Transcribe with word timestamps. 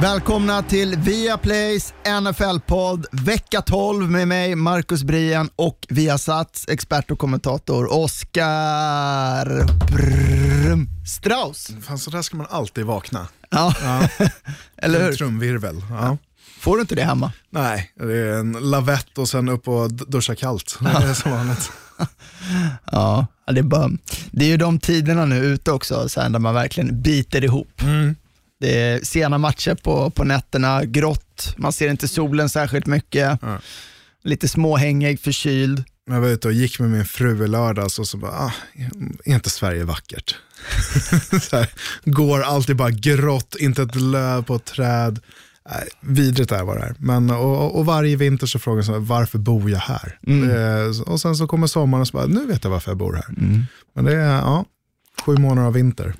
Välkomna 0.00 0.62
till 0.62 0.96
Viaplays 0.96 1.94
NFL-podd 2.22 3.06
vecka 3.12 3.62
12 3.62 4.10
med 4.10 4.28
mig, 4.28 4.54
Marcus 4.54 5.02
Brian 5.02 5.50
och 5.56 5.86
Viasats 5.88 6.68
expert 6.68 7.10
och 7.10 7.18
kommentator 7.18 7.92
Oskar 7.92 9.66
Strauss. 11.06 11.70
Fan, 11.82 11.98
så 11.98 12.10
där 12.10 12.22
ska 12.22 12.36
man 12.36 12.46
alltid 12.50 12.84
vakna. 12.84 13.28
Ja, 13.50 13.74
eller 14.76 15.00
En 15.00 15.06
hur? 15.06 15.12
trumvirvel. 15.12 15.82
Ja. 15.90 16.16
Får 16.60 16.76
du 16.76 16.80
inte 16.80 16.94
det 16.94 17.04
hemma? 17.04 17.32
Nej, 17.50 17.92
det 17.96 18.16
är 18.18 18.32
en 18.38 18.52
lavett 18.52 19.18
och 19.18 19.28
sen 19.28 19.48
upp 19.48 19.68
och 19.68 19.92
duscha 19.92 20.34
kallt. 20.34 20.78
Det 20.80 20.88
är 20.88 21.14
som 21.14 21.30
vanligt. 21.32 21.72
Ja, 22.92 23.26
ja, 23.46 23.52
det 23.52 23.58
är, 23.58 23.62
bara, 23.62 23.90
det 24.30 24.44
är 24.44 24.48
ju 24.48 24.56
de 24.56 24.80
tiderna 24.80 25.24
nu 25.24 25.36
ute 25.38 25.72
också, 25.72 26.08
så 26.08 26.20
här, 26.20 26.28
där 26.30 26.38
man 26.38 26.54
verkligen 26.54 27.02
biter 27.02 27.44
ihop. 27.44 27.82
Det 28.60 28.80
är 28.80 29.00
sena 29.04 29.38
matcher 29.38 29.74
på, 29.74 30.10
på 30.10 30.24
nätterna, 30.24 30.84
grått, 30.84 31.54
man 31.56 31.72
ser 31.72 31.90
inte 31.90 32.08
solen 32.08 32.48
särskilt 32.48 32.86
mycket, 32.86 33.38
Ja. 33.42 33.58
lite 34.24 34.48
småhängig, 34.48 35.20
förkyld. 35.20 35.84
Jag 36.10 36.20
var 36.20 36.28
ute 36.28 36.48
och 36.48 36.54
gick 36.54 36.78
med 36.78 36.90
min 36.90 37.04
fru 37.04 37.44
i 37.44 37.48
lördags 37.48 37.98
och 37.98 38.08
så 38.08 38.16
bara, 38.16 38.32
ah, 38.32 38.52
är 39.24 39.34
inte 39.34 39.50
Sverige 39.50 39.84
vackert? 39.84 40.36
här, 41.52 41.70
går 42.04 42.40
alltid 42.42 42.76
bara 42.76 42.90
grått, 42.90 43.56
inte 43.60 43.82
ett 43.82 43.94
löv 43.94 44.42
på 44.42 44.54
ett 44.54 44.64
träd. 44.64 45.20
Nej, 45.70 45.88
vidrigt 46.00 46.52
är 46.52 46.62
vad 46.64 46.76
det 46.76 46.82
är. 46.82 46.94
Men, 46.98 47.30
och, 47.30 47.78
och 47.78 47.86
varje 47.86 48.16
vinter 48.16 48.46
så 48.46 48.58
frågar 48.58 48.82
här, 48.82 48.98
varför 48.98 49.38
bor 49.38 49.70
jag 49.70 49.78
här? 49.78 50.18
Eh, 50.26 51.00
och 51.12 51.20
sen 51.20 51.36
så 51.36 51.46
kommer 51.46 51.66
sommaren 51.66 52.00
och 52.00 52.08
så 52.08 52.16
bara, 52.16 52.26
nu 52.26 52.46
vet 52.46 52.64
jag 52.64 52.70
varför 52.70 52.90
jag 52.90 52.98
bor 52.98 53.12
här. 53.14 53.24
Men 53.94 54.04
det 54.04 54.14
är 54.14 54.36
ja, 54.36 54.64
sju 55.26 55.36
månader 55.36 55.66
av 55.66 55.72
vinter. 55.74 56.14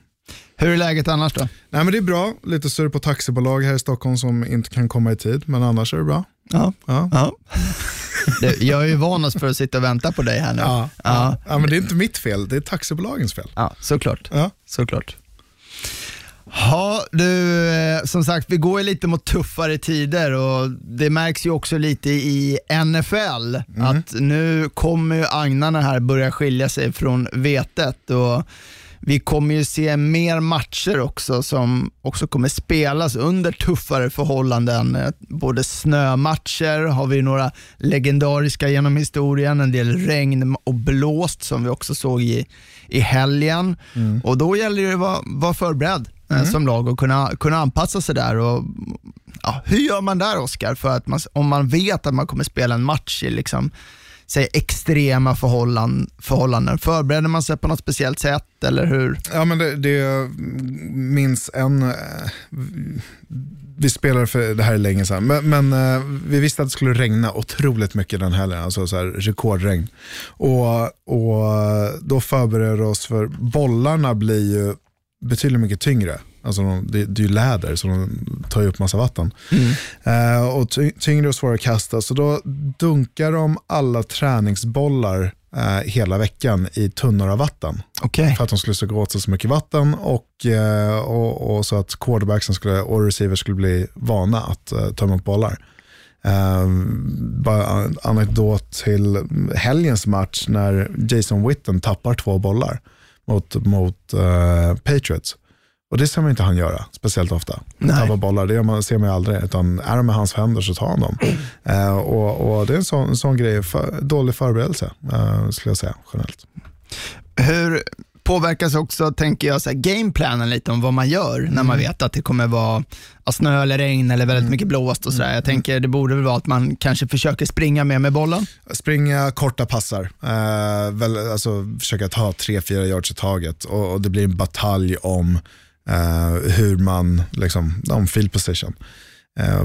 Hur 0.60 0.68
är 0.68 0.76
läget 0.76 1.08
annars 1.08 1.32
då? 1.32 1.48
Nej 1.70 1.84
men 1.84 1.92
det 1.92 1.98
är 1.98 2.02
bra, 2.02 2.34
lite 2.42 2.70
sur 2.70 2.88
på 2.88 2.98
taxibolag 2.98 3.60
här 3.60 3.74
i 3.74 3.78
Stockholm 3.78 4.16
som 4.16 4.44
inte 4.46 4.70
kan 4.70 4.88
komma 4.88 5.12
i 5.12 5.16
tid, 5.16 5.42
men 5.46 5.62
annars 5.62 5.94
är 5.94 5.98
det 5.98 6.04
bra. 6.04 6.24
Ja. 6.50 6.72
Ja. 6.86 7.08
Ja. 7.12 7.32
Det, 8.40 8.62
jag 8.62 8.82
är 8.82 8.86
ju 8.86 8.94
van 8.94 9.30
för 9.30 9.46
att 9.46 9.56
sitta 9.56 9.78
och 9.78 9.84
vänta 9.84 10.12
på 10.12 10.22
dig 10.22 10.40
här 10.40 10.54
nu. 10.54 10.62
Ja, 10.62 10.88
ja. 11.04 11.36
ja. 11.48 11.58
men 11.58 11.70
det 11.70 11.76
är 11.76 11.80
inte 11.80 11.94
mitt 11.94 12.18
fel, 12.18 12.48
det 12.48 12.56
är 12.56 12.60
taxibolagens 12.60 13.34
fel. 13.34 13.50
ja 13.56 13.74
såklart. 13.80 14.28
Ja. 14.32 14.50
såklart. 14.66 15.16
Ja, 16.52 17.04
du, 17.12 17.68
eh, 17.68 18.04
som 18.04 18.24
sagt, 18.24 18.46
vi 18.50 18.56
går 18.56 18.80
ju 18.80 18.86
lite 18.86 19.06
mot 19.06 19.24
tuffare 19.24 19.78
tider 19.78 20.32
och 20.32 20.70
det 20.70 21.10
märks 21.10 21.46
ju 21.46 21.50
också 21.50 21.78
lite 21.78 22.10
i 22.10 22.58
NFL 22.84 23.56
att 23.80 24.12
nu 24.12 24.68
kommer 24.74 25.16
ju 25.16 25.24
agnarna 25.30 25.80
här 25.80 26.00
börja 26.00 26.30
skilja 26.30 26.68
sig 26.68 26.92
från 26.92 27.28
vetet 27.32 28.10
och 28.10 28.42
vi 29.00 29.20
kommer 29.20 29.54
ju 29.54 29.64
se 29.64 29.96
mer 29.96 30.40
matcher 30.40 31.00
också 31.00 31.42
som 31.42 31.90
också 32.02 32.26
kommer 32.26 32.48
spelas 32.48 33.16
under 33.16 33.52
tuffare 33.52 34.10
förhållanden. 34.10 34.96
Eh, 34.96 35.08
Både 35.18 35.64
snömatcher 35.64 36.86
har 36.86 37.06
vi 37.06 37.22
några 37.22 37.50
legendariska 37.76 38.68
genom 38.68 38.96
historien, 38.96 39.60
en 39.60 39.72
del 39.72 39.98
regn 40.06 40.56
och 40.64 40.74
blåst 40.74 41.42
som 41.42 41.64
vi 41.64 41.70
också 41.70 41.94
såg 41.94 42.22
i, 42.22 42.46
i 42.88 43.00
helgen. 43.00 43.76
Och 44.24 44.38
då 44.38 44.56
gäller 44.56 44.82
det 44.82 44.92
att 44.92 44.98
vara, 44.98 45.18
vara 45.26 45.54
förberedd 45.54 46.08
eh, 46.30 46.44
som 46.44 46.66
lag 46.66 46.88
och 46.88 46.98
kunna, 46.98 47.30
kunna 47.40 47.56
anpassa 47.56 48.00
sig 48.00 48.14
där. 48.14 48.36
Och, 48.36 48.64
ja, 49.42 49.62
hur 49.64 49.78
gör 49.78 50.00
man 50.00 50.18
där 50.18 50.38
Oskar, 50.38 50.78
om 51.32 51.46
man 51.46 51.68
vet 51.68 52.06
att 52.06 52.14
man 52.14 52.26
kommer 52.26 52.44
spela 52.44 52.74
en 52.74 52.82
match 52.82 53.22
i 53.22 53.30
liksom, 53.30 53.70
säg 54.30 54.48
extrema 54.52 55.36
förhållanden, 55.36 56.10
förhållanden? 56.18 56.78
Förbereder 56.78 57.28
man 57.28 57.42
sig 57.42 57.56
på 57.56 57.68
något 57.68 57.78
speciellt 57.78 58.18
sätt 58.18 58.64
eller 58.64 58.86
hur? 58.86 59.18
Ja, 59.32 59.44
men 59.44 59.58
det, 59.58 59.76
det 59.76 60.30
minns 60.90 61.50
en, 61.54 61.82
eh, 61.82 61.96
vi 63.78 63.90
spelade 63.90 64.26
för, 64.26 64.54
det 64.54 64.62
här 64.62 64.74
är 64.74 64.78
länge 64.78 65.06
sedan, 65.06 65.26
men, 65.26 65.48
men 65.48 65.72
eh, 65.72 66.02
vi 66.26 66.40
visste 66.40 66.62
att 66.62 66.68
det 66.68 66.72
skulle 66.72 66.92
regna 66.92 67.32
otroligt 67.32 67.94
mycket 67.94 68.20
den 68.20 68.32
helgen, 68.32 68.58
alltså 68.58 68.86
så 68.86 68.96
här 68.96 69.04
rekordregn. 69.04 69.88
Och, 70.26 70.82
och 71.04 71.44
då 72.02 72.20
förbereder 72.20 72.76
vi 72.76 72.82
oss 72.82 73.06
för, 73.06 73.26
bollarna 73.26 74.14
blir 74.14 74.56
ju 74.56 74.74
betydligt 75.20 75.60
mycket 75.60 75.80
tyngre. 75.80 76.18
Alltså 76.42 76.62
de, 76.62 76.86
det, 76.86 77.04
det 77.04 77.22
är 77.22 77.26
ju 77.26 77.32
läder 77.34 77.76
så 77.76 77.88
de 77.88 78.08
tar 78.50 78.60
ju 78.60 78.66
upp 78.68 78.78
massa 78.78 78.96
vatten. 78.96 79.34
Eh, 80.02 80.48
och 80.48 80.70
ty, 80.70 80.90
tyngre 80.90 81.28
och 81.28 81.34
svårare 81.34 81.54
att 81.54 81.60
kasta. 81.60 82.00
Så 82.00 82.14
då 82.14 82.40
dunkar 82.78 83.32
de 83.32 83.58
alla 83.66 84.02
träningsbollar 84.02 85.34
eh, 85.56 85.80
hela 85.84 86.18
veckan 86.18 86.68
i 86.74 86.90
tunnor 86.90 87.28
av 87.28 87.38
vatten. 87.38 87.82
Okej. 88.02 88.34
För 88.36 88.44
att 88.44 88.50
de 88.50 88.58
skulle 88.58 88.74
suga 88.74 88.96
åt 88.96 89.12
sig 89.12 89.20
så 89.20 89.30
mycket 89.30 89.50
vatten 89.50 89.94
och, 89.94 90.46
eh, 90.46 90.98
och, 90.98 91.56
och 91.56 91.66
så 91.66 91.76
att 91.76 91.96
quarterbacksen 92.00 92.54
skulle, 92.54 92.80
och 92.80 93.04
receivers 93.04 93.40
skulle 93.40 93.56
bli 93.56 93.86
vana 93.94 94.40
att 94.40 94.72
eh, 94.72 94.88
ta 94.88 95.04
emot 95.04 95.24
bollar. 95.24 95.58
Um, 96.22 97.42
bara 97.42 97.82
en 97.84 97.96
anekdot 98.02 98.72
till 98.72 99.28
helgens 99.54 100.06
match 100.06 100.44
när 100.48 100.90
Jason 101.10 101.48
Witten 101.48 101.80
tappar 101.80 102.14
två 102.14 102.38
bollar 102.38 102.80
mot, 103.26 103.54
mot 103.54 104.14
eh, 104.14 104.74
Patriots. 104.74 105.36
Och 105.90 105.98
det 105.98 106.08
ser 106.08 106.20
man 106.20 106.30
inte 106.30 106.42
han 106.42 106.56
göra 106.56 106.84
speciellt 106.92 107.32
ofta. 107.32 107.60
Tappa 107.88 108.16
bollar, 108.16 108.46
det 108.46 108.62
man, 108.62 108.82
ser 108.82 108.98
man 108.98 109.08
ju 109.08 109.14
aldrig. 109.14 109.42
Utan 109.44 109.80
är 109.80 109.96
de 109.96 110.10
i 110.10 110.12
hans 110.12 110.34
händer 110.34 110.60
så 110.60 110.74
tar 110.74 110.88
han 110.88 111.00
dem. 111.00 111.18
Eh, 111.64 111.98
och, 111.98 112.58
och 112.58 112.66
det 112.66 112.72
är 112.72 112.76
en 112.76 112.84
sån, 112.84 113.08
en 113.08 113.16
sån 113.16 113.36
grej, 113.36 113.62
för, 113.62 113.98
dålig 114.02 114.34
förberedelse 114.34 114.90
uh, 115.12 115.50
skulle 115.50 115.70
jag 115.70 115.76
säga 115.76 115.94
generellt. 116.12 116.46
Hur 117.36 117.82
påverkas 118.28 118.74
också, 118.74 119.12
tänker 119.12 119.48
jag, 119.48 119.62
så 119.62 119.70
här, 119.70 119.76
gameplanen 119.76 120.50
lite 120.50 120.70
om 120.70 120.80
vad 120.80 120.92
man 120.92 121.08
gör 121.08 121.48
när 121.52 121.62
man 121.62 121.78
vet 121.78 122.02
att 122.02 122.12
det 122.12 122.22
kommer 122.22 122.46
vara 122.46 122.84
snö 123.32 123.62
eller 123.62 123.78
regn 123.78 124.10
eller 124.10 124.26
väldigt 124.26 124.50
mycket 124.50 124.68
blåst 124.68 125.06
och 125.06 125.12
sådär. 125.12 125.34
Jag 125.34 125.44
tänker 125.44 125.80
det 125.80 125.88
borde 125.88 126.14
väl 126.14 126.24
vara 126.24 126.36
att 126.36 126.46
man 126.46 126.76
kanske 126.76 127.08
försöker 127.08 127.46
springa 127.46 127.84
mer 127.84 127.98
med 127.98 128.12
bollen. 128.12 128.46
Springa 128.72 129.30
korta 129.30 129.66
passar, 129.66 130.10
eh, 130.22 130.92
väl, 130.92 131.30
alltså, 131.32 131.76
försöka 131.80 132.08
ta 132.08 132.32
3-4 132.32 132.84
yards 132.84 133.10
i 133.10 133.14
taget 133.14 133.64
och, 133.64 133.92
och 133.92 134.00
det 134.00 134.10
blir 134.10 134.24
en 134.24 134.36
batalj 134.36 134.96
om 134.96 135.38
eh, 135.88 136.50
hur 136.56 136.76
man, 136.78 137.22
liksom, 137.30 137.82
om 137.90 138.06
field 138.06 138.32
position. 138.32 138.72
Eh, 139.40 139.62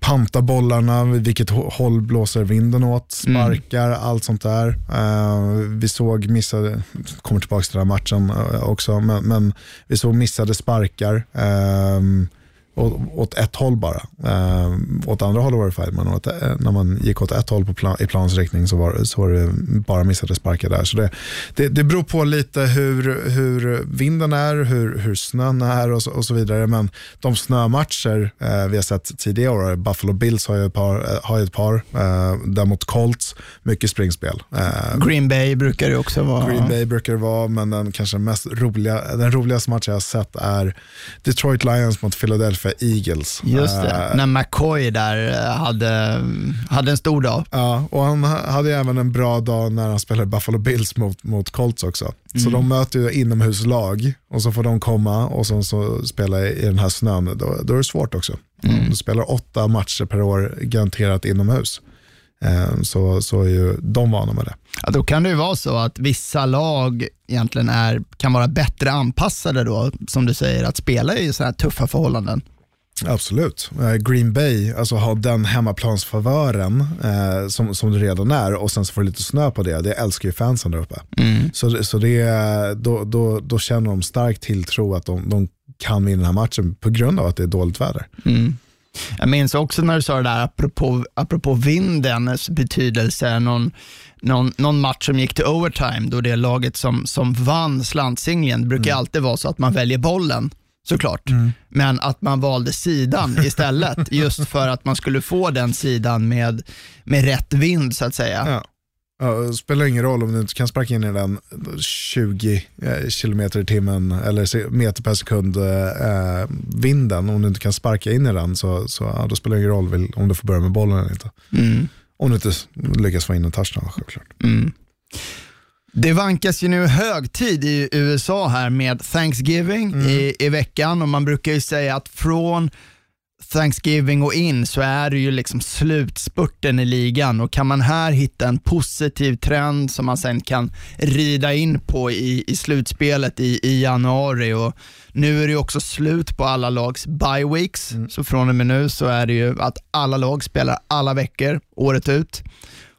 panta 0.00 0.42
bollarna, 0.42 1.04
vilket 1.04 1.50
hå- 1.50 1.70
håll 1.72 2.00
blåser 2.02 2.44
vinden 2.44 2.84
åt, 2.84 3.12
sparkar, 3.12 3.90
allt 3.90 4.24
sånt 4.24 4.42
där. 4.42 4.68
Eh, 4.92 5.48
vi 5.68 5.88
såg 5.88 6.26
missade, 6.28 6.82
kommer 7.22 7.40
tillbaka 7.40 7.62
till 7.62 7.78
den 7.78 7.88
här 7.90 7.94
matchen 7.96 8.30
också, 8.62 9.00
men, 9.00 9.24
men 9.24 9.54
vi 9.86 9.96
såg 9.96 10.14
missade 10.14 10.54
sparkar. 10.54 11.26
ehm, 11.32 12.28
åt, 12.74 13.34
ett 13.34 13.56
håll 13.56 13.76
bara. 13.76 14.02
Eh, 14.24 14.76
åt 15.06 15.22
andra 15.22 15.40
hållet 15.40 15.58
var 15.58 15.66
det 15.66 15.72
fine, 15.72 15.94
men 15.94 16.08
åt, 16.08 16.26
eh, 16.26 16.32
när 16.58 16.72
man 16.72 16.98
gick 17.02 17.22
åt 17.22 17.32
ett 17.32 17.50
håll 17.50 17.64
på 17.64 17.74
plan, 17.74 17.96
i 18.00 18.06
plans 18.06 18.34
riktning 18.34 18.66
så 18.68 18.76
var, 18.76 19.04
så 19.04 19.20
var 19.20 19.30
det 19.30 19.48
bara 19.80 20.04
missade 20.04 20.34
sparkar 20.34 20.68
där. 20.68 20.84
Så 20.84 20.96
det, 20.96 21.10
det, 21.54 21.68
det 21.68 21.84
beror 21.84 22.02
på 22.02 22.24
lite 22.24 22.60
hur, 22.60 23.30
hur 23.30 23.84
vinden 23.90 24.32
är, 24.32 24.64
hur, 24.64 24.98
hur 24.98 25.14
snön 25.14 25.62
är 25.62 25.92
och 25.92 26.02
så, 26.02 26.10
och 26.10 26.24
så 26.24 26.34
vidare. 26.34 26.66
Men 26.66 26.90
de 27.20 27.36
snömatcher 27.36 28.30
eh, 28.38 28.66
vi 28.68 28.76
har 28.76 28.82
sett 28.82 29.18
tidigare 29.18 29.52
år, 29.52 29.76
Buffalo 29.76 30.12
Bills 30.12 30.46
har 30.46 30.56
ju 30.56 30.66
ett 30.66 30.74
par, 30.74 30.96
eh, 30.96 31.18
har 31.22 31.38
ju 31.38 31.44
ett 31.44 31.52
par 31.52 31.74
eh, 31.74 32.36
däremot 32.46 32.84
Colts, 32.84 33.34
mycket 33.62 33.90
springspel. 33.90 34.42
Eh, 34.56 35.06
Green 35.06 35.28
Bay 35.28 35.56
brukar 35.56 35.90
det 35.90 35.96
också 35.96 36.22
vara. 36.22 36.46
Green 36.46 36.68
Bay 36.68 36.84
brukar 36.84 37.12
det 37.12 37.18
vara, 37.18 37.48
men 37.48 37.70
den 37.70 37.92
kanske 37.92 38.18
mest 38.18 38.46
roliga, 38.46 39.16
den 39.16 39.32
roligaste 39.32 39.70
matchen 39.70 39.82
jag 39.86 39.94
har 39.94 40.00
sett 40.00 40.36
är 40.36 40.76
Detroit 41.22 41.64
Lions 41.64 42.02
mot 42.02 42.20
Philadelphia 42.20 42.59
Eagles. 42.68 43.40
Just 43.44 43.82
det, 43.82 43.90
Eh, 44.10 44.16
när 44.16 44.26
McCoy 44.26 44.90
där 44.90 45.28
eh, 45.46 45.56
hade, 45.56 46.20
hade 46.70 46.90
en 46.90 46.96
stor 46.96 47.20
dag. 47.20 47.44
Ja, 47.50 47.84
och 47.90 48.02
han 48.02 48.24
ha- 48.24 48.50
hade 48.52 48.76
även 48.76 48.98
en 48.98 49.12
bra 49.12 49.40
dag 49.40 49.72
när 49.72 49.88
han 49.88 50.00
spelade 50.00 50.26
Buffalo 50.26 50.58
Bills 50.58 50.96
mot, 50.96 51.24
mot 51.24 51.50
Colts 51.50 51.82
också. 51.82 52.12
Så 52.44 52.50
de 52.50 52.68
möter 52.68 52.98
ju 52.98 53.10
inomhuslag 53.12 54.12
och 54.30 54.42
så 54.42 54.52
får 54.52 54.62
de 54.62 54.80
komma 54.80 55.26
och 55.26 55.46
sen 55.46 55.64
så 55.64 56.02
spela 56.06 56.46
i 56.48 56.64
den 56.64 56.78
här 56.78 56.88
snön. 56.88 57.24
Då, 57.38 57.56
då 57.64 57.72
är 57.74 57.78
det 57.78 57.84
svårt 57.84 58.14
också. 58.14 58.36
De 58.88 58.96
spelar 58.96 59.30
åtta 59.32 59.68
matcher 59.68 60.04
per 60.04 60.22
år 60.22 60.54
garanterat 60.62 61.24
inomhus. 61.24 61.80
Eh, 62.44 62.82
Så, 62.82 63.22
så 63.22 63.42
är 63.42 63.48
ju 63.48 63.76
de 63.82 64.10
vana 64.10 64.32
med 64.32 64.44
det. 64.44 64.54
Ja, 64.82 64.90
då 64.90 65.04
kan 65.04 65.22
det 65.22 65.28
ju 65.28 65.34
vara 65.34 65.56
så 65.56 65.76
att 65.76 65.98
vissa 65.98 66.46
lag 66.46 67.06
egentligen 67.28 67.68
är, 67.68 68.00
kan 68.16 68.32
vara 68.32 68.48
bättre 68.48 68.90
anpassade 68.92 69.64
då, 69.64 69.90
som 70.08 70.26
du 70.26 70.34
säger, 70.34 70.64
att 70.64 70.76
spela 70.76 71.16
i 71.16 71.32
så 71.32 71.44
här 71.44 71.52
tuffa 71.52 71.86
förhållanden. 71.86 72.42
Absolut. 73.06 73.70
Eh, 73.80 73.94
Green 73.94 74.32
Bay, 74.32 74.72
alltså 74.72 74.96
ha 74.96 75.14
den 75.14 75.44
hemmaplansfavören 75.44 76.80
eh, 76.80 77.48
som, 77.48 77.74
som 77.74 77.92
det 77.92 77.98
redan 77.98 78.30
är 78.30 78.54
och 78.54 78.70
sen 78.70 78.84
så 78.84 78.92
får 78.92 79.00
du 79.00 79.06
lite 79.06 79.22
snö 79.22 79.50
på 79.50 79.62
det, 79.62 79.82
det 79.82 79.92
älskar 79.92 80.28
ju 80.28 80.32
fansen 80.32 80.70
där 80.70 80.78
uppe. 80.78 81.00
Så, 81.52 81.84
så 81.84 81.98
det, 81.98 82.24
då, 82.76 83.04
då, 83.04 83.40
då 83.40 83.58
känner 83.58 83.90
de 83.90 84.02
stark 84.02 84.40
tilltro 84.40 84.94
att 84.94 85.06
de, 85.06 85.28
de 85.28 85.48
kan 85.78 86.04
vinna 86.04 86.16
den 86.16 86.26
här 86.26 86.32
matchen 86.32 86.74
på 86.74 86.90
grund 86.90 87.20
av 87.20 87.26
att 87.26 87.36
det 87.36 87.42
är 87.42 87.46
dåligt 87.46 87.80
väder. 87.80 88.06
Jag 89.18 89.28
minns 89.28 89.54
också 89.54 89.82
när 89.82 89.96
du 89.96 90.02
sa 90.02 90.16
det 90.16 90.22
där 90.22 90.44
apropå, 90.44 91.04
apropå 91.14 91.54
vindens 91.54 92.50
betydelse, 92.50 93.38
någon, 93.38 93.70
någon, 94.22 94.52
någon 94.56 94.80
match 94.80 95.06
som 95.06 95.18
gick 95.18 95.34
till 95.34 95.44
overtime 95.44 96.08
då 96.10 96.20
det 96.20 96.36
laget 96.36 96.76
som, 96.76 97.06
som 97.06 97.32
vann 97.32 97.84
slantsingeln, 97.84 98.62
det 98.62 98.68
brukar 98.68 98.94
alltid 98.94 99.22
vara 99.22 99.36
så 99.36 99.48
att 99.48 99.58
man 99.58 99.72
väljer 99.72 99.98
bollen 99.98 100.50
såklart, 100.88 101.30
men 101.68 102.00
att 102.00 102.22
man 102.22 102.40
valde 102.40 102.72
sidan 102.72 103.38
istället 103.44 104.12
just 104.12 104.48
för 104.48 104.68
att 104.68 104.84
man 104.84 104.96
skulle 104.96 105.22
få 105.22 105.50
den 105.50 105.74
sidan 105.74 106.28
med, 106.28 106.62
med 107.04 107.24
rätt 107.24 107.54
vind 107.54 107.96
så 107.96 108.04
att 108.04 108.14
säga. 108.14 108.44
Ja. 108.46 108.64
Ja, 109.22 109.52
spelar 109.52 109.86
ingen 109.86 110.02
roll 110.02 110.22
om 110.22 110.32
du 110.32 110.40
inte 110.40 110.54
kan 110.54 110.68
sparka 110.68 110.94
in 110.94 111.04
i 111.04 111.12
den 111.12 111.38
20 111.78 112.66
eh, 112.82 113.08
kilometer 113.08 113.60
i 113.60 113.64
timmen 113.64 114.12
eller 114.12 114.70
meter 114.70 115.02
per 115.02 115.14
sekund 115.14 115.56
eh, 115.56 116.48
vinden. 116.80 117.30
Om 117.30 117.42
du 117.42 117.48
inte 117.48 117.60
kan 117.60 117.72
sparka 117.72 118.12
in 118.12 118.26
i 118.26 118.32
den 118.32 118.56
så, 118.56 118.88
så 118.88 119.04
ja, 119.04 119.26
då 119.28 119.36
spelar 119.36 119.56
det 119.56 119.60
ingen 119.60 119.70
roll 119.70 120.08
om 120.16 120.28
du 120.28 120.34
får 120.34 120.46
börja 120.46 120.60
med 120.60 120.72
bollen 120.72 120.98
eller 120.98 121.10
inte. 121.10 121.30
Om 122.16 122.30
du 122.30 122.34
inte 122.34 122.52
lyckas 123.00 123.24
få 123.24 123.34
in 123.34 123.44
en 123.44 123.52
touchdown 123.52 123.88
självklart. 123.88 124.26
Det 125.92 126.12
vankas 126.12 126.62
ju 126.62 126.68
nu 126.68 126.86
högtid 126.86 127.64
i 127.64 127.88
USA 127.92 128.48
här 128.48 128.70
med 128.70 129.02
Thanksgiving 129.02 129.94
i, 129.94 130.34
i 130.38 130.48
veckan 130.48 131.02
och 131.02 131.08
man 131.08 131.24
brukar 131.24 131.52
ju 131.52 131.60
säga 131.60 131.96
att 131.96 132.08
från 132.08 132.70
Thanksgiving 133.52 134.22
och 134.22 134.34
in 134.34 134.66
så 134.66 134.80
är 134.80 135.10
det 135.10 135.18
ju 135.18 135.30
liksom 135.30 135.60
slutspurten 135.60 136.78
i 136.78 136.84
ligan 136.84 137.40
och 137.40 137.52
kan 137.52 137.66
man 137.66 137.80
här 137.80 138.12
hitta 138.12 138.48
en 138.48 138.58
positiv 138.58 139.36
trend 139.36 139.90
som 139.90 140.06
man 140.06 140.16
sen 140.16 140.40
kan 140.40 140.72
rida 140.96 141.54
in 141.54 141.80
på 141.80 142.10
i, 142.10 142.44
i 142.46 142.56
slutspelet 142.56 143.40
i, 143.40 143.60
i 143.62 143.82
januari 143.82 144.52
och 144.52 144.76
nu 145.12 145.42
är 145.42 145.46
det 145.46 145.52
ju 145.52 145.58
också 145.58 145.80
slut 145.80 146.36
på 146.36 146.44
alla 146.44 146.70
lags 146.70 147.06
bye 147.06 147.46
weeks. 147.54 147.94
Så 148.08 148.24
från 148.24 148.48
och 148.48 148.54
med 148.54 148.66
nu 148.66 148.88
så 148.88 149.06
är 149.06 149.26
det 149.26 149.32
ju 149.32 149.60
att 149.60 149.78
alla 149.90 150.16
lag 150.16 150.44
spelar 150.44 150.78
alla 150.88 151.14
veckor 151.14 151.60
året 151.76 152.08
ut. 152.08 152.42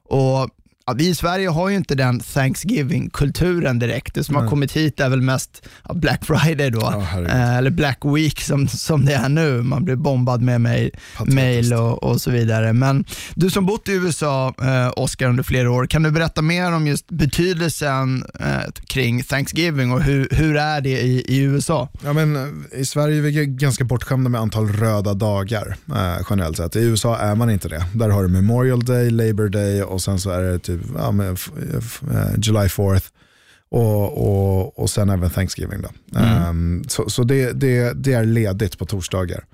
Och 0.10 0.50
Ja, 0.92 0.96
vi 0.96 1.08
i 1.08 1.16
Sverige 1.16 1.50
har 1.50 1.70
ju 1.70 1.76
inte 1.76 1.96
den 1.96 2.20
Thanksgiving-kulturen 2.20 3.80
direkt. 3.80 4.16
Det 4.16 4.24
som 4.24 4.36
har 4.36 4.48
kommit 4.48 4.72
hit 4.72 5.00
är 5.00 5.10
väl 5.10 5.22
mest 5.22 5.68
ja, 5.88 5.94
Black 5.94 6.26
Friday 6.26 6.70
då, 6.70 6.80
Ja, 6.82 7.22
eh, 7.22 7.58
eller 7.58 7.72
Black 7.72 8.00
Week 8.16 8.42
som, 8.42 8.68
som 8.68 9.06
det 9.06 9.14
är 9.14 9.30
nu. 9.30 9.62
Man 9.62 9.86
blir 9.86 9.96
bombad 9.96 10.42
med 10.42 10.62
mail, 10.62 10.92
mail 11.26 11.74
och, 11.74 12.04
och 12.04 12.22
så 12.22 12.32
vidare. 12.32 12.74
Men 12.74 13.06
du 13.36 13.50
som 13.50 13.66
bott 13.66 13.90
i 13.90 13.92
USA, 13.92 14.54
eh, 14.62 14.92
Oscar, 14.96 15.30
under 15.30 15.44
flera 15.44 15.72
år, 15.72 15.86
kan 15.86 16.04
du 16.04 16.12
berätta 16.12 16.42
mer 16.42 16.72
om 16.72 16.88
just 16.88 17.10
betydelsen 17.10 18.24
eh, 18.40 18.72
kring 18.88 19.24
Thanksgiving 19.24 19.92
och 19.92 20.02
hur, 20.02 20.28
hur 20.32 20.56
är 20.56 20.82
det 20.82 21.02
i, 21.02 21.26
i 21.28 21.38
USA? 21.38 21.90
Ja, 22.04 22.14
men, 22.14 22.36
eh, 22.36 22.80
I 22.80 22.86
Sverige 22.86 23.18
är 23.18 23.22
vi 23.22 23.46
ganska 23.46 23.84
bortskämda 23.84 24.30
med 24.30 24.42
antal 24.42 24.68
röda 24.68 25.14
dagar 25.14 25.76
eh, 25.90 26.26
generellt 26.30 26.58
sett. 26.58 26.76
I 26.76 26.80
USA 26.80 27.18
är 27.18 27.36
man 27.36 27.50
inte 27.50 27.70
det. 27.70 27.86
Där 27.94 28.10
har 28.10 28.24
du 28.24 28.30
Memorial 28.30 28.86
Day, 28.86 29.10
Labor 29.10 29.50
Day 29.50 29.84
och 29.84 30.02
sen 30.02 30.20
så 30.20 30.30
är 30.30 30.42
det 30.42 30.60
typ 30.60 30.81
ja, 30.98 31.12
men, 31.12 31.28
eh, 31.30 32.33
July 32.38 32.68
4th 32.68 33.12
och, 33.72 34.18
och, 34.18 34.80
och 34.80 34.89
sen 34.89 35.10
även 35.10 35.30
Thanksgiving. 35.30 35.81
Då. 35.81 36.19
Ehm, 36.19 36.83
så 36.88 37.10
så 37.10 37.24
det, 37.24 37.51
det, 37.51 37.94
det 37.94 38.13
är 38.13 38.25
ledigt 38.25 38.78
på 38.78 38.86
torsdagar. 38.86 39.45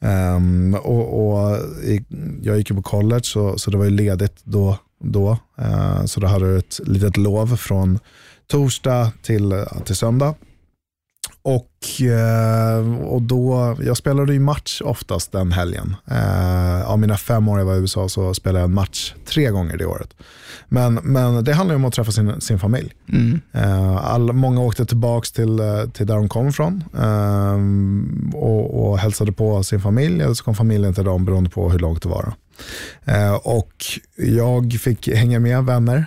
Ehm, 0.00 0.74
och, 0.74 1.32
och 1.32 1.58
jag 2.42 2.58
gick 2.58 2.70
ju 2.70 2.76
på 2.76 2.82
college 2.82 3.24
så, 3.24 3.58
så 3.58 3.70
det 3.70 3.76
var 3.76 3.84
ju 3.84 3.90
ledigt 3.90 4.40
då. 4.44 4.78
då. 5.04 5.38
Eh, 5.58 6.04
så 6.04 6.20
då 6.20 6.26
hade 6.26 6.52
du 6.52 6.58
ett 6.58 6.80
litet 6.84 7.16
lov 7.16 7.56
från 7.56 7.98
torsdag 8.46 9.12
till, 9.22 9.64
till 9.84 9.96
söndag. 9.96 10.34
Och, 11.42 12.02
eh, 12.02 13.02
och 13.02 13.22
då, 13.22 13.76
jag 13.82 13.96
spelade 13.96 14.32
ju 14.32 14.40
match 14.40 14.80
oftast 14.84 15.32
den 15.32 15.52
helgen. 15.52 15.96
Eh, 16.10 16.90
av 16.90 16.98
mina 16.98 17.16
fem 17.16 17.48
år 17.48 17.58
jag 17.58 17.66
var 17.66 17.74
i 17.74 17.78
USA 17.78 18.08
så 18.08 18.34
spelade 18.34 18.58
jag 18.58 18.68
en 18.68 18.74
match 18.74 19.14
tre 19.26 19.50
gånger 19.50 19.76
det 19.76 19.86
året. 19.86 20.14
Men, 20.68 20.94
men 20.94 21.44
det 21.44 21.52
handlar 21.52 21.74
ju 21.74 21.76
om 21.76 21.84
att 21.84 21.94
träffa 21.94 22.12
sin, 22.12 22.40
sin 22.40 22.58
familj. 22.58 22.92
Eh, 23.52 23.96
all, 23.96 24.32
många 24.32 24.60
åkte 24.60 24.86
tillbaka 24.86 25.26
till, 25.34 25.60
till 25.92 26.06
där 26.06 26.14
de 26.14 26.28
kom 26.28 26.48
ifrån 26.48 26.84
eh, 26.94 27.58
och, 28.38 28.90
och 28.90 28.98
hälsade 28.98 29.32
på 29.32 29.62
sin 29.62 29.80
familj 29.80 30.22
eller 30.22 30.34
så 30.34 30.44
kom 30.44 30.54
familjen 30.54 30.94
till 30.94 31.04
dem 31.04 31.24
beroende 31.24 31.50
på 31.50 31.70
hur 31.70 31.78
långt 31.78 32.02
det 32.02 32.08
var. 32.08 32.32
och 33.42 33.84
jag 34.16 34.72
fick 34.72 35.08
hänga 35.08 35.40
med 35.40 35.64
vänner 35.64 36.06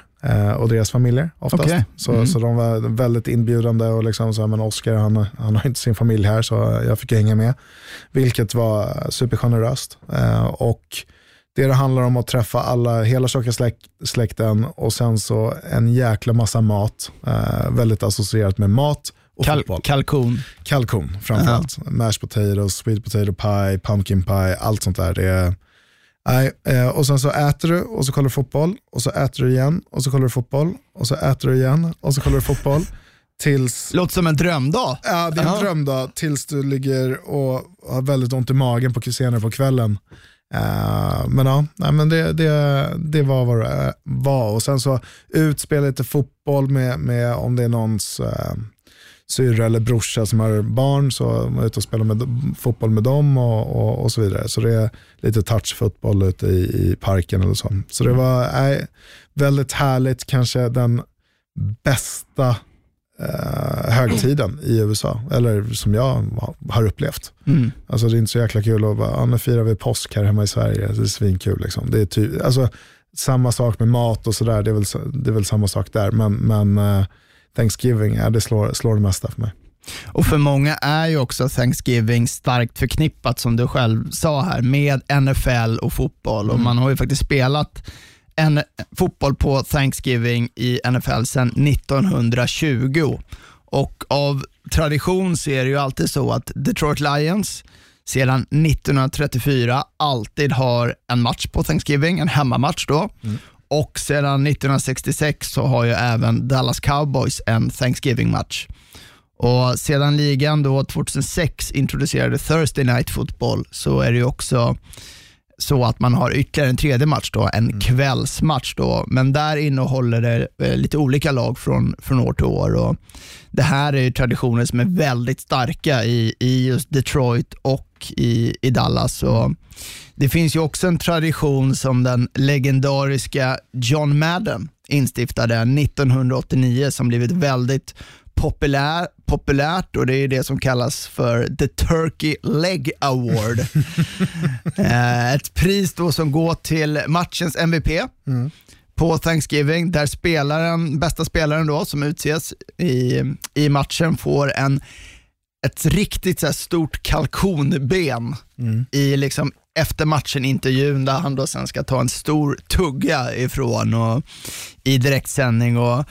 och 0.58 0.70
deras 0.70 0.92
familjer 0.92 1.30
oftast. 1.40 1.64
Okej. 1.64 1.86
Så, 1.96 2.26
så 2.26 2.40
de 2.40 2.56
var 2.56 2.80
väldigt 2.90 3.28
inbjudande 3.28 3.86
och 3.86 4.04
liksom 4.04 4.34
så, 4.34 4.48
men 4.48 4.60
Oscar 4.60 4.94
han, 4.94 5.26
han 5.38 5.56
har 5.56 5.68
inte 5.68 5.80
sin 5.80 5.96
familj 5.96 6.28
här 6.28 6.42
så 6.42 6.82
jag 6.88 7.00
fick 7.00 7.12
hänga 7.12 7.36
med. 7.36 7.54
Vilket 8.12 8.56
var 8.56 9.08
supergeneröst. 9.10 9.98
Eh, 10.14 10.44
och 10.46 10.82
det 11.56 11.68
det 11.68 11.74
handlar 11.74 12.02
om 12.02 12.18
att 12.18 12.28
träffa 12.28 12.60
alla, 12.62 13.04
hela 13.04 13.28
tjocka 13.28 13.52
släk, 13.52 13.76
släkten 14.04 14.66
och 14.76 14.94
sen 14.94 15.20
så 15.20 15.54
en 15.72 15.94
jäkla 15.94 16.34
massa 16.34 16.62
mat. 16.62 17.12
Eh, 17.28 17.72
väldigt 17.72 18.04
associerat 18.04 18.58
med 18.58 18.70
mat 18.70 19.14
och 19.38 19.46
Kal- 19.46 19.82
kalkon. 19.84 20.40
Kalkon 20.64 21.18
framförallt. 21.22 21.78
Mashed 21.92 22.22
potatoes, 22.22 22.76
sweet 22.76 23.04
potato 23.04 23.34
pie, 23.34 23.80
pumpkin 23.84 24.24
pie, 24.24 24.56
allt 24.56 24.84
sånt 24.84 24.98
där. 24.98 25.14
Det 25.14 25.24
är, 25.30 25.56
nej, 26.30 26.52
eh, 26.68 26.88
och 26.88 27.08
sen 27.08 27.20
så 27.20 27.30
äter 27.32 27.68
du 27.68 27.82
och 27.82 28.06
så 28.06 28.12
kollar 28.12 28.24
du 28.24 28.30
fotboll 28.30 28.76
och 28.92 29.02
så 29.02 29.10
äter 29.12 29.44
du 29.44 29.52
igen 29.52 29.82
och 29.92 30.04
så 30.04 30.12
kollar 30.12 30.24
du 30.24 30.30
fotboll 30.30 30.74
och 31.00 31.08
så 31.08 31.16
äter 31.16 31.50
du 31.50 31.56
igen 31.56 31.94
och 32.02 32.16
så 32.16 32.22
kollar 32.22 32.36
du 32.36 32.42
fotboll. 32.42 32.86
Tills, 33.42 33.94
Låter 33.94 34.14
som 34.14 34.28
en 34.28 34.36
drömdag. 34.36 34.98
ja, 35.04 35.30
det 35.32 35.42
är 35.42 35.46
en 35.46 35.54
Ja. 35.54 35.60
drömdag 35.60 36.12
tills 36.16 36.46
du 36.46 36.64
ligger 36.64 37.30
och 37.30 37.62
har 37.90 38.02
väldigt 38.02 38.34
ont 38.34 38.50
i 38.50 38.54
magen 38.54 38.94
på 38.94 39.02
senare 39.02 39.42
på 39.42 39.52
kvällen. 39.52 39.98
Eh, 40.54 41.28
men 41.28 41.46
ja, 41.46 41.66
nej, 41.76 41.92
men 41.92 42.10
det, 42.10 42.34
det, 42.34 42.88
det 42.98 43.22
var 43.22 43.46
vad 43.46 43.60
det 43.60 43.94
var. 44.04 44.52
Och 44.52 44.64
sen 44.64 44.80
så 44.80 45.00
utspela 45.30 45.88
lite 45.88 46.04
fotboll 46.04 46.70
med, 46.70 47.00
med 47.00 47.34
om 47.36 47.56
det 47.56 47.64
är 47.64 47.70
någons 47.70 48.20
uh, 48.20 48.28
syrra 49.32 49.66
eller 49.66 49.80
brorsa 49.80 50.26
som 50.26 50.40
har 50.40 50.62
barn 50.62 51.12
så 51.12 51.24
man 51.50 51.64
är 51.64 51.66
ute 51.68 51.80
och 51.80 51.84
spelar 51.84 52.06
med, 52.06 52.28
fotboll 52.60 52.90
med 52.90 53.04
dem 53.04 53.38
och, 53.38 53.76
och, 53.76 54.04
och 54.04 54.12
så 54.12 54.22
vidare. 54.22 54.48
Så 54.48 54.62
det 54.62 54.74
är 54.74 54.90
lite 55.18 55.42
touchfotboll 55.42 56.24
ute 56.24 56.48
i, 56.48 56.64
i 56.92 56.96
parken 57.00 57.42
eller 57.42 57.54
så. 57.54 57.74
Så 57.90 58.04
det 58.04 58.14
var 58.14 58.52
nej, 58.54 58.88
väldigt 59.34 59.72
härligt, 59.72 60.26
kanske 60.26 60.70
den 60.70 61.02
bästa 61.84 62.56
eh, 63.20 63.92
högtiden 63.94 64.60
i 64.64 64.78
USA, 64.80 65.22
eller 65.32 65.64
som 65.64 65.94
jag 65.94 66.26
har 66.70 66.86
upplevt. 66.86 67.34
Alltså 67.88 68.08
det 68.08 68.16
är 68.16 68.20
inte 68.20 68.32
så 68.32 68.40
jäkla 68.40 68.62
kul 68.62 68.86
att 68.86 68.98
bara, 68.98 69.12
ja, 69.12 69.26
nu 69.26 69.38
firar 69.38 69.64
vi 69.64 69.76
påsk 69.76 70.16
här 70.16 70.24
hemma 70.24 70.44
i 70.44 70.48
Sverige, 70.48 70.88
det 70.88 71.02
är 71.02 71.06
svinkul. 71.06 71.62
Liksom. 71.62 71.92
Det 71.92 72.02
är 72.02 72.06
ty- 72.06 72.40
alltså, 72.40 72.70
samma 73.18 73.52
sak 73.52 73.80
med 73.80 73.88
mat 73.88 74.28
och 74.28 74.36
sådär, 74.36 74.64
det, 74.64 74.72
är 74.72 74.74
väl 74.74 75.14
det 75.24 75.30
är 75.30 75.34
väl 75.34 75.46
samma 75.46 75.68
sak 75.68 75.94
där. 75.94 76.12
Men, 76.12 76.34
men 76.34 76.78
eh, 76.78 77.06
Thanksgiving, 77.56 78.16
ja, 78.16 78.30
det 78.30 78.42
slår, 78.42 78.74
slår 78.74 78.96
det 78.96 79.02
mesta 79.02 79.32
för 79.32 79.42
mig. 79.42 79.52
Och 80.06 80.26
för 80.26 80.38
många 80.38 80.76
är 80.76 81.08
ju 81.08 81.18
också 81.18 81.50
Thanksgiving 81.50 82.28
starkt 82.28 82.80
förknippat, 82.80 83.40
som 83.40 83.56
du 83.56 83.68
själv 83.68 84.12
sa 84.12 84.42
här, 84.42 84.62
med 84.62 85.02
NFL 85.22 85.78
och 85.82 85.94
fotboll. 85.94 86.50
Och 86.50 86.60
man 86.60 86.78
har 86.78 86.90
ju 86.90 86.96
faktiskt 86.98 87.22
spelat 87.22 87.84
en 88.36 88.62
fotboll 88.98 89.36
på 89.36 89.64
Thanksgiving 89.64 90.50
i 90.56 90.80
NFL 90.92 91.24
sedan 91.24 91.68
1920. 91.68 93.20
Och 93.66 94.04
av 94.10 94.46
tradition 94.72 95.38
så 95.38 95.50
är 95.50 95.64
det 95.64 95.70
ju 95.70 95.78
alltid 95.78 96.10
så 96.10 96.32
att 96.32 96.52
Detroit 96.56 97.00
Lions 97.00 97.64
sedan 98.06 98.42
1934 98.42 99.84
alltid 99.98 100.52
har 100.52 100.96
en 101.12 101.22
match 101.22 101.48
på 101.48 101.64
Thanksgiving, 101.64 102.20
en 102.20 102.28
hemmamatch 102.28 102.86
då. 102.88 103.10
Och 103.74 104.00
sedan 104.00 104.48
1966 104.48 105.48
så 105.52 105.66
har 105.66 105.84
ju 105.84 105.92
även 105.92 106.48
Dallas 106.48 106.80
Cowboys 106.80 107.42
en 107.46 107.70
Thanksgiving-match. 107.70 108.68
Och 109.38 109.80
sedan 109.80 110.18
ligan 110.18 110.64
då 110.64 110.84
2006 110.84 111.72
introducerade 111.72 112.38
Thursday 112.38 112.84
Night 112.84 113.10
Football 113.10 113.66
så 113.72 114.02
är 114.02 114.12
det 114.12 114.18
ju 114.18 114.24
också 114.24 114.78
så 115.58 115.86
att 115.86 116.00
man 116.00 116.14
har 116.14 116.36
ytterligare 116.36 116.70
en 116.70 116.78
tredje 116.78 117.08
match, 117.08 117.32
då, 117.32 117.50
en 117.54 117.80
kvällsmatch. 117.80 118.74
Då, 118.76 119.06
men 119.08 119.34
där 119.34 119.58
innehåller 119.58 120.22
det 120.22 120.48
eh, 120.60 120.78
lite 120.78 120.98
olika 120.98 121.32
lag 121.32 121.60
från, 121.60 121.96
från 122.00 122.20
år 122.20 122.34
till 122.34 122.46
år. 122.46 122.76
Och 122.76 122.96
det 123.52 123.64
här 123.64 123.94
är 123.94 124.02
ju 124.02 124.12
traditioner 124.12 124.66
som 124.66 124.80
är 124.80 124.86
väldigt 124.86 125.40
starka 125.40 126.04
i, 126.04 126.36
i 126.40 126.68
just 126.68 126.90
Detroit 126.90 127.54
och 127.62 128.12
i, 128.18 128.56
i 128.62 128.70
Dallas. 128.70 129.24
Och 129.24 129.52
det 130.16 130.30
finns 130.30 130.56
ju 130.56 130.60
också 130.60 130.88
en 130.88 130.98
tradition 130.98 131.76
som 131.76 132.04
den 132.04 132.30
legendariska 132.34 133.58
John 133.74 134.20
Madden 134.20 134.70
instiftade 134.88 135.56
1989 135.56 136.92
som 136.92 137.08
blivit 137.08 137.32
väldigt 137.32 137.96
populär, 138.36 139.08
populärt 139.38 139.96
och 139.96 140.06
det 140.06 140.16
är 140.16 140.28
det 140.28 140.44
som 140.44 140.60
kallas 140.60 141.08
för 141.08 141.48
The 141.48 141.68
Turkey 141.68 142.36
Leg 142.44 142.92
Award. 143.00 143.60
Eh, 144.78 145.34
ett 145.34 145.54
pris 145.54 145.94
då 145.94 146.12
som 146.12 146.32
går 146.32 146.56
till 146.56 147.02
matchens 147.08 147.56
MVP 147.56 147.88
på 148.96 149.18
Thanksgiving 149.18 149.92
där 149.92 150.06
spelaren, 150.06 151.00
bästa 151.00 151.26
spelaren 151.26 151.68
då 151.68 151.86
som 151.86 152.04
utses 152.04 152.54
i, 152.78 153.22
i 153.54 153.70
matchen 153.70 154.18
får 154.18 154.54
en 154.54 154.82
ett 155.66 155.86
riktigt 155.86 156.40
så 156.40 156.54
stort 156.54 157.04
kalkonben 157.04 158.36
i 158.92 159.18
liksom 159.18 159.52
efter 159.80 160.06
matchen 160.06 160.46
intervjun 160.46 161.06
där 161.06 161.20
han 161.20 161.36
då 161.36 161.48
sen 161.48 161.68
ska 161.68 161.84
ta 161.84 162.02
en 162.02 162.10
stor 162.10 162.58
tugga 162.68 163.36
ifrån 163.36 163.94
och 163.94 164.24
i 164.84 164.98
direktsändning 164.98 165.78
och 165.78 166.06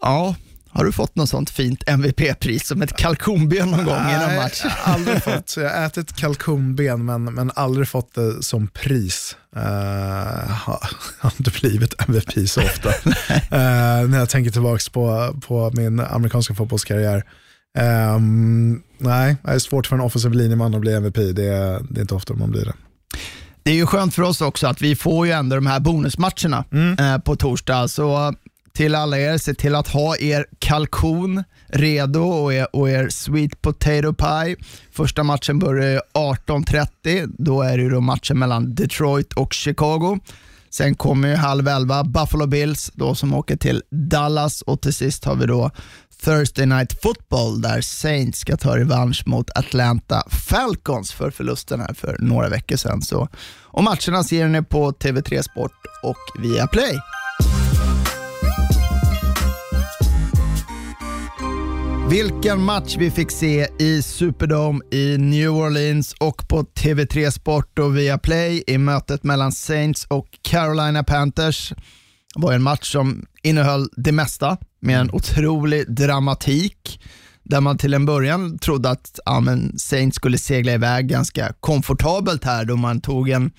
ja, 0.00 0.34
har 0.76 0.84
du 0.84 0.92
fått 0.92 1.16
något 1.16 1.28
sånt 1.28 1.50
fint 1.50 1.82
MVP-pris 1.86 2.66
som 2.66 2.82
ett 2.82 2.96
kalkonben 2.96 3.70
någon 3.70 3.84
gång 3.84 3.96
i 3.96 4.12
någon 4.12 4.26
Nej, 4.26 4.36
match? 4.36 4.64
aldrig 4.84 5.22
fått. 5.22 5.56
Jag 5.56 5.70
har 5.70 5.86
ätit 5.86 6.16
kalkonben 6.16 7.04
men, 7.04 7.24
men 7.24 7.50
aldrig 7.54 7.88
fått 7.88 8.14
det 8.14 8.42
som 8.42 8.68
pris. 8.68 9.36
Uh, 9.56 9.62
har 10.50 10.90
har 11.18 11.32
inte 11.38 11.50
blivit 11.60 11.94
MVP 12.08 12.48
så 12.48 12.62
ofta. 12.62 12.88
Eh, 13.50 14.08
när 14.08 14.18
jag 14.18 14.28
tänker 14.28 14.50
tillbaka 14.50 14.90
på, 14.92 15.36
på 15.46 15.70
min 15.74 16.00
amerikanska 16.00 16.54
fotbollskarriär. 16.54 17.24
Ehm, 17.78 18.82
nej, 18.98 19.36
det 19.42 19.50
är 19.50 19.58
svårt 19.58 19.86
för 19.86 19.96
en 19.96 20.02
offensiv 20.02 20.32
linjeman 20.32 20.74
att 20.74 20.80
bli 20.80 20.94
MVP. 20.94 21.16
Det 21.16 21.46
är, 21.46 21.80
det 21.90 22.00
är 22.00 22.02
inte 22.02 22.14
ofta 22.14 22.34
man 22.34 22.50
blir 22.50 22.64
det. 22.64 22.72
Det 23.62 23.70
är 23.70 23.74
ju 23.74 23.86
skönt 23.86 24.14
för 24.14 24.22
oss 24.22 24.40
också 24.40 24.66
att 24.66 24.82
vi 24.82 24.96
får 24.96 25.26
ju 25.26 25.32
ändå 25.32 25.56
de 25.56 25.66
här 25.66 25.80
bonusmatcherna 25.80 26.64
eh, 26.98 27.18
på 27.18 27.36
torsdag. 27.36 27.88
Så 27.88 28.34
till 28.76 28.94
alla 28.94 29.18
er, 29.18 29.38
se 29.38 29.54
till 29.54 29.74
att 29.74 29.88
ha 29.88 30.16
er 30.16 30.46
kalkon 30.58 31.44
redo 31.68 32.20
och 32.20 32.54
er, 32.54 32.66
och 32.76 32.90
er 32.90 33.08
sweet 33.08 33.62
potato 33.62 34.12
pie. 34.12 34.56
Första 34.92 35.22
matchen 35.22 35.58
börjar 35.58 36.02
18.30. 36.14 37.34
Då 37.38 37.62
är 37.62 37.78
det 37.78 37.88
då 37.88 38.00
matchen 38.00 38.38
mellan 38.38 38.74
Detroit 38.74 39.32
och 39.32 39.52
Chicago. 39.52 40.18
Sen 40.70 40.94
kommer 40.94 41.28
ju 41.28 41.34
halv 41.34 41.68
elva 41.68 42.04
Buffalo 42.04 42.46
Bills 42.46 42.90
då 42.94 43.14
som 43.14 43.34
åker 43.34 43.56
till 43.56 43.82
Dallas 43.90 44.62
och 44.62 44.80
till 44.80 44.94
sist 44.94 45.24
har 45.24 45.34
vi 45.34 45.46
då 45.46 45.70
Thursday 46.24 46.66
Night 46.66 47.02
Football 47.02 47.60
där 47.60 47.80
Saints 47.80 48.38
ska 48.38 48.56
ta 48.56 48.76
revansch 48.76 49.22
mot 49.26 49.50
Atlanta 49.50 50.22
Falcons 50.30 51.12
för 51.12 51.30
förlusten 51.30 51.80
här 51.80 51.94
för 51.94 52.16
några 52.20 52.48
veckor 52.48 52.76
sedan. 52.76 53.02
Så, 53.02 53.28
och 53.62 53.84
matcherna 53.84 54.24
ser 54.24 54.48
ni 54.48 54.62
på 54.62 54.92
TV3 54.92 55.42
Sport 55.42 55.72
och 56.02 56.42
via 56.42 56.66
Play. 56.66 57.15
Vilken 62.10 62.62
match 62.62 62.96
vi 62.98 63.10
fick 63.10 63.30
se 63.30 63.68
i 63.78 64.02
Superdome 64.02 64.84
i 64.90 65.18
New 65.18 65.50
Orleans 65.50 66.14
och 66.20 66.48
på 66.48 66.62
TV3 66.62 67.30
Sport 67.30 67.78
och 67.78 67.96
via 67.96 68.18
Play 68.18 68.64
i 68.66 68.78
mötet 68.78 69.22
mellan 69.24 69.52
Saints 69.52 70.04
och 70.04 70.26
Carolina 70.42 71.04
Panthers. 71.04 71.72
Det 72.34 72.40
var 72.42 72.52
en 72.52 72.62
match 72.62 72.92
som 72.92 73.26
innehöll 73.42 73.88
det 73.96 74.12
mesta 74.12 74.58
med 74.80 75.00
en 75.00 75.10
otrolig 75.10 75.94
dramatik 75.94 77.00
där 77.42 77.60
man 77.60 77.78
till 77.78 77.94
en 77.94 78.06
början 78.06 78.58
trodde 78.58 78.90
att 78.90 79.18
ja, 79.24 79.40
men 79.40 79.78
Saints 79.78 80.16
skulle 80.16 80.38
segla 80.38 80.72
iväg 80.72 81.08
ganska 81.08 81.52
komfortabelt 81.60 82.44
här 82.44 82.64
då 82.64 82.76
man 82.76 83.00
tog 83.00 83.28
en 83.28 83.50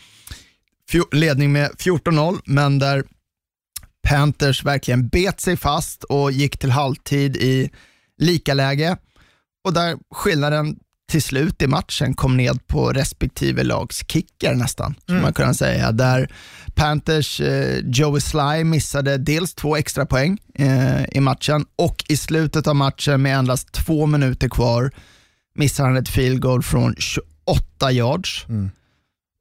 ledning 1.12 1.52
med 1.52 1.72
14-0 1.72 2.40
men 2.46 2.80
där 2.80 3.04
Panthers 4.08 4.64
verkligen 4.64 5.08
bet 5.08 5.42
sig 5.42 5.58
fast 5.58 6.04
och 6.04 6.32
gick 6.32 6.58
till 6.58 6.72
halvtid 6.72 7.38
i 7.38 7.70
likaläge 8.18 8.98
och 9.64 9.74
där 9.74 9.98
skillnaden 10.16 10.80
till 11.12 11.22
slut 11.22 11.62
i 11.62 11.68
matchen 11.68 12.14
kom 12.14 12.38
ned 12.38 12.68
på 12.68 12.90
respektive 12.94 13.64
lags 13.64 14.04
kicker 14.08 14.56
nästan, 14.56 14.96
skulle 15.04 15.22
man 15.22 15.34
kunna 15.34 15.54
säga. 15.54 15.92
Där 15.92 16.32
Panthers 16.76 17.42
eh, 17.42 17.80
Joey 17.86 18.22
Sly 18.22 18.64
missade 18.64 19.18
dels 19.18 19.54
två 19.56 19.76
extra 19.76 20.06
poäng 20.06 20.38
eh, 20.56 21.04
i 21.12 21.20
matchen 21.20 21.66
och 21.76 22.04
i 22.10 22.18
slutet 22.18 22.68
av 22.68 22.76
matchen 22.76 23.22
med 23.22 23.38
endast 23.38 23.72
två 23.72 24.06
minuter 24.06 24.50
kvar 24.50 24.92
missade 25.56 25.90
han 25.90 25.98
ett 25.98 26.10
field 26.10 26.42
goal 26.42 26.64
från 26.64 26.96
28 26.98 27.92
yards. 27.92 28.46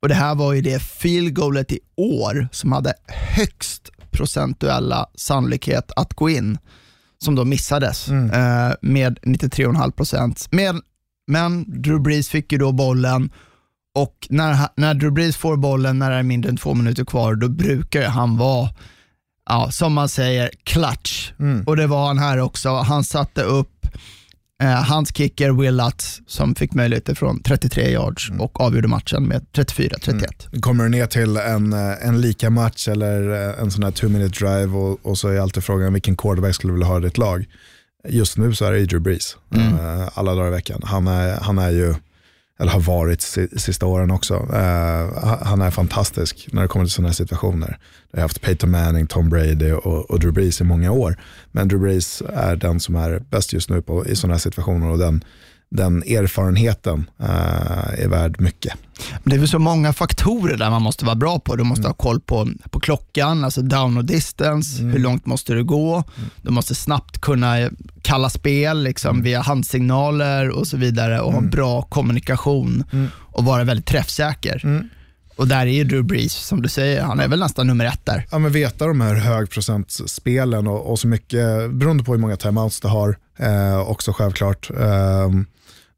Och 0.03 0.09
Det 0.09 0.15
här 0.15 0.35
var 0.35 0.53
ju 0.53 0.61
det 0.61 0.83
field 0.83 1.35
goalet 1.35 1.73
i 1.73 1.79
år 1.97 2.49
som 2.53 2.73
hade 2.73 2.95
högst 3.07 3.91
procentuella 4.11 5.07
sannolikhet 5.15 5.93
att 5.97 6.15
gå 6.15 6.31
in, 6.31 6.59
som 7.19 7.35
då 7.35 7.45
missades 7.45 8.09
eh, 8.09 8.73
med 8.81 9.19
93,5 9.23 9.91
procent. 9.91 10.49
Men, 10.51 10.83
men 11.27 11.83
Drew 11.83 12.03
Brees 12.03 12.29
fick 12.29 12.53
ju 12.53 12.59
då 12.59 12.73
bollen 12.73 13.31
och 13.97 14.27
när, 14.31 14.69
när 14.77 14.95
Drew 14.95 15.13
Brees 15.13 15.37
får 15.37 15.57
bollen 15.57 15.99
när 15.99 16.11
det 16.11 16.17
är 16.17 16.23
mindre 16.23 16.51
än 16.51 16.57
två 16.57 16.75
minuter 16.75 17.05
kvar, 17.05 17.35
då 17.35 17.49
brukar 17.49 18.09
han 18.09 18.37
vara, 18.37 18.69
ja, 19.49 19.71
som 19.71 19.93
man 19.93 20.09
säger, 20.09 20.51
clutch. 20.65 21.33
Och 21.67 21.77
det 21.77 21.87
var 21.87 22.07
han 22.07 22.19
här 22.19 22.39
också. 22.39 22.75
Han 22.75 23.05
satte 23.05 23.43
upp 23.43 23.76
hans 24.65 25.13
kicker 25.13 25.51
Will 25.51 25.77
Lutz 25.77 26.23
som 26.27 26.55
fick 26.55 26.75
möjligheter 26.75 27.15
från 27.15 27.43
33 27.43 27.91
yards 27.91 28.31
och 28.39 28.61
avgjorde 28.61 28.89
matchen 28.89 29.25
med 29.25 29.47
34-31. 29.53 30.61
Kommer 30.61 30.85
du 30.85 30.91
ner 30.91 31.07
till 31.07 31.37
en, 31.37 31.73
eh, 31.73 32.09
en 32.09 32.21
lika 32.21 32.51
match 32.51 32.89
eller 32.89 33.49
eh, 33.49 33.63
en 33.63 33.71
sån 33.71 33.83
här 33.83 33.91
two 33.91 34.09
minute 34.09 34.45
drive 34.45 34.79
och, 34.79 35.07
och 35.07 35.19
så 35.19 35.29
är 35.29 35.41
alltid 35.41 35.65
frågan 35.65 35.93
vilken 35.93 36.17
quarterback 36.17 36.55
skulle 36.55 36.73
du 36.73 36.75
vilja 36.75 36.87
ha 36.89 36.99
i 36.99 37.03
ditt 37.03 37.19
lag? 37.19 37.45
Just 38.09 38.39
nu 38.39 38.55
så 38.55 38.65
är 38.65 38.73
det 38.73 38.85
Drew 38.85 39.03
Brees, 39.03 39.37
eh, 39.55 40.09
alla 40.15 40.35
dagar 40.35 40.49
i 40.49 40.51
veckan. 40.51 40.81
Han 40.85 41.07
är, 41.07 41.41
han 41.41 41.59
är 41.59 41.71
ju, 41.71 41.95
eller 42.59 42.73
har 42.73 42.81
varit 42.81 43.23
sista 43.57 43.87
åren 43.87 44.11
också, 44.11 44.35
Uh, 44.35 45.37
han 45.43 45.63
är 45.63 45.71
fantastisk 45.71 46.49
när 46.53 46.63
det 46.63 46.69
kommer 46.69 46.85
till 46.85 46.93
sådana 46.93 47.09
här 47.09 47.15
situationer. 47.15 47.79
Jag 48.11 48.19
har 48.19 48.23
haft 48.23 48.41
Peyton 48.41 48.71
Manning, 48.71 49.07
Tom 49.07 49.29
Brady 49.29 49.73
och, 49.73 50.11
och 50.11 50.21
Drew 50.21 50.33
Brees 50.33 50.61
i 50.61 50.65
många 50.65 50.93
år. 50.93 51.17
Men 51.53 51.69
Drew 51.69 51.81
Brees 51.81 52.23
är 52.29 52.57
den 52.57 52.81
som 52.81 52.97
är 52.97 53.19
bäst 53.31 53.53
just 53.53 53.71
nu 53.71 53.83
på, 53.83 54.07
i 54.07 54.17
sådana 54.17 54.35
här 54.35 54.39
situationer 54.39 54.91
och 54.91 54.99
den, 54.99 55.25
den 55.71 56.03
erfarenheten 56.03 57.11
eh, 57.21 58.05
är 58.05 58.09
värd 58.09 58.41
mycket. 58.41 58.75
Det 59.25 59.37
är 59.37 59.39
väl 59.39 59.49
så 59.49 59.59
många 59.59 59.93
faktorer 59.93 60.57
där 60.57 60.71
man 60.71 60.83
måste 60.83 61.05
vara 61.05 61.17
bra 61.17 61.39
på. 61.39 61.57
Du 61.57 61.65
måste 61.65 61.87
ha 61.87 61.95
koll 61.95 62.21
på, 62.21 62.49
på 62.71 62.81
klockan, 62.81 63.45
alltså 63.45 63.63
down 63.63 63.97
och 63.97 64.05
distance, 64.05 64.83
hur 64.83 64.99
långt 64.99 65.27
måste 65.27 65.55
du 65.55 65.65
gå? 65.65 66.05
Du 66.43 66.51
måste 66.51 66.75
snabbt 66.75 67.21
kunna 67.21 67.71
kalla 68.03 68.31
spel 68.31 68.83
liksom, 68.83 69.23
via 69.23 69.41
handsignaler 69.41 70.51
och 70.51 70.67
så 70.67 70.77
vidare 70.77 71.21
och 71.21 71.33
ha 71.33 71.39
en 71.39 71.51
bra 71.51 71.83
kommunikation 71.83 72.85
och 73.33 73.45
vara 73.45 73.65
väldigt 73.65 73.87
träffsäker. 73.87 74.89
Och 75.37 75.49
där 75.49 75.67
är 75.67 75.71
ju 75.71 75.85
Drew 75.85 76.05
Brees, 76.05 76.33
som 76.33 76.63
du 76.63 76.69
säger, 76.69 77.03
han 77.03 77.21
är 77.21 77.29
väl 77.29 77.39
nästan 77.41 77.67
nummer 77.67 77.85
ett 77.85 78.01
där. 78.05 78.27
ja, 78.31 78.39
men 78.39 78.53
veta 78.53 78.87
de 78.87 79.01
här 79.01 79.15
högprocentspelen 79.15 80.67
och, 80.67 80.91
och 80.91 80.99
så 80.99 81.09
mycket, 81.09 81.71
beroende 81.71 82.05
på 82.05 82.13
hur 82.13 82.19
många 82.19 82.37
timeouts 82.37 82.81
du 82.81 82.89
har, 82.89 83.19
eh, 83.39 83.79
också 83.79 84.13
självklart. 84.13 84.71
Eh, 84.71 85.31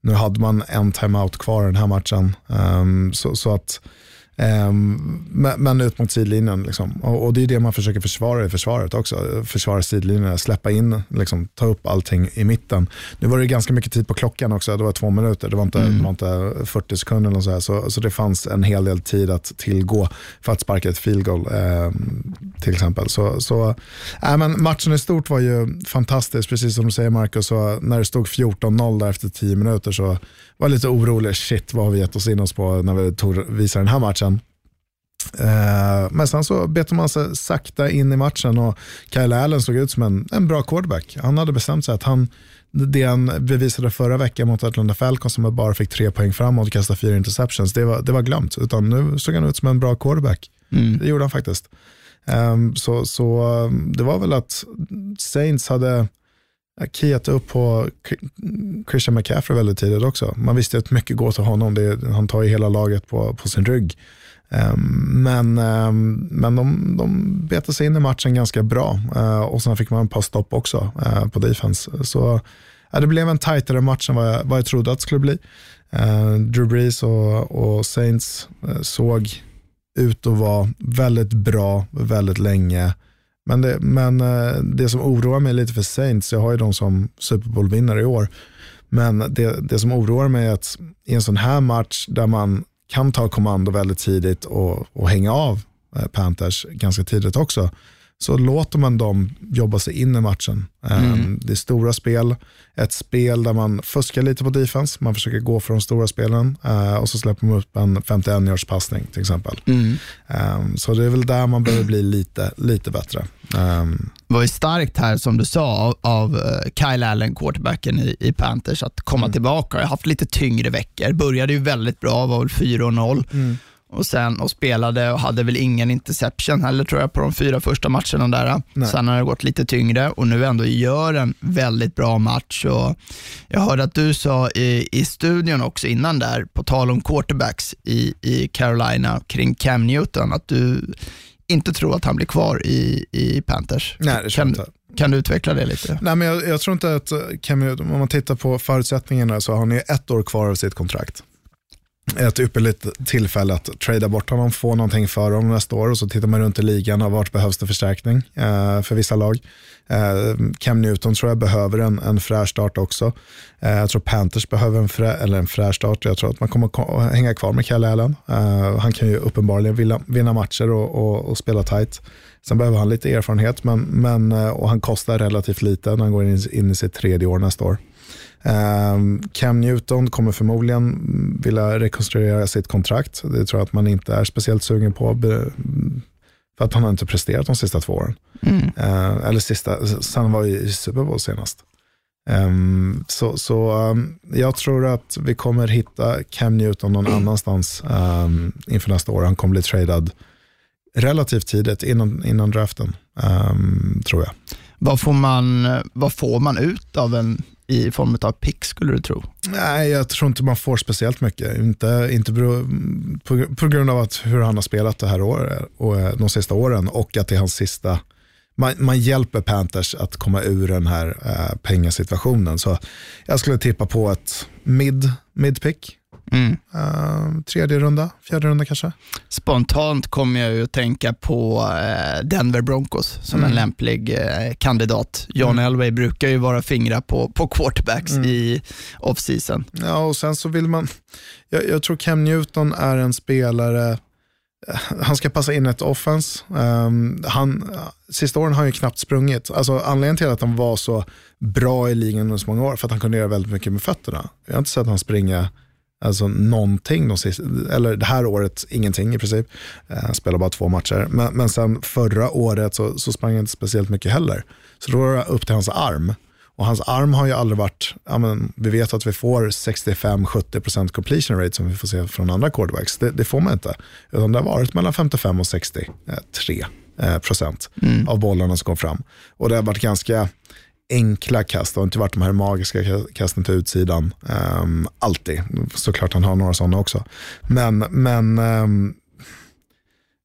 nu 0.01 0.13
hade 0.13 0.41
man 0.41 0.63
en 0.69 0.93
timeout 0.93 1.39
kvar 1.39 1.65
den 1.65 1.77
här 1.77 1.87
matchen, 1.87 2.37
eh, 2.49 2.85
så, 3.13 3.37
så 3.37 3.55
att 3.55 3.81
men, 4.39 5.53
men 5.59 5.81
ut 5.81 5.99
mot 5.99 6.11
sidlinjen. 6.11 6.63
Liksom. 6.63 6.93
Och, 6.93 7.27
och 7.27 7.33
det 7.33 7.43
är 7.43 7.47
det 7.47 7.61
man 7.61 7.73
försöker 7.73 8.01
försvara 8.01 8.45
i 8.45 8.49
försvaret 8.49 8.95
också. 8.95 9.45
Försvara 9.45 9.83
sidlinjen, 9.83 10.39
släppa 10.39 10.71
in, 10.71 11.03
liksom, 11.09 11.49
ta 11.55 11.67
upp 11.67 11.87
allting 11.87 12.31
i 12.35 12.45
mitten. 12.45 12.89
Nu 13.19 13.29
var 13.29 13.39
det 13.39 13.47
ganska 13.47 13.73
mycket 13.73 13.93
tid 13.93 14.09
på 14.09 14.15
klockan 14.15 14.53
också. 14.53 14.77
Det 14.77 14.85
var 14.85 14.93
två 14.93 15.11
minuter, 15.11 15.51
det 15.51 15.57
var 15.57 15.63
inte, 15.63 15.79
det 15.79 16.03
var 16.03 16.11
inte 16.11 16.53
40 16.65 16.97
sekunder. 16.97 17.31
eller 17.31 17.41
så, 17.41 17.51
här. 17.51 17.61
Så, 17.61 17.91
så 17.91 18.01
det 18.01 18.11
fanns 18.11 18.47
en 18.47 18.63
hel 18.63 18.85
del 18.85 19.01
tid 19.01 19.31
att 19.31 19.53
tillgå 19.57 20.09
för 20.41 20.53
att 20.53 20.61
sparka 20.61 20.89
ett 20.89 20.99
field 20.99 21.25
goal 21.25 21.49
ehm, 21.53 22.35
till 22.61 22.73
exempel. 22.73 23.09
Så, 23.09 23.41
så, 23.41 23.75
äh, 24.23 24.37
men 24.37 24.63
matchen 24.63 24.93
i 24.93 24.99
stort 24.99 25.31
var 25.31 25.41
ju 25.41 25.81
fantastisk, 25.87 26.49
precis 26.49 26.75
som 26.75 26.85
du 26.85 26.91
säger 26.91 27.11
Marcus. 27.11 27.47
Så 27.47 27.79
när 27.81 27.99
det 27.99 28.05
stod 28.05 28.27
14-0 28.27 29.01
där 29.01 29.11
efter 29.11 29.29
10 29.29 29.57
minuter 29.57 29.93
så 29.93 30.19
var 30.59 30.69
lite 30.69 30.89
orolig. 30.89 31.37
Shit, 31.37 31.75
vad 31.75 31.85
har 31.85 31.93
vi 31.93 31.99
gett 31.99 32.17
oss 32.17 32.29
in 32.29 32.41
oss 32.41 32.53
på 32.53 32.83
när 32.83 32.95
vi 32.95 33.13
tog, 33.13 33.37
visade 33.49 33.85
den 33.85 33.89
här 33.89 33.99
matchen? 33.99 34.41
Eh, 35.39 36.11
men 36.11 36.29
sen 36.29 36.45
så 36.45 36.67
bet 36.67 36.93
man 36.93 37.09
sig 37.09 37.37
sakta 37.37 37.91
in 37.91 38.13
i 38.13 38.17
matchen 38.17 38.59
och 38.59 38.79
Kyle 39.11 39.33
Allen 39.33 39.63
såg 39.63 39.77
ut 39.77 39.91
som 39.91 40.03
en, 40.03 40.29
en 40.33 40.49
bra 40.49 40.63
quarterback. 40.63 41.17
Han 41.23 41.39
hade 41.39 41.53
bestämt 41.53 41.85
sig 41.85 41.95
att 41.95 42.03
han, 42.03 42.29
det 42.71 43.03
han 43.03 43.33
bevisade 43.39 43.91
förra 43.91 44.17
veckan 44.17 44.49
mot 44.49 44.65
Atlanta 44.65 44.95
Falcons 44.95 45.35
som 45.35 45.57
bara 45.57 45.75
fick 45.75 45.89
tre 45.89 46.11
poäng 46.11 46.33
framåt 46.33 46.67
och 46.67 46.73
kastade 46.73 46.99
fyra 46.99 47.17
interceptions, 47.17 47.73
det 47.73 47.85
var, 47.85 48.03
det 48.03 48.13
var 48.13 48.23
glömt. 48.23 48.59
Utan 48.59 48.89
nu 48.89 49.19
såg 49.19 49.35
han 49.35 49.45
ut 49.45 49.57
som 49.57 49.69
en 49.69 49.81
bra 49.81 49.95
quarterback. 49.97 50.51
Det 51.01 51.07
gjorde 51.07 51.25
han 51.25 51.31
faktiskt. 51.31 51.69
Ehm, 52.27 52.77
så, 52.77 53.05
så 53.05 53.43
um, 53.65 53.93
det 53.97 54.03
var 54.03 54.19
väl 54.19 54.33
att 54.33 54.65
Saints 55.19 55.69
hade 55.69 56.09
keyat 56.93 57.29
upp 57.29 57.49
på 57.49 57.89
Christian 58.91 59.15
McCaffrey 59.15 59.57
väldigt 59.57 59.79
tidigt 59.79 60.03
också. 60.03 60.35
Man 60.37 60.57
visste 60.57 60.79
att 60.79 60.91
mycket 60.91 61.17
går 61.17 61.33
till 61.33 61.45
honom. 61.45 61.75
Det, 61.75 61.99
han 62.13 62.29
tar 62.29 62.43
ju 62.43 62.49
hela 62.49 62.69
laget 62.69 63.07
på, 63.07 63.35
på 63.35 63.49
sin 63.49 63.65
rygg. 63.65 63.97
Um, 64.51 65.23
men 65.23 65.59
um, 65.59 66.29
men 66.31 66.57
de, 66.57 66.97
de 66.97 67.39
betade 67.47 67.73
sig 67.73 67.87
in 67.87 67.97
i 67.97 68.01
matchen 68.01 68.35
ganska 68.35 68.63
bra 68.63 69.01
uh, 69.17 69.41
och 69.41 69.63
sen 69.63 69.77
fick 69.77 69.91
man 69.91 70.07
ett 70.07 70.13
par 70.13 70.21
stopp 70.21 70.53
också 70.53 70.93
uh, 71.07 71.29
på 71.29 71.39
defense. 71.39 71.91
Så 72.05 72.35
uh, 72.35 73.01
det 73.01 73.07
blev 73.07 73.29
en 73.29 73.39
tajtare 73.39 73.81
match 73.81 74.11
än 74.11 74.17
vad 74.17 74.35
jag, 74.35 74.45
vad 74.45 74.59
jag 74.59 74.67
trodde 74.67 74.93
att 74.93 74.99
det 74.99 75.03
skulle 75.03 75.19
bli. 75.19 75.39
Uh, 75.95 76.35
Drew 76.35 76.69
Brees 76.69 77.03
och, 77.03 77.53
och 77.53 77.87
Saints 77.87 78.49
uh, 78.69 78.81
såg 78.83 79.43
ut 79.99 80.27
att 80.27 80.39
vara 80.39 80.69
väldigt 80.79 81.33
bra 81.33 81.87
väldigt 81.91 82.39
länge. 82.39 82.95
Men, 83.49 83.61
det, 83.61 83.79
men 83.81 84.21
eh, 84.21 84.63
det 84.63 84.89
som 84.89 85.01
oroar 85.01 85.41
mig 85.41 85.53
lite 85.55 85.73
för 85.73 85.83
Saints, 85.83 86.33
jag 86.33 86.41
har 86.41 86.51
ju 86.51 86.57
dem 86.57 86.73
som 86.73 87.09
Super 87.19 87.49
Bowl-vinnare 87.49 88.01
i 88.01 88.05
år, 88.05 88.29
men 88.89 89.19
det, 89.19 89.69
det 89.69 89.79
som 89.79 89.93
oroar 89.93 90.29
mig 90.29 90.47
är 90.47 90.53
att 90.53 90.77
i 91.05 91.15
en 91.15 91.23
sån 91.23 91.37
här 91.37 91.61
match 91.61 92.07
där 92.09 92.27
man 92.27 92.65
kan 92.93 93.13
ta 93.13 93.29
kommando 93.29 93.71
väldigt 93.71 93.99
tidigt 93.99 94.45
och, 94.45 94.87
och 94.93 95.09
hänga 95.09 95.33
av 95.33 95.61
eh, 95.97 96.07
Panthers 96.07 96.67
ganska 96.71 97.05
tidigt 97.05 97.37
också, 97.37 97.71
så 98.21 98.37
låter 98.37 98.79
man 98.79 98.99
dem 98.99 99.31
jobba 99.41 99.79
sig 99.79 100.01
in 100.01 100.17
i 100.17 100.21
matchen. 100.21 100.67
Ehm, 100.87 101.05
mm. 101.05 101.41
Det 101.43 101.53
är 101.53 101.57
stora 101.57 101.93
spel, 101.93 102.37
ett 102.77 102.93
spel 102.93 103.43
där 103.43 103.53
man 103.53 103.83
fuskar 103.83 104.23
lite 104.23 104.45
på 104.45 104.51
defense, 104.51 104.99
man 105.01 105.15
försöker 105.15 105.41
gå 105.41 105.61
för 105.61 105.75
de 105.75 105.81
stora 105.81 106.07
spelen 106.07 106.57
uh, 106.65 106.95
och 106.95 107.09
så 107.09 107.19
släpper 107.19 107.47
man 107.47 107.59
upp 107.59 107.77
en 107.77 108.03
51 108.03 108.43
yards 108.43 108.65
passning 108.65 109.07
till 109.13 109.21
exempel. 109.21 109.61
Mm. 109.67 109.97
Um, 110.27 110.77
så 110.77 110.95
det 110.95 111.05
är 111.05 111.09
väl 111.09 111.27
där 111.27 111.47
man 111.47 111.65
behöver 111.65 111.85
bli 111.85 112.03
lite, 112.03 112.53
lite 112.57 112.91
bättre. 112.91 113.27
Det 113.49 114.35
var 114.35 114.43
ju 114.43 114.49
starkt 114.49 114.99
här 114.99 115.17
som 115.17 115.37
du 115.37 115.45
sa 115.45 115.95
av, 116.01 116.35
uh, 116.35 116.43
Kyle 116.75 117.03
Allen, 117.03 117.35
quarterbacken 117.35 117.99
i, 117.99 118.17
i 118.21 118.33
Panthers, 118.33 118.83
att 118.83 119.01
komma 119.01 119.27
mm. 119.27 119.33
tillbaka. 119.33 119.77
Jag 119.77 119.85
har 119.85 119.91
haft 119.91 120.07
lite 120.07 120.27
tyngre 120.27 120.71
veckor, 120.71 121.13
började 121.13 121.53
ju 121.53 121.59
väldigt 121.59 122.01
bra, 122.01 122.27
var 122.27 122.39
väl 122.39 122.49
4-0. 122.49 123.59
Och 123.91 124.07
sen 124.07 124.41
och 124.41 124.51
spelade 124.51 125.13
och 125.13 125.21
hade 125.21 125.43
väl 125.43 125.57
ingen 125.57 125.91
interception 125.91 126.65
heller 126.65 126.85
tror 126.85 127.01
jag 127.01 127.13
på 127.13 127.21
de 127.21 127.33
fyra 127.33 127.61
första 127.61 127.89
matcherna 127.89 128.29
där. 128.29 128.63
Nej. 128.73 128.89
Sen 128.89 129.09
har 129.09 129.17
det 129.17 129.25
gått 129.25 129.45
lite 129.45 129.65
tyngre 129.65 130.11
och 130.11 130.29
nu 130.29 130.45
ändå 130.45 130.65
gör 130.65 131.15
en 131.15 131.35
väldigt 131.41 131.95
bra 131.95 132.19
match. 132.19 132.65
Och 132.65 132.97
jag 133.49 133.61
hörde 133.61 133.83
att 133.83 133.95
du 133.95 134.15
sa 134.15 134.51
i, 134.51 134.89
i 134.93 135.05
studion 135.05 135.63
också 135.63 135.87
innan 135.87 136.19
där, 136.19 136.45
på 136.53 136.63
tal 136.63 136.91
om 136.91 137.01
quarterbacks 137.01 137.75
i, 137.85 138.15
i 138.21 138.49
Carolina 138.49 139.21
kring 139.27 139.55
Cam 139.55 139.87
Newton, 139.87 140.33
att 140.33 140.49
du 140.49 140.95
inte 141.47 141.73
tror 141.73 141.97
att 141.97 142.05
han 142.05 142.17
blir 142.17 142.27
kvar 142.27 142.67
i, 142.67 143.05
i 143.13 143.43
Panthers. 143.43 143.97
Nej, 143.99 144.23
det 144.25 144.31
tror 144.31 144.47
jag 144.47 144.49
inte. 144.49 144.67
Kan 144.97 145.11
du 145.11 145.17
utveckla 145.17 145.55
det 145.55 145.67
lite? 145.67 145.99
Nej, 146.03 146.17
men 146.17 146.29
jag, 146.29 146.49
jag 146.49 146.61
tror 146.61 146.73
inte 146.73 146.95
att 146.95 147.13
Cam 147.43 147.61
Newton, 147.61 147.93
om 147.93 147.99
man 147.99 148.09
tittar 148.09 148.35
på 148.35 148.59
förutsättningarna 148.59 149.41
så 149.41 149.53
har 149.53 149.59
han 149.59 149.71
ju 149.71 149.79
ett 149.79 150.11
år 150.11 150.23
kvar 150.23 150.49
av 150.49 150.55
sitt 150.55 150.75
kontrakt 150.75 151.23
ett 152.17 152.41
ypperligt 152.41 152.87
tillfälle 153.07 153.55
att 153.55 153.81
trada 153.81 154.09
bort 154.09 154.31
honom, 154.31 154.51
få 154.51 154.75
någonting 154.75 155.09
för 155.09 155.31
honom 155.31 155.49
nästa 155.49 155.77
år 155.77 155.91
och 155.91 155.99
så 155.99 156.09
tittar 156.09 156.29
man 156.29 156.41
runt 156.41 156.59
i 156.59 156.63
ligan 156.63 157.03
och 157.03 157.11
vart 157.11 157.33
behövs 157.33 157.59
det 157.59 157.67
förstärkning 157.67 158.17
eh, 158.35 158.83
för 158.83 158.95
vissa 158.95 159.17
lag. 159.17 159.39
Eh, 159.89 160.37
Cam 160.59 160.83
Newton 160.83 161.15
tror 161.15 161.31
jag 161.31 161.39
behöver 161.39 161.79
en, 161.79 161.99
en 161.99 162.21
fräsch 162.21 162.49
start 162.49 162.79
också. 162.79 163.13
Eh, 163.61 163.71
jag 163.71 163.91
tror 163.91 164.01
Panthers 164.01 164.49
behöver 164.49 164.79
en, 164.79 164.89
frä, 164.89 165.13
eller 165.13 165.39
en 165.39 165.47
fräsch 165.47 165.75
start. 165.75 166.05
Jag 166.05 166.19
tror 166.19 166.31
att 166.31 166.41
man 166.41 166.49
kommer 166.49 167.01
hänga 167.15 167.35
kvar 167.35 167.53
med 167.53 167.67
Kalle 167.67 167.89
Allen. 167.89 168.17
Eh, 168.29 168.79
han 168.79 168.93
kan 168.93 169.09
ju 169.09 169.17
uppenbarligen 169.17 169.75
vinna, 169.77 170.01
vinna 170.07 170.33
matcher 170.33 170.71
och, 170.71 170.95
och, 170.95 171.25
och, 171.25 171.39
spela 171.39 171.63
tight. 171.63 172.03
Sen 172.47 172.59
behöver 172.59 172.79
han 172.79 172.89
lite 172.89 173.13
erfarenhet 173.13 173.65
men, 173.65 173.81
men, 173.81 174.33
eh, 174.33 174.49
och 174.49 174.69
han 174.69 174.81
kostar 174.81 175.19
relativt 175.19 175.63
lite 175.63 175.91
när 175.91 176.05
han 176.05 176.13
går 176.13 176.25
in, 176.25 176.49
in 176.53 176.71
i 176.71 176.75
sitt 176.75 176.95
tredje 176.95 177.27
år 177.27 177.39
nästa 177.39 177.65
år. 177.65 177.79
Um, 178.43 179.23
Cam 179.33 179.61
Newton 179.61 180.11
kommer 180.11 180.33
förmodligen 180.33 180.99
vilja 181.43 181.79
rekonstruera 181.79 182.47
sitt 182.47 182.69
kontrakt. 182.69 183.23
Det 183.23 183.47
tror 183.47 183.61
jag 183.61 183.67
att 183.67 183.73
man 183.73 183.87
inte 183.87 184.15
är 184.15 184.25
speciellt 184.25 184.63
sugen 184.63 184.93
på. 184.93 185.19
För 186.59 186.65
att 186.65 186.75
han 186.75 186.83
har 186.83 186.91
inte 186.91 187.07
presterat 187.07 187.47
de 187.47 187.57
sista 187.57 187.81
två 187.81 187.93
åren. 187.93 188.15
Mm. 188.43 188.63
Uh, 188.63 189.27
eller 189.29 189.41
sista, 189.41 189.87
sen 189.87 190.23
han 190.23 190.33
var 190.33 190.47
i 190.47 190.73
Super 190.73 191.03
Bowl 191.03 191.21
senast. 191.21 191.59
Um, 192.31 193.05
så 193.09 193.37
så 193.37 193.73
um, 193.73 194.19
jag 194.33 194.57
tror 194.57 194.87
att 194.87 195.19
vi 195.21 195.35
kommer 195.35 195.69
hitta 195.69 196.23
Cam 196.31 196.57
Newton 196.57 196.93
någon 196.93 197.07
annanstans 197.07 197.83
um, 197.91 198.53
inför 198.67 198.91
nästa 198.91 199.13
år. 199.13 199.23
Han 199.23 199.37
kommer 199.37 199.53
bli 199.53 199.63
tradad 199.63 200.11
relativt 200.95 201.47
tidigt 201.47 201.83
innan, 201.83 202.25
innan 202.25 202.51
draften, 202.51 202.97
tror 204.05 204.25
jag. 204.25 204.33
Vad 204.79 205.01
får, 205.01 205.13
man, 205.13 205.67
vad 205.93 206.13
får 206.13 206.41
man 206.41 206.59
ut 206.59 206.97
av 206.97 207.15
en 207.15 207.43
i 207.69 207.91
form 207.91 208.19
av 208.21 208.33
pick 208.33 208.65
skulle 208.65 208.93
du 208.93 209.03
tro? 209.03 209.25
Nej, 209.49 209.91
jag 209.91 210.09
tror 210.09 210.29
inte 210.29 210.43
man 210.43 210.57
får 210.57 210.77
speciellt 210.77 211.21
mycket. 211.21 211.59
Inte, 211.59 212.09
inte 212.13 212.33
bero, 212.33 212.69
på, 213.25 213.55
på, 213.57 213.69
grund 213.69 213.91
av 213.91 214.01
att 214.01 214.21
hur 214.25 214.41
han 214.41 214.55
har 214.55 214.63
spelat 214.63 214.99
det 214.99 215.07
här 215.07 215.21
året, 215.21 215.69
och, 215.77 216.01
eh, 216.01 216.17
de 216.17 216.29
sista 216.29 216.55
åren 216.55 216.89
och 216.89 217.17
att 217.17 217.29
det 217.29 217.35
är 217.35 217.39
hans 217.39 217.55
sista 217.55 217.99
man, 218.55 218.75
man, 218.79 219.01
hjälper 219.01 219.41
Panthers 219.41 219.95
att 219.95 220.17
komma 220.17 220.43
ur 220.43 220.69
den 220.69 220.87
här 220.87 221.17
äh, 221.25 221.57
pengasituationen. 221.63 222.59
Så 222.59 222.79
jag 223.27 223.41
skulle 223.41 223.59
tippa 223.59 223.87
på 223.87 224.11
ett 224.11 224.47
mid, 224.63 225.13
mid 225.33 225.63
pick. 225.63 225.98
Mm. 226.33 226.57
Uh, 226.75 227.43
tredje 227.43 227.79
runda, 227.79 228.11
fjärde 228.23 228.49
runda 228.49 228.65
kanske. 228.65 228.93
Spontant 229.29 230.09
kommer 230.09 230.41
jag 230.41 230.55
ju 230.55 230.65
att 230.65 230.73
tänka 230.73 231.13
på 231.13 231.61
uh, 231.61 232.25
Denver 232.25 232.61
Broncos 232.61 233.19
som 233.23 233.39
mm. 233.39 233.51
en 233.51 233.55
lämplig 233.55 234.11
uh, 234.11 234.55
kandidat. 234.59 235.27
John 235.29 235.51
mm. 235.51 235.65
Elway 235.65 235.91
brukar 235.91 236.29
ju 236.29 236.37
vara 236.37 236.63
fingra 236.63 237.01
på, 237.01 237.29
på 237.29 237.49
quarterbacks 237.49 238.13
mm. 238.13 238.25
i 238.25 238.63
off-season. 238.99 239.65
Ja, 239.73 239.99
och 239.99 240.17
sen 240.17 240.37
så 240.37 240.49
vill 240.49 240.69
man, 240.69 240.89
jag, 241.49 241.69
jag 241.69 241.83
tror 241.83 241.97
Cam 241.97 242.25
Newton 242.25 242.73
är 242.73 242.97
en 242.97 243.13
spelare 243.13 243.99
han 245.03 245.17
ska 245.17 245.31
passa 245.31 245.53
in 245.53 245.67
ett 245.67 245.83
offense. 245.83 246.45
Um, 246.49 247.25
han, 247.27 247.71
sista 248.09 248.41
åren 248.41 248.53
har 248.53 248.59
han 248.59 248.67
ju 248.67 248.73
knappt 248.73 248.99
sprungit. 248.99 249.51
Alltså, 249.51 249.79
anledningen 249.79 250.17
till 250.17 250.29
att 250.29 250.41
han 250.41 250.57
var 250.57 250.77
så 250.77 251.05
bra 251.39 251.91
i 251.91 251.95
ligan 251.95 252.21
under 252.21 252.37
så 252.37 252.51
många 252.51 252.65
år 252.65 252.77
för 252.77 252.87
att 252.87 252.91
han 252.91 253.01
kunde 253.01 253.19
göra 253.19 253.29
väldigt 253.29 253.53
mycket 253.53 253.73
med 253.73 253.83
fötterna. 253.83 254.29
Jag 254.47 254.55
har 254.55 254.59
inte 254.59 254.71
sett 254.71 254.87
han 254.87 254.99
springa 254.99 255.49
Alltså 256.01 256.29
någonting, 256.29 257.09
de 257.09 257.17
sista, 257.17 257.43
eller 257.73 257.97
det 257.97 258.07
här 258.07 258.27
året 258.27 258.67
ingenting 258.69 259.15
i 259.15 259.19
princip. 259.19 259.47
Eh, 259.89 260.13
spelar 260.13 260.39
bara 260.39 260.51
två 260.51 260.69
matcher. 260.69 261.07
Men, 261.11 261.35
men 261.35 261.49
sen 261.49 261.83
förra 261.83 262.31
året 262.31 262.75
så, 262.75 262.99
så 262.99 263.13
sprang 263.13 263.31
han 263.31 263.41
inte 263.41 263.53
speciellt 263.53 263.89
mycket 263.89 264.13
heller. 264.13 264.45
Så 264.79 264.91
då 264.91 264.99
var 264.99 265.17
det 265.17 265.25
upp 265.25 265.47
till 265.47 265.55
hans 265.55 265.69
arm. 265.69 266.15
Och 266.59 266.67
hans 266.67 266.81
arm 266.81 267.15
har 267.15 267.27
ju 267.27 267.33
aldrig 267.33 267.59
varit, 267.59 267.95
ja, 268.09 268.19
men, 268.19 268.53
vi 268.57 268.71
vet 268.71 268.95
att 268.95 269.07
vi 269.07 269.13
får 269.13 269.49
65-70% 269.49 270.89
completion 270.89 271.39
rate 271.39 271.57
som 271.57 271.69
vi 271.69 271.75
får 271.75 271.89
se 271.89 272.09
från 272.09 272.31
andra 272.31 272.51
quarterbacks. 272.51 272.99
Det, 272.99 273.11
det, 273.11 273.25
får 273.25 273.41
man 273.41 273.53
inte. 273.53 273.75
Utan 274.13 274.33
det 274.33 274.39
har 274.39 274.45
varit 274.45 274.75
mellan 274.75 274.93
55 274.93 275.41
och 275.41 275.47
63 275.47 276.67
eh, 277.01 277.19
procent 277.19 277.71
mm. 277.83 278.09
av 278.09 278.19
bollarna 278.19 278.57
som 278.57 278.65
kom 278.65 278.77
fram. 278.77 279.03
Och 279.37 279.49
det 279.49 279.55
har 279.55 279.63
varit 279.63 279.83
ganska 279.83 280.29
enkla 280.91 281.45
kast. 281.45 281.75
Det 281.75 281.81
har 281.81 281.85
inte 281.85 281.99
varit 281.99 282.13
de 282.13 282.23
här 282.23 282.33
magiska 282.33 282.79
kasten 283.15 283.45
till 283.45 283.55
utsidan. 283.55 284.15
Um, 284.63 284.89
alltid. 284.99 285.43
Såklart 285.75 286.15
han 286.15 286.25
har 286.25 286.37
några 286.37 286.55
sådana 286.55 286.79
också. 286.79 287.05
Men, 287.49 287.79
men 287.79 288.39
um, 288.39 288.95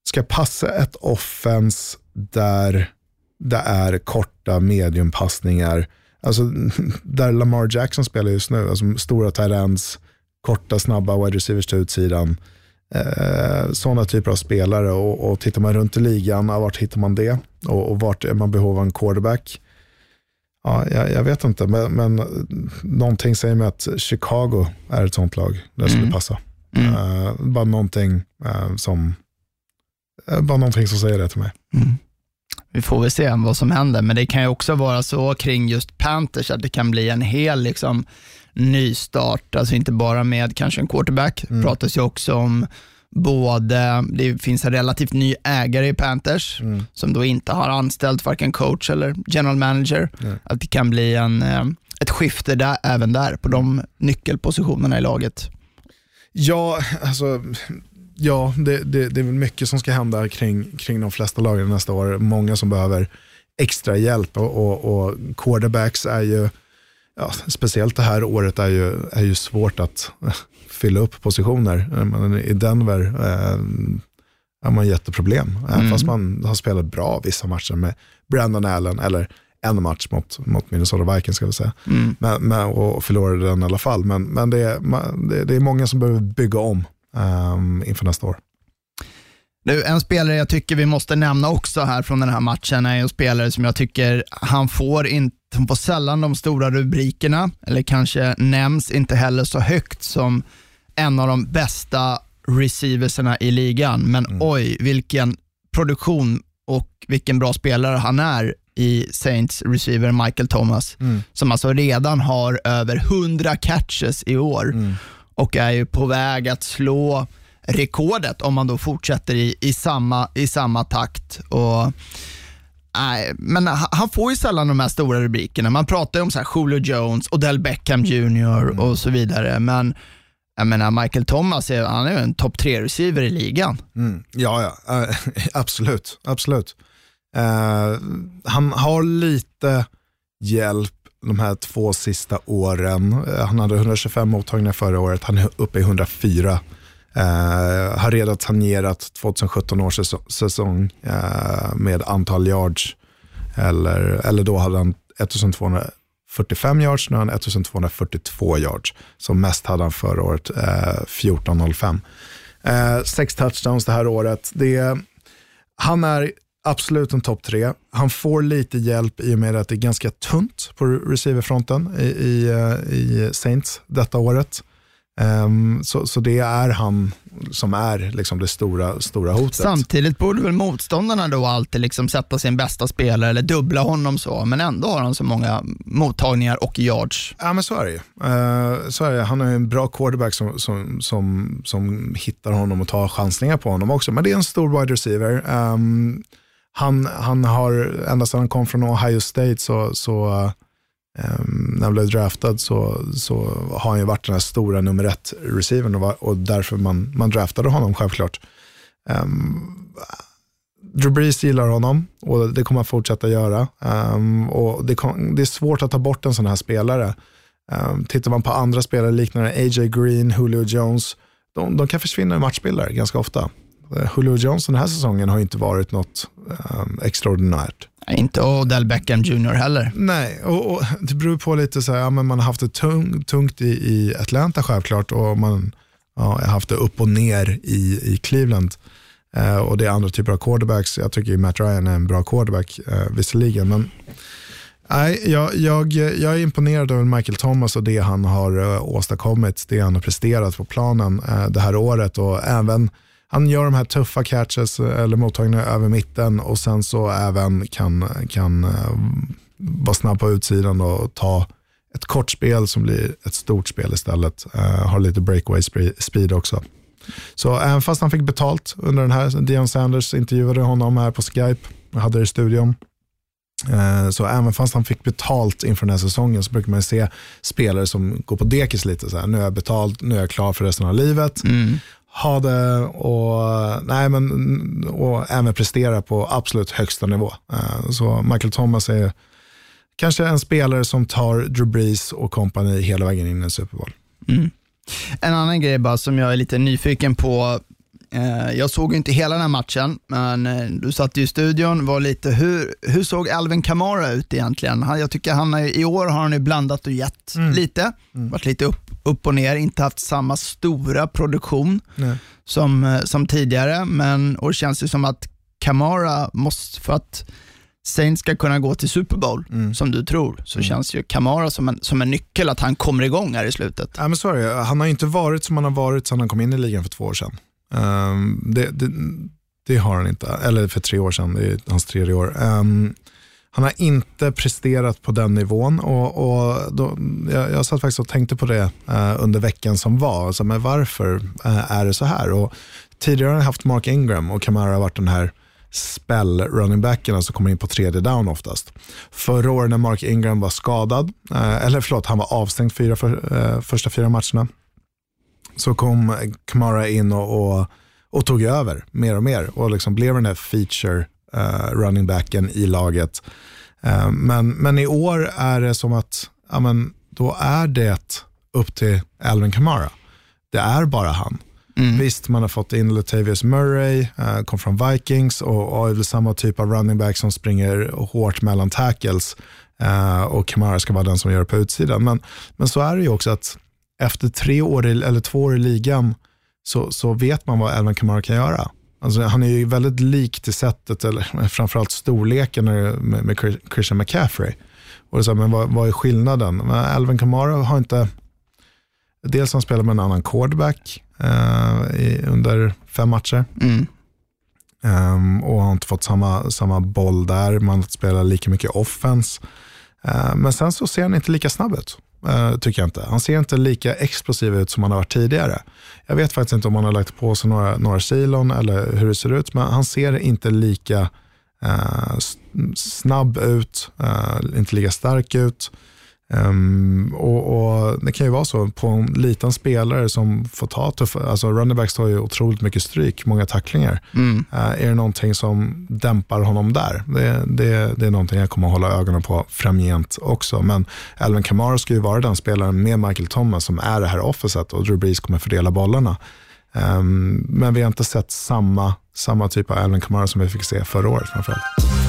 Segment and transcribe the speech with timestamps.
[0.04, 2.92] ska passa ett offens där
[3.40, 5.88] det är korta mediumpassningar.
[6.22, 6.44] Alltså,
[7.04, 10.00] där Lamar Jackson spelar just nu, alltså stora tight
[10.42, 12.38] korta snabba wide receivers till utsidan.
[12.96, 17.16] Eh, sådana typer av spelare och, och tittar man runt i ligan, vart hittar man
[17.16, 17.38] det?
[17.68, 19.62] Och, och vart är man behov av en quarterback?
[20.64, 22.22] Ja, jag, jag, vet inte, men, men
[22.82, 26.14] någonting säger mig att Chicago är ett sånt lag där det skulle mm.
[26.14, 26.38] passa.
[26.76, 26.94] Mm.
[26.94, 29.16] Uh, bara, någonting, uh, som,
[30.32, 31.52] uh, bara någonting som säger det till mig.
[31.74, 31.96] Mm.
[32.70, 35.68] Vi får väl se vad som händer, men det kan ju också vara så kring
[35.68, 38.06] just Panthers att det kan bli en hel liksom,
[38.54, 41.46] nystart, alltså inte bara med kanske en quarterback.
[41.50, 41.64] Mm.
[41.64, 42.68] pratas ju också om
[43.16, 46.84] både, det finns en relativt ny ägare i Panthers mm.
[46.94, 50.10] som då inte har anställt varken coach eller general manager.
[50.22, 50.40] Mm.
[50.44, 51.64] Att det kan bli en, eh,
[52.02, 55.50] ett skifte där, även där på de nyckelpositionerna i laget.
[56.32, 57.42] Ja, alltså
[58.16, 61.70] ja, det, det, det är väl mycket som ska hända kring, kring de flesta lagen
[61.70, 62.18] nästa år.
[62.18, 63.08] Många som behöver
[63.62, 66.50] extra hjälp och, och, och quarterbacks är ju,
[67.16, 70.12] ja, speciellt det här året är ju, är ju svårt att
[70.74, 71.88] fylla upp positioner.
[72.46, 73.60] I Denver eh,
[74.64, 75.58] har man jätteproblem.
[75.74, 75.90] Mm.
[75.90, 77.94] Fast man har spelat bra vissa matcher med
[78.32, 79.28] Brandon Allen eller
[79.66, 81.74] en match mot, mot Minnesota Vikings ska vi säga.
[81.88, 82.16] Mm.
[82.20, 84.06] Men, men, och förlorade den i alla fall.
[84.06, 84.80] Men, men det, är,
[85.30, 86.84] det, det är många som behöver bygga om
[87.16, 88.38] um, inför nästa år.
[89.66, 92.96] Nu, en spelare jag tycker vi måste nämna också här från den här matchen är
[92.96, 97.82] en spelare som jag tycker han får, inte, han får sällan de stora rubrikerna, eller
[97.82, 100.44] kanske nämns inte heller så högt som
[100.96, 104.02] en av de bästa receiversarna i ligan.
[104.02, 104.38] Men mm.
[104.42, 105.38] oj, vilken
[105.76, 111.24] produktion och vilken bra spelare han är i Saints receiver Michael Thomas, mm.
[111.34, 114.94] som alltså redan har över 100 catches i år mm.
[115.36, 117.28] och är ju på väg att slå
[117.62, 121.40] rekordet om man då fortsätter i, i, samma, i samma takt.
[121.50, 121.94] Och,
[122.98, 125.70] nej, men han får ju sällan de här stora rubrikerna.
[125.70, 128.80] Man pratar ju om så här Julio Jones, Odell Beckham Jr mm.
[128.80, 129.96] och så vidare, men
[130.56, 133.82] jag menar, Michael Thomas är, han är ju en topp tre receiver i ligan.
[133.96, 134.24] Mm.
[134.32, 135.02] Ja, ja.
[135.02, 135.16] Uh,
[135.54, 136.20] absolut.
[136.24, 136.76] absolut.
[137.38, 138.00] Uh,
[138.44, 139.86] han har lite
[140.44, 140.94] hjälp
[141.28, 143.14] de här två sista åren.
[143.14, 146.60] Uh, han hade 125 mottagningar förra året, han är uppe i 104
[147.18, 152.96] Uh, har redan tangerat 2017 års säsong uh, med antal yards.
[153.56, 155.84] Eller, eller då hade han 1200.
[156.34, 158.94] 45 yards, nu har han 1242 yards.
[159.18, 162.02] Som mest hade han förra året eh, 1405.
[162.64, 164.52] Eh, sex touchdowns det här året.
[164.54, 164.98] Det,
[165.76, 166.32] han är
[166.64, 167.74] absolut en topp tre.
[167.92, 172.04] Han får lite hjälp i och med att det är ganska tunt på receiverfronten i,
[172.04, 174.64] i, eh, i Saints detta året.
[175.22, 177.12] Um, så, så det är han
[177.52, 179.56] som är liksom det stora, stora hotet.
[179.56, 184.46] Samtidigt borde väl motståndarna då alltid liksom sätta sin bästa spelare eller dubbla honom så,
[184.46, 187.36] men ändå har han så många mottagningar och yards.
[187.40, 189.24] Ja, men så är det uh, så är det.
[189.24, 193.70] Han är en bra quarterback som, som, som, som hittar honom och tar chansningar på
[193.70, 195.44] honom också, men det är en stor wide receiver.
[195.50, 196.24] Um,
[196.72, 200.52] han, han har, ända sedan han kom från Ohio State så, så
[201.20, 203.36] Ehm, när han blev draftad så, så
[203.72, 207.30] har han ju varit den här stora nummer ett receivern och, och därför man, man
[207.30, 208.40] draftade honom självklart.
[209.10, 209.94] Um,
[210.94, 213.68] Drew Brees gillar honom och det kommer han fortsätta göra.
[214.14, 217.16] Um, och det, kom, det, är svårt att ta bort en sån här spelare.
[217.72, 221.18] Um, tittar man på andra spelare liknande AJ Green, Julio Jones,
[221.56, 223.50] de, de kan försvinna i matchbilder ganska ofta.
[223.96, 227.88] Uh, Julio Jones den här säsongen har inte varit något um, extraordinärt.
[228.12, 229.92] Inte Odell Beckham Jr heller.
[229.96, 232.74] Nej, och, och, det beror på lite så här, ja, men man har haft det
[232.74, 235.76] tung, tungt i, i Atlanta självklart och man
[236.16, 238.76] ja, har haft det upp och ner i, i Cleveland.
[239.36, 240.98] Eh, och det är andra typer av quarterbacks.
[240.98, 243.70] Jag tycker Matt Ryan är en bra quarterback eh, visserligen.
[243.70, 243.92] Men,
[244.90, 249.66] nej, jag, jag, jag är imponerad över Michael Thomas och det han har eh, åstadkommit,
[249.68, 252.90] det han har presterat på planen eh, det här året och även
[253.34, 257.68] han gör de här tuffa catches eh, eller mottagningarna över mitten och sen så även
[257.68, 258.98] kan, kan uh,
[259.58, 261.48] vara snabb på utsidan och ta
[261.96, 264.46] ett kort spel som blir ett stort spel istället.
[264.56, 265.62] Uh, har lite breakaway
[266.00, 266.64] speed också.
[267.36, 271.22] Så även fast han fick betalt under den här, Dion Sanders intervjuade honom här på
[271.22, 272.76] Skype, jag hade det i studion.
[273.70, 277.08] Uh, så även fast han fick betalt inför den här säsongen så brukar man se
[277.42, 279.10] spelare som går på dekis lite.
[279.10, 281.44] Så här, nu är jag betalt, nu är jag klar för resten av livet.
[281.44, 281.80] Mm
[282.22, 287.34] ha det och, nej, men, och även prestera på absolut högsta nivå.
[287.54, 289.12] Eh, så Michael Thomas är
[289.96, 293.78] kanske en spelare som tar Drew Brees och kompani hela vägen in i en Super
[293.78, 293.92] Bowl.
[294.28, 294.52] Mm.
[295.22, 297.60] En annan grej bara som jag är lite nyfiken på.
[298.14, 301.86] Eh, jag såg inte hela den här matchen, men eh, du satt i studion.
[301.86, 304.86] Var lite, hur, hur såg Alvin Kamara ut egentligen?
[305.00, 307.54] Jag tycker han är, i år har han ju blandat och gett mm.
[307.54, 307.92] lite.
[308.16, 308.30] Mm.
[308.30, 311.82] Varit lite upp upp och ner, inte haft samma stora produktion
[312.46, 315.28] som, eh, som tidigare, men och det känns ju som att
[315.60, 317.30] Kamara måste, för att
[317.86, 319.74] Saints ska kunna gå till Super Bowl, mm.
[319.74, 320.64] som du tror, så mm.
[320.64, 323.90] känns ju Kamara som en, som en nyckel att han kommer igång här i slutet.
[323.98, 324.64] Ja, men så är det.
[324.64, 326.90] Han har inte varit som han har varit sedan han kom in i ligan för
[326.90, 327.38] två år sedan.
[327.74, 328.92] Um, det, det,
[329.68, 332.36] det, har han inte, eller för tre år sedan, det är hans tredje år.
[332.44, 332.96] Um,
[333.56, 336.98] han har inte presterat på den nivån och, och då,
[337.32, 340.28] jag, jag satt faktiskt och tänkte på det uh, under veckan som var.
[340.28, 342.32] Alltså, men varför uh, är det så här?
[342.32, 342.54] Och
[343.00, 345.32] tidigare har han haft Mark Ingram och Kamara har varit den här
[345.72, 348.74] spell running backen som kommer in på tredje down oftast.
[349.12, 353.62] Förra året när Mark Ingram var skadad, uh, eller förlåt, han var avstängd fyra för,
[353.62, 354.48] första fyra matcherna,
[355.56, 357.68] så kom Kamara in och, och,
[358.10, 361.06] och tog över mer och mer och liksom blev den här feature
[361.38, 363.22] uh, running backen i laget.
[363.86, 368.76] Uh, men, men i år är det som att ja, men, då är det upp
[368.76, 369.90] till Alvin Kamara.
[370.52, 371.38] Det är bara han.
[371.78, 371.98] Mm.
[371.98, 376.06] Visst, man har fått in Latavius Murray, uh, kom från Vikings och, och är väl
[376.06, 379.36] samma typ av running back som springer hårt mellan tackles.
[379.84, 382.04] Uh, och Kamara ska vara den som gör det på utsidan.
[382.04, 382.22] Men,
[382.58, 383.58] men så är det ju också att
[384.06, 386.16] efter tre år, i, eller två år i ligan
[386.64, 388.72] så, så vet man vad Alvin Kamara kan göra.
[389.02, 394.54] Alltså, han är ju väldigt lik till sättet, eller framförallt storleken med, med Christian McCaffrey.
[395.10, 396.56] Och så, men vad, vad är skillnaden?
[396.56, 398.08] Men Alvin Kamara har inte,
[399.24, 403.46] dels han spelat med en annan quarterback eh, i, under fem matcher.
[403.62, 403.86] Mm.
[404.86, 409.42] Um, och har inte fått samma, samma boll där, man spelar lika mycket offense.
[410.08, 411.98] Uh, men sen så ser han inte lika snabb ut.
[412.28, 413.06] Eh, tycker jag inte.
[413.10, 415.62] Han ser inte lika explosiv ut som han har varit tidigare.
[416.08, 419.08] Jag vet faktiskt inte om han har lagt på sig några, några kilon eller hur
[419.08, 421.10] det ser ut, men han ser inte lika
[421.64, 422.18] eh,
[422.76, 425.72] snabb ut, eh, inte lika stark ut.
[426.38, 430.92] Um, och, och, Det kan ju vara så på en liten spelare som får ta
[430.92, 434.00] tuffa, alltså running backs tar ju otroligt mycket stryk, många tacklingar.
[434.14, 434.46] Mm.
[434.54, 437.04] Uh, är det någonting som dämpar honom där?
[437.08, 440.62] Det, det, det är någonting jag kommer att hålla ögonen på framgent också.
[440.62, 440.86] Men
[441.18, 444.74] Alvin Kamara ska ju vara den spelaren med Michael Thomas som är det här officet
[444.74, 446.18] och Drew Brees kommer fördela bollarna.
[446.74, 450.64] Um, men vi har inte sett samma, samma typ av Alvin Kamara som vi fick
[450.64, 452.03] se förra året framförallt.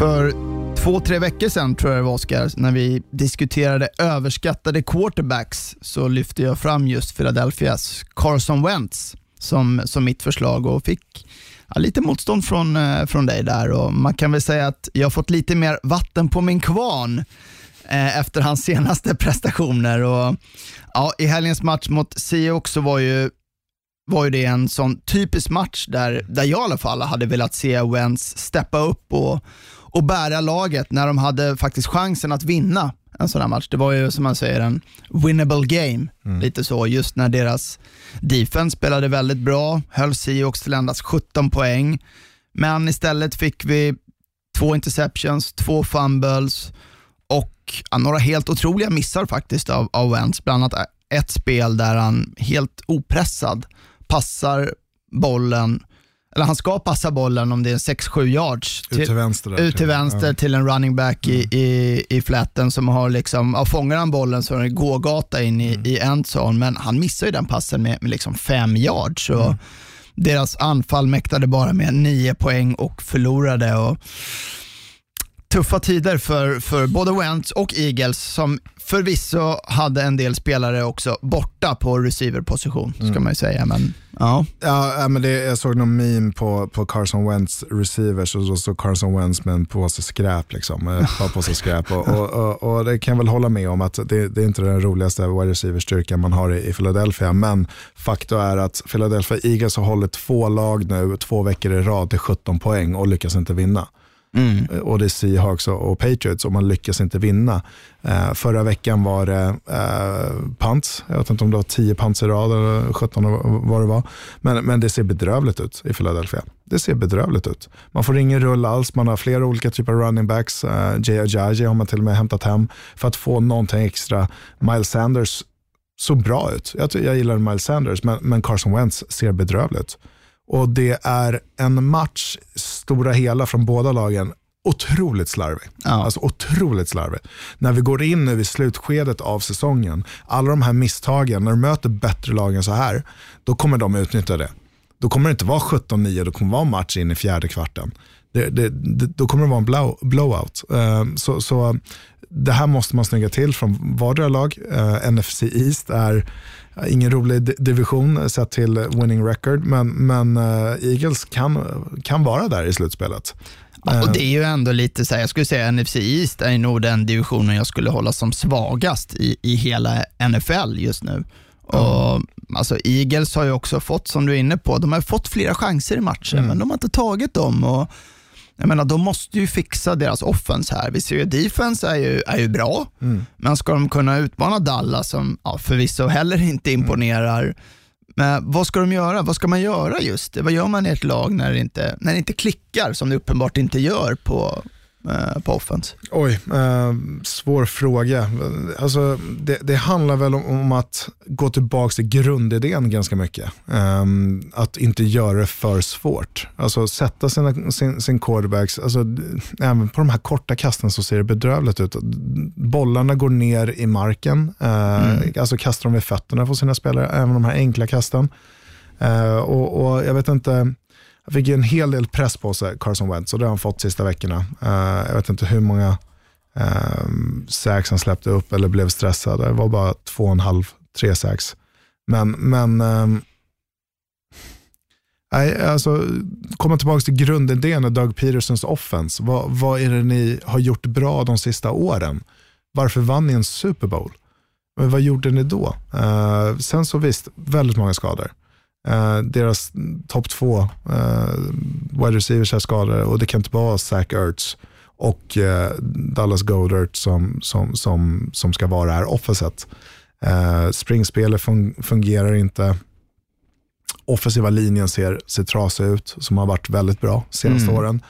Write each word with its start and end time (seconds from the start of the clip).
För 0.00 0.32
två, 0.76 1.00
tre 1.00 1.18
veckor 1.18 1.48
sedan 1.48 1.74
tror 1.74 1.92
jag 1.92 1.98
det 1.98 2.04
var 2.04 2.12
Oskar, 2.12 2.50
när 2.56 2.72
vi 2.72 3.02
diskuterade 3.10 3.88
överskattade 3.98 4.82
quarterbacks 4.82 5.76
så 5.80 6.08
lyfte 6.08 6.42
jag 6.42 6.58
fram 6.58 6.88
just 6.88 7.16
Philadelphias 7.16 8.04
Carson 8.16 8.62
Wentz 8.62 9.16
som, 9.38 9.82
som 9.84 10.04
mitt 10.04 10.22
förslag 10.22 10.66
och 10.66 10.84
fick 10.84 11.26
ja, 11.74 11.80
lite 11.80 12.00
motstånd 12.00 12.44
från, 12.44 12.76
eh, 12.76 13.06
från 13.06 13.26
dig 13.26 13.42
där. 13.42 13.70
Och 13.70 13.92
man 13.92 14.14
kan 14.14 14.32
väl 14.32 14.42
säga 14.42 14.66
att 14.66 14.88
jag 14.92 15.06
har 15.06 15.10
fått 15.10 15.30
lite 15.30 15.54
mer 15.54 15.78
vatten 15.82 16.28
på 16.28 16.40
min 16.40 16.60
kvarn 16.60 17.18
eh, 17.84 18.18
efter 18.18 18.40
hans 18.40 18.64
senaste 18.64 19.14
prestationer. 19.14 20.02
Och, 20.02 20.36
ja, 20.94 21.12
I 21.18 21.26
helgens 21.26 21.62
match 21.62 21.88
mot 21.88 22.18
Seahawks 22.18 22.72
så 22.72 22.80
var 22.80 22.98
ju 22.98 23.30
var 24.06 24.24
ju 24.24 24.30
det 24.30 24.44
en 24.44 24.68
sån 24.68 25.00
typisk 25.00 25.50
match 25.50 25.86
där, 25.86 26.26
där 26.28 26.44
jag 26.44 26.60
i 26.60 26.64
alla 26.64 26.78
fall 26.78 27.02
hade 27.02 27.26
velat 27.26 27.54
se 27.54 27.82
Wentz 27.82 28.38
steppa 28.38 28.78
upp 28.78 29.12
och, 29.12 29.44
och 29.90 30.04
bära 30.04 30.40
laget 30.40 30.92
när 30.92 31.06
de 31.06 31.18
hade 31.18 31.56
faktiskt 31.56 31.88
chansen 31.88 32.32
att 32.32 32.44
vinna 32.44 32.92
en 33.18 33.28
sån 33.28 33.40
här 33.40 33.48
match. 33.48 33.68
Det 33.68 33.76
var 33.76 33.92
ju 33.92 34.10
som 34.10 34.24
man 34.24 34.34
säger 34.36 34.60
en 34.60 34.80
winnable 35.10 35.66
game, 35.66 36.06
mm. 36.24 36.40
lite 36.40 36.64
så, 36.64 36.86
just 36.86 37.16
när 37.16 37.28
deras 37.28 37.78
defense 38.20 38.76
spelade 38.76 39.08
väldigt 39.08 39.38
bra, 39.38 39.82
höll 39.88 40.14
Seahawks 40.14 40.60
till 40.60 40.74
endast 40.74 41.02
17 41.02 41.50
poäng, 41.50 41.98
men 42.52 42.88
istället 42.88 43.34
fick 43.34 43.64
vi 43.64 43.94
två 44.58 44.74
interceptions, 44.74 45.52
två 45.52 45.84
fumbles 45.84 46.72
och 47.28 47.82
ja, 47.90 47.98
några 47.98 48.18
helt 48.18 48.48
otroliga 48.48 48.90
missar 48.90 49.26
faktiskt 49.26 49.70
av, 49.70 49.88
av 49.92 50.10
Wentz, 50.10 50.44
bland 50.44 50.64
annat 50.64 50.88
ett 51.14 51.30
spel 51.30 51.76
där 51.76 51.96
han 51.96 52.34
helt 52.36 52.80
opressad 52.86 53.66
passar 54.06 54.74
bollen 55.12 55.82
eller 56.36 56.46
han 56.46 56.56
ska 56.56 56.78
passa 56.78 57.10
bollen 57.10 57.52
om 57.52 57.62
det 57.62 57.70
är 57.70 57.76
6-7 57.76 58.26
yards. 58.26 58.82
Till, 58.82 59.00
ut 59.00 59.06
till 59.06 59.14
vänster, 59.14 59.50
där, 59.50 59.58
ut 59.58 59.76
till, 59.76 59.86
vänster 59.86 60.26
ja. 60.26 60.34
till 60.34 60.54
en 60.54 60.68
running 60.68 60.96
back 60.96 61.28
i, 61.28 61.34
mm. 61.34 61.48
i, 61.52 62.06
i 62.10 62.22
fläten 62.22 62.70
som 62.70 62.88
har 62.88 63.10
liksom, 63.10 63.54
ja, 63.56 63.64
fångar 63.64 63.96
han 63.96 64.10
bollen 64.10 64.42
så 64.42 64.54
är 64.54 64.62
det 64.62 64.68
gågata 64.68 65.42
in 65.42 65.60
i, 65.60 65.74
mm. 65.74 65.86
i 65.86 65.98
endzone, 65.98 66.58
men 66.58 66.76
han 66.76 67.00
missar 67.00 67.26
ju 67.26 67.32
den 67.32 67.46
passen 67.46 67.82
med, 67.82 67.98
med 68.00 68.10
liksom 68.10 68.34
5 68.34 68.76
yards. 68.76 69.26
Så 69.26 69.42
mm. 69.42 69.56
Deras 70.14 70.56
anfall 70.56 71.06
mäktade 71.06 71.46
bara 71.46 71.72
med 71.72 71.94
9 71.94 72.34
poäng 72.34 72.74
och 72.74 73.02
förlorade. 73.02 73.74
Och, 73.74 73.98
tuffa 75.52 75.80
tider 75.80 76.18
för, 76.18 76.60
för 76.60 76.86
både 76.86 77.12
Wentz 77.12 77.50
och 77.50 77.74
Eagles 77.74 78.18
som 78.18 78.58
förvisso 78.90 79.56
hade 79.64 80.02
en 80.02 80.16
del 80.16 80.34
spelare 80.34 80.84
också 80.84 81.18
borta 81.22 81.74
på 81.74 81.98
receiverposition, 81.98 82.92
ska 82.94 83.06
mm. 83.06 83.24
man 83.24 83.32
ju 83.32 83.34
säga. 83.34 83.66
Men, 83.66 83.94
ja. 84.18 84.46
Ja, 84.60 85.08
men 85.08 85.22
det, 85.22 85.28
jag 85.28 85.58
såg 85.58 85.76
någon 85.76 85.96
meme 85.96 86.32
på, 86.32 86.68
på 86.68 86.86
Carson 86.86 87.28
Wentz 87.28 87.64
receivers 87.70 88.34
och 88.34 88.46
så 88.46 88.56
stod 88.56 88.78
Carson 88.78 89.16
Wentz 89.16 89.44
med 89.44 89.54
en 89.54 89.66
påse 89.66 90.02
skräp. 90.02 90.52
Liksom, 90.52 90.88
ett 90.88 91.34
par 91.34 91.54
skräp. 91.54 91.92
Och, 91.92 92.08
och, 92.08 92.30
och, 92.30 92.62
och, 92.62 92.84
det 92.84 92.98
kan 92.98 93.12
jag 93.12 93.18
väl 93.18 93.28
hålla 93.28 93.48
med 93.48 93.70
om 93.70 93.80
att 93.80 93.94
det, 94.08 94.28
det 94.28 94.42
är 94.42 94.46
inte 94.46 94.62
den 94.62 94.80
roligaste 94.80 95.22
wide 95.26 95.50
receiver-styrkan 95.50 96.20
man 96.20 96.32
har 96.32 96.52
i, 96.52 96.68
i 96.68 96.72
Philadelphia. 96.72 97.32
Men 97.32 97.66
faktum 97.94 98.38
är 98.38 98.56
att 98.56 98.82
Philadelphia 98.92 99.38
Eagles 99.42 99.76
har 99.76 99.84
hållit 99.84 100.12
två 100.12 100.48
lag 100.48 100.86
nu 100.86 101.16
två 101.16 101.42
veckor 101.42 101.72
i 101.72 101.82
rad 101.82 102.10
till 102.10 102.18
17 102.18 102.58
poäng 102.58 102.94
och 102.94 103.06
lyckas 103.06 103.36
inte 103.36 103.54
vinna. 103.54 103.88
Mm. 104.36 104.68
Eh, 104.72 104.78
och 104.78 104.98
det 104.98 105.04
är 105.04 105.08
Seahawks 105.08 105.68
och, 105.68 105.98
Patriots 105.98 106.44
och 106.44 106.52
man 106.52 106.68
lyckas 106.68 107.00
inte 107.00 107.18
vinna. 107.18 107.62
Uh, 108.04 108.32
förra 108.34 108.62
veckan 108.62 109.04
var 109.04 109.26
det 109.26 109.56
uh, 109.70 110.54
punts. 110.58 111.04
Jag 111.06 111.18
vet 111.18 111.30
inte 111.30 111.44
om 111.44 111.50
det 111.50 111.56
var 111.56 111.62
10 111.62 111.94
punts 111.94 112.22
i 112.22 112.26
rad 112.26 112.52
eller 112.52 112.92
17 112.92 113.24
vad 113.68 113.80
det 113.80 113.86
var. 113.86 114.02
Men, 114.40 114.64
men 114.64 114.80
det 114.80 114.88
ser 114.88 115.02
bedrövligt 115.02 115.60
ut 115.60 115.82
i 115.84 115.92
Philadelphia. 115.92 116.42
Det 116.64 116.78
ser 116.78 116.94
bedrövligt 116.94 117.46
ut. 117.46 117.68
Man 117.90 118.04
får 118.04 118.18
ingen 118.18 118.40
rull 118.40 118.64
alls. 118.64 118.94
Man 118.94 119.08
har 119.08 119.16
flera 119.16 119.46
olika 119.46 119.70
typer 119.70 119.92
av 119.92 119.98
running 119.98 120.26
backs. 120.26 120.64
Uh, 120.64 120.70
Jay 121.02 121.18
Ajayi 121.18 121.64
har 121.64 121.74
man 121.74 121.86
till 121.86 121.98
och 121.98 122.04
med 122.04 122.16
hämtat 122.16 122.42
hem 122.42 122.68
för 122.96 123.08
att 123.08 123.16
få 123.16 123.40
någonting 123.40 123.84
extra. 123.84 124.28
Miles 124.58 124.90
Sanders 124.90 125.44
såg 126.00 126.22
bra 126.22 126.52
ut. 126.52 126.74
Jag, 126.78 126.94
jag 126.94 127.16
gillar 127.16 127.38
Miles 127.38 127.64
Sanders, 127.64 128.02
men, 128.02 128.18
men 128.20 128.42
Carson 128.42 128.72
Wentz 128.72 129.04
ser 129.08 129.32
bedrövligt 129.32 129.80
ut. 129.80 129.98
Och 130.52 130.68
det 130.68 130.98
är 131.02 131.40
en 131.58 131.84
match, 131.84 132.36
stora 132.54 133.12
hela 133.12 133.46
från 133.46 133.64
båda 133.64 133.92
lagen, 133.92 134.32
otroligt 134.64 135.28
slarvig. 135.28 135.68
Ja. 135.84 135.90
Alltså 135.90 136.20
otroligt 136.20 136.88
slarvig. 136.88 137.20
När 137.58 137.72
vi 137.72 137.80
går 137.80 138.02
in 138.02 138.24
nu 138.24 138.40
i 138.40 138.44
slutskedet 138.44 139.20
av 139.20 139.40
säsongen, 139.40 140.04
alla 140.26 140.50
de 140.50 140.62
här 140.62 140.72
misstagen, 140.72 141.44
när 141.44 141.50
du 141.50 141.56
möter 141.56 141.88
bättre 141.88 142.32
lag 142.32 142.54
än 142.54 142.62
så 142.62 142.72
här, 142.72 143.02
då 143.44 143.54
kommer 143.54 143.78
de 143.78 143.94
utnyttja 143.94 144.36
det. 144.36 144.50
Då 144.98 145.08
kommer 145.08 145.28
det 145.28 145.30
inte 145.30 145.44
vara 145.44 145.58
17-9, 145.58 146.24
då 146.24 146.32
kommer 146.32 146.50
det 146.50 146.56
vara 146.56 146.64
match 146.64 146.96
in 146.96 147.10
i 147.10 147.14
fjärde 147.14 147.48
kvarten. 147.48 147.92
Det, 148.32 148.50
det, 148.50 148.68
det, 148.68 149.06
då 149.06 149.26
kommer 149.26 149.44
det 149.44 149.50
vara 149.50 149.58
en 149.58 149.64
blow, 149.64 149.98
blowout. 150.00 150.64
Uh, 150.72 151.14
så, 151.16 151.40
så 151.40 151.78
det 152.28 152.52
här 152.52 152.66
måste 152.66 152.96
man 152.96 153.04
snygga 153.04 153.28
till 153.28 153.54
från 153.54 153.96
vardera 153.96 154.28
lag. 154.28 154.58
Uh, 154.72 155.10
NFC 155.10 155.42
East 155.42 155.90
är 155.90 156.26
ingen 156.88 157.10
rolig 157.10 157.64
division 157.64 158.30
sett 158.30 158.50
till 158.50 158.78
winning 158.78 159.26
record, 159.26 159.64
men, 159.64 159.88
men 159.88 160.36
uh, 160.36 160.84
Eagles 160.84 161.24
kan, 161.24 161.84
kan 162.04 162.24
vara 162.24 162.48
där 162.48 162.64
i 162.64 162.72
slutspelet. 162.72 163.34
Ja, 163.84 164.02
och 164.02 164.12
det 164.12 164.22
är 164.22 164.30
ju 164.30 164.42
ändå 164.42 164.72
lite 164.72 165.06
så 165.06 165.14
här, 165.14 165.20
jag 165.20 165.30
skulle 165.30 165.46
säga 165.46 165.70
NFC 165.70 165.96
East 165.96 166.42
är 166.42 166.58
nog 166.58 166.82
den 166.82 167.06
divisionen 167.06 167.56
jag 167.56 167.66
skulle 167.66 167.90
hålla 167.90 168.12
som 168.12 168.32
svagast 168.32 169.14
i, 169.14 169.36
i 169.42 169.54
hela 169.54 170.04
NFL 170.28 170.78
just 170.78 171.02
nu. 171.02 171.24
Och, 171.62 172.22
alltså, 172.54 172.78
Eagles 172.84 173.34
har 173.34 173.44
ju 173.44 173.52
också 173.52 173.80
fått, 173.80 174.08
som 174.08 174.26
du 174.26 174.32
är 174.32 174.36
inne 174.36 174.56
på, 174.56 174.78
de 174.78 174.92
har 174.92 175.00
fått 175.00 175.28
flera 175.28 175.54
chanser 175.54 175.96
i 175.96 176.00
matchen, 176.00 176.38
mm. 176.38 176.48
men 176.48 176.58
de 176.58 176.70
har 176.70 176.74
inte 176.74 176.88
tagit 176.88 177.34
dem. 177.34 177.64
Och, 177.64 177.90
jag 178.60 178.68
menar, 178.68 178.84
de 178.84 179.00
måste 179.00 179.38
ju 179.38 179.46
fixa 179.46 179.94
deras 179.94 180.22
offense 180.22 180.74
här. 180.74 180.90
Vi 180.90 181.00
ser 181.00 181.16
ju 181.16 181.24
defense 181.24 181.88
är 181.88 181.96
ju, 181.96 182.22
är 182.26 182.38
ju 182.38 182.48
bra, 182.48 182.86
mm. 183.02 183.26
men 183.36 183.56
ska 183.56 183.72
de 183.72 183.88
kunna 183.88 184.18
utmana 184.18 184.58
Dallas, 184.58 185.08
som 185.08 185.38
ja, 185.44 185.58
förvisso 185.58 186.06
heller 186.06 186.42
inte 186.42 186.70
mm. 186.70 186.80
imponerar, 186.80 187.42
mm. 187.42 187.54
men 188.16 188.50
vad 188.50 188.66
ska 188.66 188.80
de 188.80 188.92
göra? 188.92 189.22
Vad 189.22 189.36
ska 189.36 189.48
man 189.48 189.60
göra 189.60 190.00
just? 190.00 190.36
Vad 190.36 190.52
gör 190.52 190.66
man 190.66 190.86
i 190.86 190.88
ett 190.88 191.04
lag 191.04 191.32
när 191.32 191.52
det 191.52 191.58
inte, 191.58 191.96
när 192.00 192.12
det 192.12 192.18
inte 192.18 192.32
klickar, 192.32 192.92
som 192.92 193.08
det 193.10 193.16
uppenbart 193.16 193.56
inte 193.56 193.80
gör 193.80 194.14
på 194.14 194.62
på 195.44 195.52
offense? 195.52 195.94
Oj, 196.10 196.32
eh, 196.32 196.94
svår 197.22 197.64
fråga. 197.64 198.30
Alltså, 198.78 199.18
det, 199.40 199.58
det 199.62 199.74
handlar 199.74 200.16
väl 200.16 200.34
om, 200.34 200.44
om, 200.44 200.72
att 200.72 201.08
gå 201.26 201.50
tillbaka 201.50 201.92
till 201.92 202.08
grundidén 202.08 202.90
ganska 202.90 203.16
mycket. 203.16 203.50
Eh, 203.72 204.04
att 204.52 204.76
inte 204.76 205.04
göra 205.04 205.38
det 205.38 205.46
för 205.46 205.80
svårt. 205.80 206.48
Alltså 206.56 206.86
sätta 206.86 207.28
sina, 207.28 207.70
sin, 207.70 208.00
sin 208.00 208.18
quarterbacks, 208.18 208.78
alltså, 208.78 208.98
även 209.60 209.88
på 209.88 210.00
de 210.00 210.08
här 210.08 210.18
korta 210.18 210.56
kasten 210.56 210.90
så 210.90 211.02
ser 211.02 211.16
det 211.16 211.24
bedrövligt 211.24 211.80
ut. 211.80 211.96
Bollarna 212.54 213.14
går 213.14 213.30
ner 213.30 213.74
i 213.80 213.86
marken, 213.86 214.54
eh, 214.58 215.12
mm. 215.12 215.32
alltså 215.40 215.56
kastar 215.56 215.90
de 215.90 215.92
vid 215.92 216.04
fötterna 216.04 216.46
på 216.46 216.54
sina 216.54 216.74
spelare, 216.74 217.06
även 217.06 217.34
de 217.34 217.44
här 217.44 217.54
enkla 217.54 217.86
kasten. 217.86 218.28
Eh, 218.98 219.36
och, 219.36 219.92
och 219.92 220.04
jag 220.04 220.14
vet 220.14 220.28
inte, 220.28 220.74
fick 221.32 221.48
ju 221.48 221.54
en 221.54 221.62
hel 221.62 221.90
del 221.90 222.06
press 222.06 222.36
på 222.36 222.54
sig, 222.54 222.76
Carson 222.80 223.10
Wentz, 223.10 223.32
och 223.32 223.38
det 223.38 223.44
har 223.44 223.50
han 223.50 223.58
fått 223.58 223.80
sista 223.80 224.04
veckorna. 224.04 224.36
Uh, 224.62 225.08
jag 225.08 225.14
vet 225.14 225.28
inte 225.28 225.46
hur 225.46 225.60
många 225.60 225.98
ehm, 226.54 227.40
uh, 227.42 227.46
sacks 227.48 227.90
han 227.90 227.98
släppte 227.98 228.30
upp 228.30 228.52
eller 228.52 228.68
blev 228.68 228.88
stressad. 228.88 229.40
Det 229.40 229.52
var 229.52 229.68
bara 229.68 229.94
två 229.94 230.24
och 230.24 230.32
en 230.32 230.40
halv, 230.40 230.68
tre 230.98 231.14
sacks. 231.14 231.56
Men, 232.06 232.30
men 232.30 232.80
ehm, 232.80 233.22
Nej, 235.32 235.62
alltså, 235.62 236.04
komma 236.56 236.76
tillbaka 236.76 237.00
till 237.00 237.14
grundidén 237.14 237.84
och 237.84 237.92
Doug 237.92 238.16
Petersons 238.16 238.64
offense. 238.64 239.22
Vad, 239.22 239.50
vad 239.50 239.80
är 239.80 239.90
det 239.90 240.02
ni 240.02 240.40
har 240.44 240.58
gjort 240.58 240.86
bra 240.86 241.24
de 241.24 241.38
sista 241.38 241.70
åren? 241.70 242.24
Varför 242.72 243.00
vann 243.00 243.26
ni 243.26 243.32
en 243.32 243.44
Super 243.44 243.86
Bowl? 243.86 244.12
Men 244.76 244.90
vad 244.90 245.00
gjorde 245.00 245.30
ni 245.30 245.42
då? 245.42 245.76
Uh, 245.94 246.58
sen 246.58 246.86
så 246.86 246.98
visst, 246.98 247.28
väldigt 247.34 247.76
många 247.76 247.94
skador. 247.94 248.32
Uh, 248.88 249.18
deras 249.18 249.72
topp 250.08 250.28
två 250.28 250.58
uh, 250.90 251.34
wide 251.90 252.16
receivers 252.16 252.54
är 252.54 252.58
skadade 252.58 253.04
och 253.04 253.18
det 253.18 253.26
kan 253.26 253.40
inte 253.40 253.56
vara 253.56 253.78
Zach 253.78 254.12
Ertz 254.12 254.56
och 254.96 255.36
uh, 255.36 255.68
Dallas 256.14 256.42
Goddard 256.42 256.96
som, 256.96 257.38
som, 257.42 257.74
som, 257.74 258.30
som 258.32 258.52
ska 258.52 258.66
vara 258.66 258.86
det 258.86 258.96
här 258.96 259.10
offenset. 259.10 259.66
Uh, 260.26 260.70
springspelet 260.70 261.40
fun 261.40 261.74
fungerar 261.82 262.34
inte. 262.34 262.76
Offensiva 264.04 264.50
linjen 264.50 264.88
ser, 264.88 265.20
ser 265.26 265.44
trasig 265.44 265.84
ut, 265.84 266.16
som 266.18 266.38
har 266.38 266.46
varit 266.46 266.70
väldigt 266.70 267.00
bra 267.00 267.24
senaste 267.30 267.70
mm. 267.70 267.76
åren. 267.76 268.02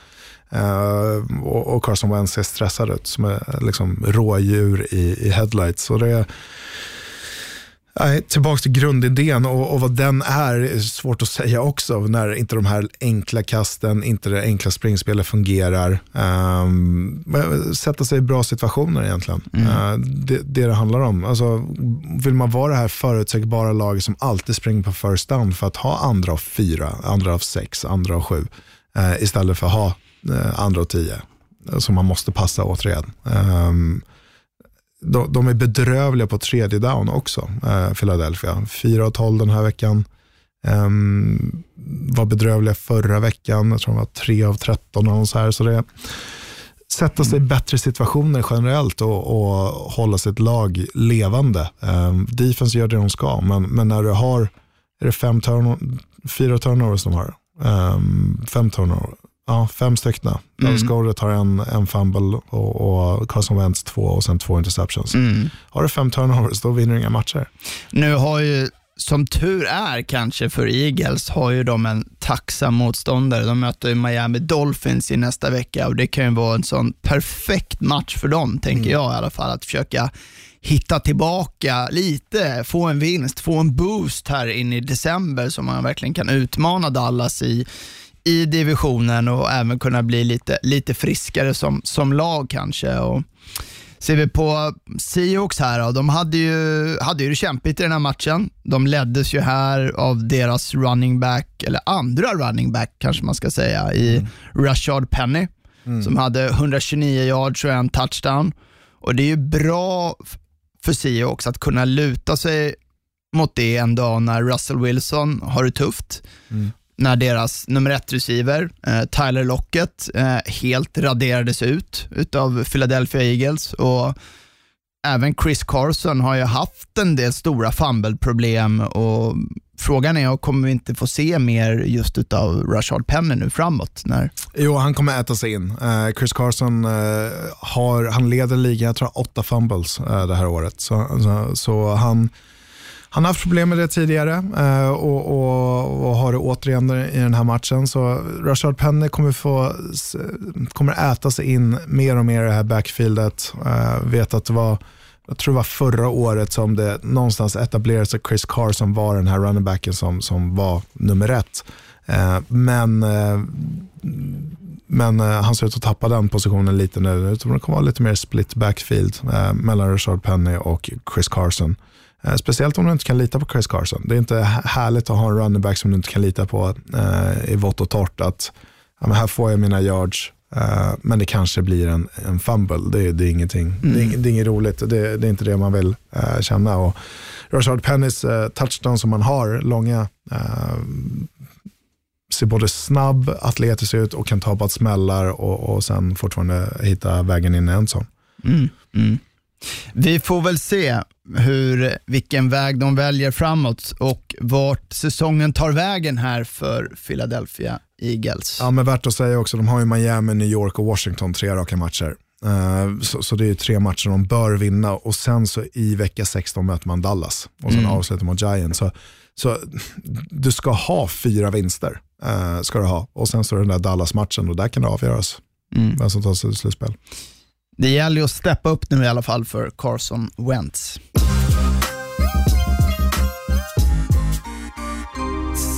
Uh, 0.55 1.43
och, 1.43 1.75
och 1.75 1.83
Carson 1.83 2.09
Wentz 2.09 2.33
ser 2.33 2.43
stressad 2.43 2.89
ut, 2.89 3.07
som 3.07 3.25
är 3.25 3.59
liksom 3.61 4.05
rådjur 4.07 4.93
i, 4.93 5.27
i 5.27 5.29
headlights. 5.29 5.89
Och 5.89 5.99
det, 5.99 6.25
Nej, 7.99 8.21
tillbaka 8.21 8.61
till 8.61 8.71
grundidén 8.71 9.45
och, 9.45 9.73
och, 9.73 9.81
vad 9.81 9.91
den 9.91 10.21
är, 10.21 10.55
är 10.55 10.79
svårt 10.79 11.21
att 11.21 11.27
säga 11.27 11.61
också. 11.61 11.99
När 11.99 12.33
inte 12.33 12.55
de 12.55 12.65
här 12.65 12.87
enkla 13.01 13.43
kasten, 13.43 14.03
inte 14.03 14.29
det 14.29 14.41
enkla 14.41 14.71
springspelet 14.71 15.27
fungerar. 15.27 15.99
Um, 16.13 17.23
sätta 17.75 18.05
sig 18.05 18.17
i 18.17 18.21
bra 18.21 18.43
situationer 18.43 19.03
egentligen. 19.03 19.41
Mm. 19.53 19.67
Uh, 19.67 19.97
det, 20.07 20.39
det 20.43 20.67
det 20.67 20.73
handlar 20.73 20.99
om. 20.99 21.25
Alltså, 21.25 21.67
vill 22.23 22.33
man 22.33 22.49
vara 22.49 22.71
det 22.71 22.77
här 22.77 22.87
förutsägbara 22.87 23.73
laget 23.73 24.03
som 24.03 24.15
alltid 24.19 24.55
springer 24.55 24.83
på 24.83 24.91
first 24.91 25.29
down 25.29 25.53
för 25.53 25.67
att 25.67 25.75
ha 25.75 25.99
andra 25.99 26.33
av 26.33 26.37
fyra, 26.37 26.89
andra 27.03 27.33
av 27.33 27.39
sex, 27.39 27.85
andra 27.85 28.15
av 28.15 28.21
sju. 28.21 28.45
Uh, 28.97 29.23
istället 29.23 29.57
för 29.57 29.67
att 29.67 29.73
ha 29.73 29.95
uh, 30.29 30.59
andra 30.59 30.81
av 30.81 30.85
tio. 30.85 31.21
Som 31.77 31.95
man 31.95 32.05
måste 32.05 32.31
passa 32.31 32.63
återigen. 32.63 33.11
Um, 33.23 34.01
de, 35.05 35.33
de 35.33 35.47
är 35.47 35.53
bedrövliga 35.53 36.27
på 36.27 36.37
tredje 36.37 36.79
down 36.79 37.09
också, 37.09 37.49
eh, 37.63 37.93
Philadelphia. 37.93 38.65
4 38.65 39.05
av 39.05 39.11
12 39.11 39.39
den 39.39 39.49
här 39.49 39.63
veckan. 39.63 40.05
Um, 40.67 41.63
var 42.09 42.25
bedrövliga 42.25 42.73
förra 42.73 43.19
veckan, 43.19 43.71
jag 43.71 43.81
tror 43.81 43.93
de 43.93 43.99
var 43.99 44.05
3 44.05 44.43
av 44.43 44.53
13 44.53 45.07
och 45.07 45.29
så 45.29 45.39
här. 45.39 45.51
Så 45.51 45.63
det 45.63 45.83
sätta 46.93 47.23
sig 47.23 47.37
i 47.37 47.41
bättre 47.41 47.77
situationer 47.77 48.45
generellt 48.49 49.01
och, 49.01 49.27
och 49.27 49.71
hålla 49.91 50.17
sitt 50.17 50.39
lag 50.39 50.85
levande. 50.93 51.69
Um, 51.79 52.27
defense 52.31 52.77
gör 52.77 52.87
det 52.87 52.95
de 52.95 53.09
ska, 53.09 53.41
men, 53.41 53.63
men 53.63 53.87
när 53.87 54.03
du 54.03 54.09
har, 54.09 54.41
är 55.01 55.05
det 55.05 55.11
fem 55.11 55.41
turno, 55.41 55.77
fyra 56.29 56.57
turnovers 56.57 57.03
de 57.03 57.13
har? 57.13 57.33
Um, 57.59 58.45
fem 58.47 58.69
turnovers 58.69 59.20
Ja, 59.51 59.67
fem 59.67 59.97
stycken. 59.97 60.37
Mm. 60.61 60.85
Goddard 60.85 61.19
har 61.19 61.29
en, 61.29 61.59
en 61.59 61.87
fumble 61.87 62.39
och, 62.49 63.19
och 63.19 63.29
Carson 63.29 63.57
Wentz 63.57 63.83
två 63.83 64.01
och 64.01 64.23
sen 64.23 64.39
två 64.39 64.57
interceptions. 64.57 65.13
Mm. 65.13 65.49
Har 65.69 65.83
du 65.83 65.89
fem 65.89 66.11
turnovers, 66.11 66.61
då 66.61 66.71
vinner 66.71 66.93
du 66.93 66.99
inga 66.99 67.09
matcher. 67.09 67.49
Nu 67.91 68.15
har 68.15 68.39
ju, 68.39 68.69
som 68.97 69.27
tur 69.27 69.65
är 69.65 70.01
kanske 70.01 70.49
för 70.49 70.67
Eagles, 70.67 71.29
har 71.29 71.51
ju 71.51 71.63
de 71.63 71.85
en 71.85 72.05
tacksam 72.19 72.73
motståndare. 72.73 73.45
De 73.45 73.59
möter 73.59 73.89
ju 73.89 73.95
Miami 73.95 74.39
Dolphins 74.39 75.11
i 75.11 75.17
nästa 75.17 75.49
vecka 75.49 75.87
och 75.87 75.95
det 75.95 76.07
kan 76.07 76.25
ju 76.25 76.31
vara 76.31 76.55
en 76.55 76.63
sån 76.63 76.93
perfekt 77.01 77.81
match 77.81 78.17
för 78.17 78.27
dem, 78.27 78.59
tänker 78.59 78.89
mm. 78.89 78.91
jag 78.91 79.13
i 79.13 79.15
alla 79.15 79.29
fall, 79.29 79.51
att 79.51 79.65
försöka 79.65 80.11
hitta 80.61 80.99
tillbaka 80.99 81.87
lite, 81.91 82.63
få 82.63 82.85
en 82.85 82.99
vinst, 82.99 83.39
få 83.39 83.57
en 83.57 83.75
boost 83.75 84.27
här 84.27 84.47
in 84.47 84.73
i 84.73 84.79
december 84.79 85.49
så 85.49 85.61
man 85.61 85.83
verkligen 85.83 86.13
kan 86.13 86.29
utmana 86.29 86.89
Dallas 86.89 87.41
i 87.41 87.65
i 88.23 88.45
divisionen 88.45 89.27
och 89.27 89.51
även 89.51 89.79
kunna 89.79 90.03
bli 90.03 90.23
lite, 90.23 90.59
lite 90.63 90.93
friskare 90.93 91.53
som, 91.53 91.81
som 91.83 92.13
lag 92.13 92.49
kanske. 92.49 92.97
Och 92.97 93.23
ser 93.99 94.15
vi 94.15 94.27
på 94.27 94.73
Seahawks 94.99 95.59
här, 95.59 95.79
då, 95.79 95.91
de 95.91 96.09
hade 96.09 96.37
ju, 96.37 96.97
hade 96.99 97.23
ju 97.23 97.29
det 97.29 97.35
kämpigt 97.35 97.79
i 97.79 97.83
den 97.83 97.91
här 97.91 97.99
matchen. 97.99 98.49
De 98.63 98.87
leddes 98.87 99.33
ju 99.33 99.39
här 99.39 99.91
av 99.97 100.27
deras 100.27 100.73
running 100.73 101.19
back, 101.19 101.63
eller 101.63 101.79
andra 101.85 102.33
running 102.33 102.71
back 102.71 102.95
kanske 102.97 103.23
man 103.23 103.35
ska 103.35 103.51
säga, 103.51 103.93
i 103.93 104.17
mm. 104.17 104.29
Rashard 104.55 105.09
Penny, 105.09 105.47
mm. 105.85 106.03
som 106.03 106.17
hade 106.17 106.45
129 106.45 107.23
yards 107.23 107.63
och 107.65 107.71
en 107.71 107.89
touchdown. 107.89 108.51
Och 109.01 109.15
Det 109.15 109.23
är 109.23 109.27
ju 109.27 109.37
bra 109.37 110.15
för 110.83 110.93
Seahawks 110.93 111.47
att 111.47 111.59
kunna 111.59 111.85
luta 111.85 112.37
sig 112.37 112.75
mot 113.35 113.55
det 113.55 113.77
en 113.77 113.95
dag 113.95 114.21
när 114.21 114.43
Russell 114.43 114.79
Wilson 114.79 115.41
har 115.43 115.63
det 115.63 115.71
tufft. 115.71 116.23
Mm 116.49 116.71
när 117.01 117.15
deras 117.15 117.67
nummer 117.67 117.91
ett 117.91 118.13
receiver, 118.13 118.69
eh, 118.87 119.01
Tyler 119.05 119.43
Lockett, 119.43 120.09
eh, 120.13 120.37
helt 120.45 120.97
raderades 120.97 121.61
ut 121.61 122.07
utav 122.11 122.63
Philadelphia 122.63 123.23
Eagles. 123.23 123.73
Och 123.73 124.13
även 125.07 125.35
Chris 125.43 125.63
Carson 125.63 126.21
har 126.21 126.35
ju 126.35 126.43
haft 126.43 126.97
en 126.97 127.15
del 127.15 127.33
stora 127.33 127.71
fumble-problem 127.71 128.81
och 128.81 129.35
frågan 129.79 130.17
är, 130.17 130.37
kommer 130.37 130.67
vi 130.67 130.71
inte 130.71 130.95
få 130.95 131.07
se 131.07 131.39
mer 131.39 131.71
just 131.71 132.17
utav 132.17 132.63
Rashard 132.63 133.07
Penny 133.07 133.35
nu 133.35 133.49
framåt? 133.49 134.01
När... 134.05 134.31
Jo, 134.53 134.77
han 134.77 134.93
kommer 134.93 135.19
äta 135.19 135.35
sig 135.35 135.53
in. 135.53 135.73
Eh, 135.81 136.13
Chris 136.17 136.33
Carson 136.33 136.85
eh, 136.85 136.91
har, 137.59 138.11
han 138.11 138.29
leder 138.29 138.57
ligan, 138.57 138.87
jag 138.87 138.95
tror 138.95 139.17
åtta 139.17 139.43
fumbles 139.43 139.99
eh, 139.99 140.27
det 140.27 140.35
här 140.35 140.47
året. 140.47 140.81
Så, 140.81 141.07
så, 141.23 141.55
så 141.55 141.95
han 141.95 142.29
han 143.13 143.23
har 143.23 143.29
haft 143.29 143.43
problem 143.43 143.69
med 143.69 143.77
det 143.77 143.87
tidigare 143.87 144.43
eh, 144.57 144.89
och, 144.89 145.25
och, 145.25 146.07
och, 146.07 146.15
har 146.15 146.31
det 146.31 146.37
återigen 146.37 146.89
i 146.91 147.19
den 147.19 147.33
här 147.33 147.43
matchen. 147.43 147.87
Så 147.87 148.21
Rashard 148.43 148.77
Penny 148.77 149.09
kommer, 149.09 149.31
få, 149.31 149.75
kommer 150.73 151.11
äta 151.11 151.31
sig 151.31 151.53
in 151.53 151.77
mer 151.87 152.17
och 152.17 152.25
mer 152.25 152.43
i 152.43 152.45
det 152.45 152.51
här 152.51 152.63
backfieldet. 152.63 153.53
Eh, 153.65 154.03
vet 154.03 154.33
att 154.33 154.45
det 154.45 154.53
var, 154.53 154.77
jag 155.27 155.37
tror 155.37 155.53
det 155.53 155.55
var 155.55 155.63
förra 155.63 156.09
året 156.09 156.51
som 156.53 156.75
det 156.75 157.03
någonstans 157.03 157.55
etablerades 157.55 158.13
att 158.13 158.27
Chris 158.27 158.45
Carson 158.45 158.93
var 158.93 159.15
den 159.15 159.27
här 159.27 159.39
running 159.39 159.63
backen 159.63 159.93
som, 159.93 160.21
som 160.21 160.55
var 160.55 160.81
nummer 160.93 161.29
ett. 161.29 161.63
Eh, 162.05 162.39
men 162.47 163.05
men 164.87 165.19
han 165.19 165.55
ser 165.55 165.67
ut 165.67 165.75
att 165.75 165.81
tappa 165.81 166.09
den 166.09 166.29
positionen 166.29 166.77
lite 166.77 166.99
nu. 166.99 167.31
Det 167.35 167.39
kommer 167.39 167.67
vara 167.67 167.81
lite 167.81 168.01
mer 168.01 168.15
split 168.15 168.55
backfield 168.55 169.17
mellan 169.53 169.91
Rashard 169.91 170.23
Penny 170.23 170.57
och 170.57 170.89
Chris 171.13 171.27
Carson. 171.27 171.75
Eh, 172.21 172.35
speciellt 172.35 172.77
om 172.77 172.85
du 172.85 172.91
inte 172.91 173.05
kan 173.05 173.17
lita 173.17 173.39
på 173.39 173.45
Chris 173.51 173.67
Carson. 173.67 174.01
Det 174.05 174.15
är 174.15 174.17
inte 174.17 174.39
härligt 174.65 175.09
att 175.09 175.17
ha 175.17 175.29
en 175.29 175.37
running 175.37 175.61
back 175.61 175.77
som 175.77 175.91
du 175.91 175.95
inte 175.95 176.09
kan 176.09 176.21
lita 176.21 176.45
på 176.45 176.75
eh, 176.93 177.53
i 177.53 177.55
vått 177.55 177.81
och 177.81 177.89
torrt. 177.89 178.21
Att 178.21 178.51
ja, 179.01 179.13
här 179.13 179.27
får 179.27 179.51
jag 179.51 179.59
mina 179.59 179.81
yards, 179.81 180.31
eh, 180.55 180.93
men 181.01 181.19
det 181.19 181.25
kanske 181.25 181.61
blir 181.61 181.87
en, 181.87 182.07
en 182.25 182.39
fumble. 182.39 182.89
Det, 182.91 183.11
det 183.11 183.25
är 183.25 183.29
ingenting. 183.29 183.73
Mm. 183.83 183.93
Det, 183.93 184.17
det, 184.17 184.29
är, 184.29 184.31
inget 184.31 184.47
roligt. 184.47 184.79
Det, 184.79 185.17
det, 185.17 185.27
är 185.27 185.29
inte 185.29 185.45
det 185.45 185.57
man 185.57 185.73
vill 185.73 185.95
eh, 186.11 186.39
känna. 186.41 186.77
Och 186.77 186.95
Rashard 187.49 187.83
Pennys 187.83 188.23
eh, 188.23 188.49
touchdown 188.49 188.97
som 188.97 189.09
man 189.09 189.21
har, 189.21 189.61
långa, 189.61 190.07
ser 192.33 192.45
både 192.45 192.67
snabb, 192.67 193.29
atletisk 193.41 193.93
ut 193.93 194.13
och 194.13 194.27
kan 194.27 194.39
ta 194.39 194.55
på 194.55 194.65
att 194.65 194.71
smällar 194.71 195.41
och, 195.41 195.75
och 195.75 195.83
sen 195.83 196.15
fortfarande 196.15 196.77
hitta 196.81 197.23
vägen 197.23 197.55
in 197.55 197.69
i 197.69 197.71
en 197.71 197.87
sån. 197.87 198.05
Mm. 198.43 198.69
Mm. 198.95 199.17
Vi 199.93 200.19
får 200.19 200.41
väl 200.41 200.59
se 200.59 201.01
hur, 201.35 201.97
vilken 202.05 202.49
väg 202.49 202.79
de 202.79 202.95
väljer 202.95 203.31
framåt 203.31 203.93
och 203.99 204.35
vart 204.39 204.93
säsongen 204.93 205.53
tar 205.53 205.71
vägen 205.71 206.17
här 206.17 206.43
för 206.43 206.95
Philadelphia 207.07 207.79
Eagles. 208.01 208.57
Ja, 208.59 208.71
men 208.71 208.85
värt 208.85 209.07
att 209.07 209.13
säga 209.13 209.39
också, 209.39 209.57
de 209.57 209.67
har 209.67 209.79
ju 209.79 209.85
Miami, 209.85 210.33
New 210.33 210.47
York 210.47 210.79
och 210.79 210.85
Washington, 210.85 211.33
tre 211.33 211.55
raka 211.55 211.77
matcher. 211.77 212.15
Uh, 212.45 212.99
så, 213.01 213.23
så, 213.23 213.35
det 213.35 213.49
är 213.49 213.53
tre 213.53 213.79
matcher 213.79 214.09
de 214.09 214.23
bör 214.23 214.57
vinna 214.57 214.93
och 214.93 215.15
sen 215.15 215.47
så 215.47 215.63
i 215.73 215.95
vecka 215.95 216.25
16 216.25 216.65
möter 216.65 216.87
man 216.87 217.01
Dallas 217.01 217.49
och 217.63 217.71
sen 217.71 217.79
mm. 217.79 217.91
avslutar 217.91 218.25
man 218.25 218.35
Giants. 218.35 218.79
Så, 218.79 218.91
så 219.35 219.57
du 220.29 220.51
ska 220.51 220.71
ha 220.71 221.07
fyra 221.07 221.51
vinster, 221.51 222.01
uh, 222.25 222.61
ska 222.61 222.79
du 222.79 222.85
ha. 222.85 223.07
och 223.13 223.29
sen 223.29 223.43
så 223.43 223.55
är 223.55 223.59
det 223.59 223.65
den 223.65 223.81
där 223.81 223.89
Dallas-matchen 223.89 224.49
och 224.49 224.55
där 224.55 224.67
kan 224.67 224.83
det 224.83 224.89
avgöras. 224.89 225.37
Mm. 225.75 225.97
vem 225.97 226.09
som 226.09 226.23
tar 226.23 226.33
sig 226.33 226.49
till 226.49 226.57
slutspel. 226.57 226.93
Det 227.81 227.89
gäller 227.89 228.17
ju 228.17 228.23
att 228.23 228.31
steppa 228.31 228.69
upp 228.69 228.89
nu 228.89 229.03
i 229.03 229.07
alla 229.07 229.21
fall 229.21 229.45
för 229.45 229.71
Carson 229.77 230.29
Wentz. 230.37 230.99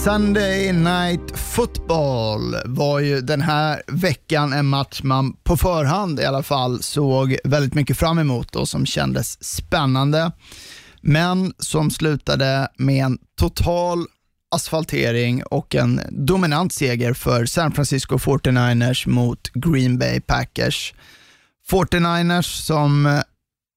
Sunday 0.04 0.74
Night 0.74 1.38
Football 1.38 2.56
var 2.66 3.00
ju 3.00 3.22
den 3.22 3.42
här 3.42 3.82
veckan 3.88 4.54
en 4.54 4.66
match 4.66 5.02
man 5.04 5.34
på 5.34 5.58
förhand 5.58 6.20
i 6.20 6.26
alla 6.26 6.44
fall 6.44 6.84
såg 6.84 7.38
väldigt 7.44 7.74
mycket 7.74 7.98
fram 7.98 8.20
emot 8.20 8.56
och 8.56 8.70
som 8.70 8.86
kändes 8.86 9.44
spännande. 9.44 10.32
Men 11.02 11.54
som 11.58 11.92
slutade 11.92 12.68
med 12.78 13.06
en 13.06 13.18
total 13.40 14.06
asfaltering 14.56 15.44
och 15.44 15.76
en 15.76 16.02
dominant 16.10 16.74
seger 16.74 17.14
för 17.14 17.46
San 17.46 17.72
Francisco 17.72 18.18
49ers 18.18 19.08
mot 19.08 19.50
Green 19.54 19.98
Bay 19.98 20.22
Packers. 20.22 20.94
49ers 21.74 22.62
som 22.62 23.06
eh, 23.06 23.22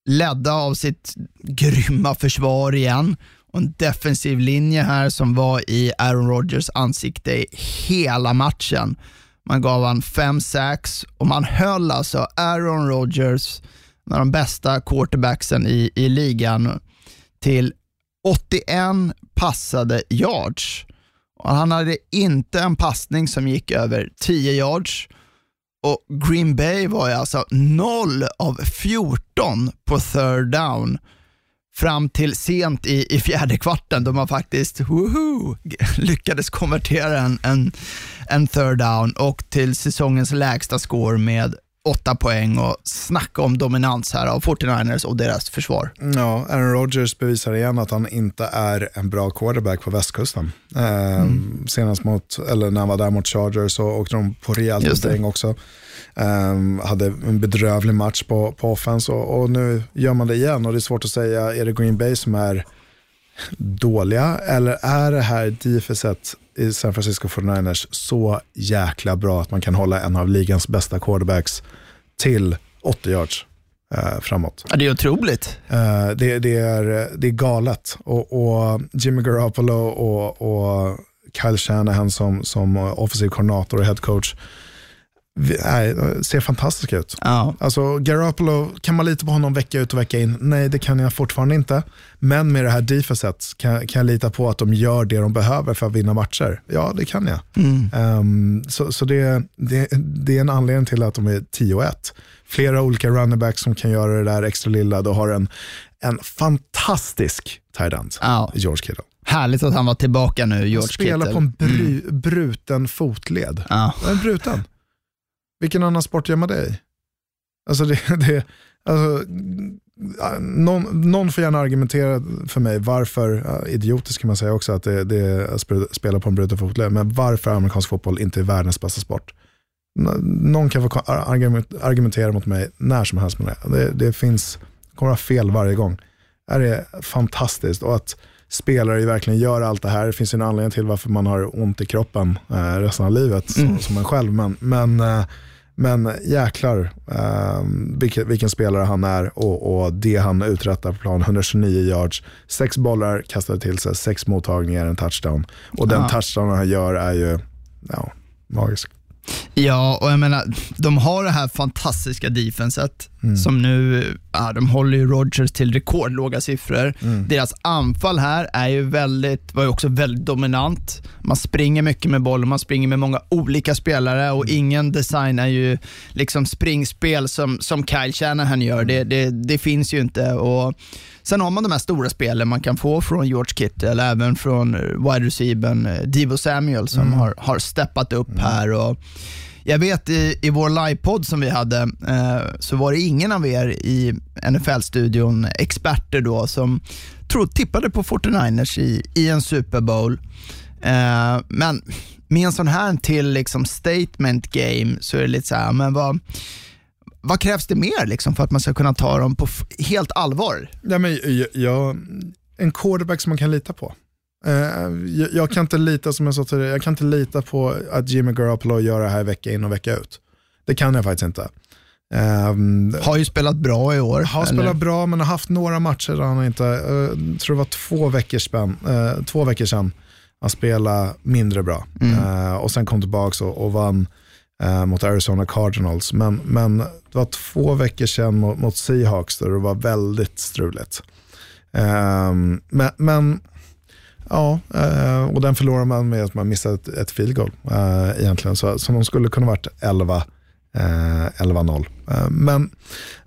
ledda 0.09 0.53
av 0.53 0.75
sitt 0.75 1.15
grymma 1.43 2.15
försvar 2.15 2.75
igen 2.75 3.17
och 3.53 3.59
en 3.59 3.75
defensiv 3.77 4.39
linje 4.39 4.83
här 4.83 5.11
som 5.11 5.35
var 5.35 5.71
i 5.71 5.93
Aaron 5.99 6.29
Rodgers 6.29 6.71
ansikte 6.75 7.47
hela 7.87 8.35
matchen. 8.35 8.97
Man 9.49 9.63
gav 9.63 9.85
han 9.85 10.03
fem 10.03 10.41
sacks 10.41 11.05
och 11.19 11.27
man 11.27 11.45
höll 11.45 11.91
alltså 11.91 12.27
Aaron 12.37 12.89
Rodgers, 12.89 13.61
en 14.07 14.13
av 14.13 14.19
de 14.19 14.31
bästa 14.31 14.81
quarterbacksen 14.81 15.67
i, 15.67 15.91
i 15.95 16.09
ligan, 16.09 16.81
till 17.41 17.73
81 18.29 18.67
passade 19.35 20.03
yards. 20.11 20.87
Och 21.39 21.51
han 21.51 21.71
hade 21.71 21.97
inte 22.13 22.61
en 22.61 22.77
passning 22.77 23.29
som 23.29 23.49
gick 23.49 23.71
över 23.71 24.09
10 24.21 24.53
yards. 24.53 25.09
Och 25.87 25.99
Green 26.29 26.57
Bay 26.57 26.87
var 26.87 27.09
ju 27.09 27.15
alltså 27.15 27.45
0 27.51 28.25
av 28.39 28.55
14 28.65 29.71
på 29.85 30.01
third 30.01 30.51
down 30.51 30.99
fram 31.77 32.09
till 32.09 32.37
sent 32.37 32.87
i, 32.87 33.15
i 33.15 33.21
fjärde 33.21 33.59
kvarten 33.59 34.05
då 34.05 34.13
man 34.13 34.29
faktiskt 34.29 34.81
woohoo, 34.81 35.57
lyckades 35.97 36.51
konvertera 36.51 37.19
en, 37.19 37.39
en, 37.43 37.73
en 38.29 38.47
third 38.47 38.79
down 38.79 39.13
och 39.13 39.51
till 39.51 39.77
säsongens 39.77 40.33
lägsta 40.33 40.79
score 40.79 41.19
med 41.19 41.55
åtta 41.87 42.15
poäng 42.15 42.59
och 42.59 42.77
snacka 42.85 43.43
om 43.43 43.59
dominans 43.59 44.13
här 44.13 44.27
av 44.27 44.43
49ers 44.43 45.05
och 45.07 45.17
deras 45.17 45.51
försvar. 45.51 45.91
Ja, 46.15 46.47
Aaron 46.51 46.73
Rodgers 46.73 47.19
bevisar 47.19 47.55
igen 47.55 47.79
att 47.79 47.91
han 47.91 48.09
inte 48.09 48.45
är 48.53 48.89
en 48.95 49.11
bra 49.11 49.31
quarterback 49.31 49.81
på 49.81 49.91
västkusten. 49.91 50.53
Eh, 50.77 51.27
Senast 51.67 52.05
mot, 52.05 52.39
eller 52.51 52.71
när 52.71 52.81
han 52.81 52.89
var 52.89 52.97
där 52.97 53.11
mot 53.11 53.29
Chargers 53.29 53.73
så 53.73 53.85
åkte 53.85 54.17
de 54.17 54.35
på 54.35 54.53
rejält 54.53 55.03
däng 55.03 55.25
också. 55.25 55.55
Eh, 56.15 56.87
hade 56.87 57.07
en 57.07 57.41
bedrövlig 57.41 57.95
match 57.95 58.23
på, 58.23 58.53
på 58.53 58.73
offense 58.73 59.13
och, 59.13 59.41
och 59.41 59.51
nu 59.51 59.83
gör 59.93 60.15
man 60.15 60.27
det 60.27 60.35
igen 60.35 60.67
och 60.67 60.73
det 60.73 60.79
är 60.79 60.81
svårt 60.81 61.05
att 61.05 61.11
säga, 61.11 61.55
är 61.55 61.65
det 61.65 61.73
Green 61.73 61.97
Bay 61.97 62.17
som 62.17 62.35
är 62.35 62.65
dåliga 63.59 64.39
eller 64.39 64.79
är 64.83 65.13
det 65.13 65.21
här 65.21 65.57
defenset 65.63 66.35
i 66.57 66.73
San 66.73 66.95
Francisco 66.95 67.29
49ers 67.29 67.87
så 67.91 68.41
jäkla 68.55 69.17
bra 69.17 69.43
att 69.43 69.51
man 69.51 69.61
kan 69.61 69.75
hålla 69.75 70.01
en 70.01 70.17
av 70.17 70.29
ligans 70.29 70.69
bästa 70.69 71.01
quarterbacks 71.01 71.63
till 72.23 72.57
80 72.83 73.11
yards 73.11 73.47
eh, 73.95 74.21
framåt. 74.21 74.65
Ja, 74.69 74.77
det 74.77 74.87
är 74.87 74.91
otroligt. 74.91 75.59
Eh, 75.69 76.09
det, 76.09 76.39
det, 76.39 76.57
är, 76.57 77.11
det 77.17 77.27
är 77.27 77.33
galet. 77.33 77.99
Och, 78.05 78.33
och 78.33 78.81
Jimmy 78.93 79.23
Garoppolo 79.23 79.87
och, 79.89 80.43
och 80.43 80.99
Kyle 81.43 81.59
Shanahan 81.59 82.11
som, 82.11 82.45
som 82.45 82.77
offensiv 82.77 83.29
koordinator 83.29 83.79
och 83.79 83.85
head 83.85 83.97
coach 83.97 84.35
nej, 85.65 85.95
ser 86.25 86.41
fantastiska 86.41 86.99
ut. 86.99 87.17
Ja. 87.21 87.55
Alltså 87.59 87.99
Garoppolo, 87.99 88.71
kan 88.81 88.95
man 88.95 89.07
lita 89.07 89.27
på 89.27 89.33
honom 89.33 89.55
vecka 89.55 89.81
ut 89.81 89.93
och 89.93 89.99
vecka 90.01 90.19
in? 90.19 90.37
Nej, 90.41 90.69
det 90.69 90.79
kan 90.79 90.99
jag 90.99 91.13
fortfarande 91.13 91.55
inte. 91.55 91.83
Men 92.19 92.53
med 92.53 92.65
det 92.65 92.71
här 92.71 92.81
defenset 92.81 93.45
kan, 93.57 93.87
kan 93.87 94.01
jag 94.01 94.07
lita 94.07 94.31
på 94.31 94.51
att 94.51 94.59
de 94.59 94.75
gör 94.75 95.05
det 95.05 95.17
de 95.19 95.33
behöver 95.33 95.75
för 95.75 95.87
att 95.87 95.93
vinna 95.93 96.15
matcher? 96.15 96.61
Ja, 96.67 96.93
det 96.97 97.05
kan 97.05 97.27
jag. 97.27 97.39
Ehm, 97.93 98.65
så 98.69 98.93
så 98.93 99.05
det, 99.05 99.43
det, 99.57 99.89
det 99.97 100.37
är 100.37 100.41
en 100.41 100.51
anledning 100.51 100.87
till 100.87 101.03
att 101.03 101.15
de 101.15 101.27
är 101.27 101.41
10-1. 101.41 101.93
Flera 102.49 102.83
olika 102.83 103.09
running 103.09 103.39
backs 103.39 103.61
som 103.63 103.75
kan 103.75 103.91
göra 103.91 104.13
det 104.19 104.25
där 104.25 104.43
extra 104.43 104.71
lilla. 104.71 105.03
Du 105.03 105.11
har 105.11 105.29
en, 105.29 105.49
en 106.03 106.19
fantastisk 106.23 107.61
tight 107.77 107.93
end, 107.93 108.15
Ja. 108.21 108.53
George 108.55 108.77
Kittle. 108.83 109.05
Härligt 109.27 109.63
att 109.63 109.75
han 109.75 109.87
var 109.87 109.95
tillbaka 109.95 110.47
nu, 110.47 110.69
George 110.69 110.89
Spelar 110.89 111.27
Kittle. 111.27 111.33
på 111.33 111.39
en 111.39 111.51
bry, 111.51 112.01
bruten 112.13 112.89
fotled. 112.89 113.63
Ja. 113.69 113.95
Den 114.05 114.19
är 114.19 114.23
bruten. 114.23 114.65
Vilken 115.61 115.83
annan 115.83 116.03
sport 116.03 116.29
gör 116.29 116.37
man 116.37 116.49
det 116.49 116.67
i? 116.67 116.81
Alltså 117.71 117.85
det, 117.85 118.01
det, 118.17 118.45
alltså, 118.85 119.25
någon, 120.41 121.11
någon 121.11 121.33
får 121.33 121.45
gärna 121.45 121.59
argumentera 121.59 122.23
för 122.49 122.61
mig 122.61 122.79
varför, 122.79 123.65
idiotiskt 123.69 124.21
kan 124.21 124.29
man 124.29 124.37
säga 124.37 124.53
också 124.53 124.73
att 124.73 124.83
det, 124.83 125.05
det 125.05 125.17
är 125.17 125.55
att 125.55 125.95
spela 125.95 126.21
på 126.21 126.29
en 126.29 126.35
bruten 126.35 126.59
fotled, 126.59 126.93
men 126.93 127.09
varför 127.09 127.51
amerikansk 127.51 127.89
fotboll 127.89 128.21
inte 128.21 128.41
är 128.41 128.45
världens 128.45 128.81
bästa 128.81 129.01
sport. 129.01 129.35
Någon 130.23 130.69
kan 130.69 130.83
få 130.83 131.01
argumentera 131.81 132.33
mot 132.33 132.47
mig 132.47 132.71
när 132.77 133.05
som 133.05 133.19
helst 133.19 133.39
med 133.39 133.47
det. 133.47 133.77
Det, 133.77 133.91
det 133.91 134.13
finns, 134.13 134.59
kommer 134.95 135.11
ha 135.11 135.17
fel 135.17 135.51
varje 135.51 135.75
gång. 135.75 135.97
Det 136.47 136.53
här 136.53 136.61
är 136.61 137.03
fantastiskt 137.03 137.83
och 137.83 137.97
att 137.97 138.17
spelare 138.49 139.07
verkligen 139.07 139.39
gör 139.39 139.61
allt 139.61 139.83
det 139.83 139.89
här. 139.89 140.07
Det 140.07 140.13
finns 140.13 140.35
ju 140.35 140.37
en 140.37 140.43
anledning 140.43 140.71
till 140.71 140.87
varför 140.87 141.09
man 141.09 141.27
har 141.27 141.61
ont 141.63 141.81
i 141.81 141.87
kroppen 141.87 142.39
eh, 142.51 142.77
resten 142.81 143.07
av 143.07 143.13
livet 143.13 143.51
som, 143.51 143.79
som 143.79 143.97
en 143.97 144.05
själv. 144.05 144.33
Men, 144.33 144.57
men, 144.61 145.01
eh, 145.01 145.25
men 145.79 146.11
jäklar 146.25 146.93
eh, 147.11 147.63
vilken, 147.99 148.29
vilken 148.29 148.51
spelare 148.51 148.85
han 148.85 149.05
är 149.05 149.39
och, 149.39 149.85
och 149.85 149.93
det 149.93 150.17
han 150.17 150.43
uträttar 150.43 150.93
på 150.93 150.99
plan. 150.99 151.21
129 151.23 151.81
yards, 151.81 152.23
sex 152.49 152.77
bollar 152.79 153.23
kastade 153.29 153.61
till 153.61 153.79
sig, 153.79 153.95
sex 153.97 154.27
mottagningar, 154.27 154.87
en 154.87 154.97
touchdown. 154.97 155.47
Och 155.79 155.89
den 155.89 156.01
Ja. 156.03 156.09
touchdownen 156.09 156.57
han 156.57 156.69
gör 156.69 156.95
är 156.95 157.13
ju 157.13 157.39
ja, 157.89 158.13
magisk. 158.47 158.91
Ja, 159.55 159.99
och 160.03 160.11
jag 160.11 160.19
menar, 160.19 160.45
de 160.77 160.99
har 160.99 161.25
det 161.25 161.31
här 161.31 161.49
fantastiska 161.49 162.29
defenset 162.29 163.11
Mm. 163.27 163.37
som 163.37 163.63
nu, 163.63 164.05
ja, 164.33 164.53
de 164.53 164.69
håller 164.69 164.99
ju 164.99 165.07
Rodgers 165.07 165.53
till 165.53 165.73
rekordlåga 165.73 166.41
siffror. 166.41 166.95
Mm. 167.03 167.29
Deras 167.29 167.55
anfall 167.63 168.19
här 168.19 168.49
är 168.53 168.69
ju 168.69 168.83
väldigt, 168.83 169.55
var 169.55 169.63
ju 169.63 169.69
också 169.69 169.89
väldigt 169.89 170.25
dominant. 170.27 171.03
Man 171.21 171.37
springer 171.37 171.83
mycket 171.83 172.11
med 172.11 172.23
bollen, 172.23 172.49
man 172.49 172.59
springer 172.59 172.89
med 172.89 172.99
många 172.99 173.21
olika 173.29 173.75
spelare 173.75 174.31
och 174.31 174.45
Mm. 174.45 174.59
ingen 174.59 174.93
designar 174.93 175.47
ju 175.47 175.79
liksom 176.13 176.47
springspel 176.47 177.29
som, 177.29 177.59
som 177.61 177.87
Kyle 177.87 178.13
Shanahan 178.13 178.63
gör. 178.63 178.85
Det, 178.85 179.05
det, 179.05 179.31
det 179.31 179.59
finns 179.59 179.95
ju 179.95 180.01
inte. 180.01 180.33
Och 180.33 180.75
Sen 181.23 181.41
har 181.41 181.51
man 181.51 181.63
de 181.63 181.73
här 181.73 181.79
stora 181.79 182.11
spelen 182.11 182.49
man 182.49 182.61
kan 182.61 182.77
få 182.77 183.01
från 183.01 183.27
George 183.29 183.55
Kittle, 183.57 184.03
även 184.03 184.37
från 184.37 184.73
wide 184.73 185.27
receivern 185.27 185.87
eh, 185.87 186.01
Devo 186.03 186.37
Samuel 186.37 186.89
som 186.89 187.13
har, 187.13 187.35
har 187.39 187.59
steppat 187.59 188.13
upp 188.13 188.39
här. 188.39 188.73
Och 188.73 188.97
jag 189.69 189.79
vet 189.79 190.09
i, 190.09 190.39
i 190.43 190.51
vår 190.51 190.87
livepodd 190.87 191.27
som 191.27 191.41
vi 191.41 191.49
hade 191.49 191.83
eh, 192.09 192.59
så 192.59 192.77
var 192.77 192.93
det 192.93 193.01
ingen 193.01 193.33
av 193.33 193.47
er 193.47 193.69
i 193.69 194.15
NFL-studion, 194.51 195.47
experter 195.59 196.21
då, 196.21 196.47
som 196.47 196.81
tro, 197.29 197.47
tippade 197.47 197.91
på 197.91 198.03
49ers 198.03 198.79
i, 198.79 199.03
i 199.15 199.29
en 199.29 199.43
Super 199.43 199.81
Bowl. 199.81 200.13
Eh, 200.81 201.41
men 201.49 201.83
med 202.29 202.47
en 202.47 202.53
sån 202.53 202.69
här 202.69 202.97
till 202.97 203.31
liksom 203.31 203.65
statement 203.65 204.51
game 204.51 204.97
så 205.01 205.17
är 205.17 205.21
det 205.21 205.27
lite 205.27 205.49
så 205.49 205.55
här, 205.55 205.73
men 205.73 205.93
vad, 205.93 206.19
vad 207.21 207.41
krävs 207.41 207.67
det 207.67 207.75
mer 207.75 208.07
liksom 208.07 208.35
för 208.35 208.45
att 208.45 208.51
man 208.51 208.61
ska 208.61 208.75
kunna 208.75 208.95
ta 208.95 209.19
dem 209.19 209.37
på 209.37 209.47
helt 209.79 210.13
allvar? 210.15 210.71
Ja, 210.83 210.99
men 210.99 211.19
jag, 211.25 211.47
jag, 211.53 211.97
en 212.57 212.73
quarterback 212.73 213.21
som 213.21 213.31
man 213.31 213.39
kan 213.39 213.51
lita 213.51 213.73
på. 213.73 213.95
Eh, 214.47 214.53
jag, 215.07 215.29
jag 215.33 215.51
kan 215.51 215.61
inte 215.61 215.79
lita 215.79 216.13
som 216.13 216.27
jag 216.27 216.35
sa 216.35 216.45
tidigare, 216.45 216.71
jag 216.71 216.83
kan 216.83 216.93
inte 216.93 217.05
lita 217.05 217.43
på 217.43 217.75
att 217.93 218.09
Jimmy 218.09 218.33
Garoppolo 218.33 218.81
gör 218.81 219.01
det 219.01 219.09
här 219.09 219.25
vecka 219.25 219.53
in 219.53 219.65
och 219.65 219.73
vecka 219.73 219.97
ut. 219.97 220.21
Det 220.67 220.75
kan 220.75 220.95
jag 220.95 221.05
faktiskt 221.05 221.23
inte. 221.23 221.49
Um, 222.15 222.95
Har 223.03 223.17
ju 223.17 223.25
spelat 223.25 223.57
bra 223.57 223.95
i 223.97 224.01
år. 224.01 224.23
har 224.23 224.43
eller? 224.43 224.53
spelat 224.53 224.77
bra 224.77 225.07
men 225.07 225.21
har 225.21 225.27
haft 225.27 225.49
några 225.49 225.81
matcher 225.81 226.13
där 226.13 226.23
han 226.23 226.45
inte, 226.45 226.65
uh, 226.65 227.37
tror 227.37 227.57
det 227.57 227.59
var 227.59 227.65
två 227.65 228.09
veckor, 228.09 228.39
spänn, 228.39 228.77
eh, 228.89 229.25
två 229.25 229.45
veckor 229.45 229.65
sedan, 229.65 229.93
han 230.41 230.51
spelade 230.51 231.15
mindre 231.23 231.63
bra. 231.63 231.87
Eh, 232.01 232.57
och 232.57 232.71
sen 232.71 232.87
kom 232.87 233.01
tillbaka 233.01 233.45
och, 233.45 233.65
och 233.65 233.73
vann 233.73 234.09
eh, 234.63 234.87
mot 234.87 235.05
Arizona 235.05 235.47
Cardinals. 235.47 236.13
Men, 236.13 236.41
men 236.45 236.79
det 236.79 237.15
var 237.15 237.25
två 237.25 237.75
veckor 237.75 238.07
sedan 238.07 238.39
mot, 238.39 238.59
mot 238.59 238.77
Seahawks 238.77 239.39
där 239.39 239.51
det 239.51 239.59
var 239.59 239.75
väldigt 239.75 240.39
struligt. 240.39 241.03
Ehm, 241.73 242.61
men, 242.69 242.91
men 242.97 243.41
ja, 244.31 244.61
eh, 244.75 245.25
och 245.25 245.41
den 245.41 245.55
förlorar 245.55 245.85
man 245.85 246.09
med 246.09 246.25
att 246.25 246.35
man 246.35 246.49
missade 246.49 246.75
ett, 246.75 246.89
ett 246.89 247.11
field 247.11 247.35
goal 247.37 247.51
eh, 247.71 248.11
egentligen. 248.21 248.57
Så, 248.57 248.79
så 248.79 248.93
de 248.93 249.05
skulle 249.05 249.29
kunna 249.29 249.47
varit 249.47 249.67
11 249.81 250.17
eh, 250.77 250.83
11-0. 250.83 251.87
Eh, 252.11 252.31
Men 252.31 252.71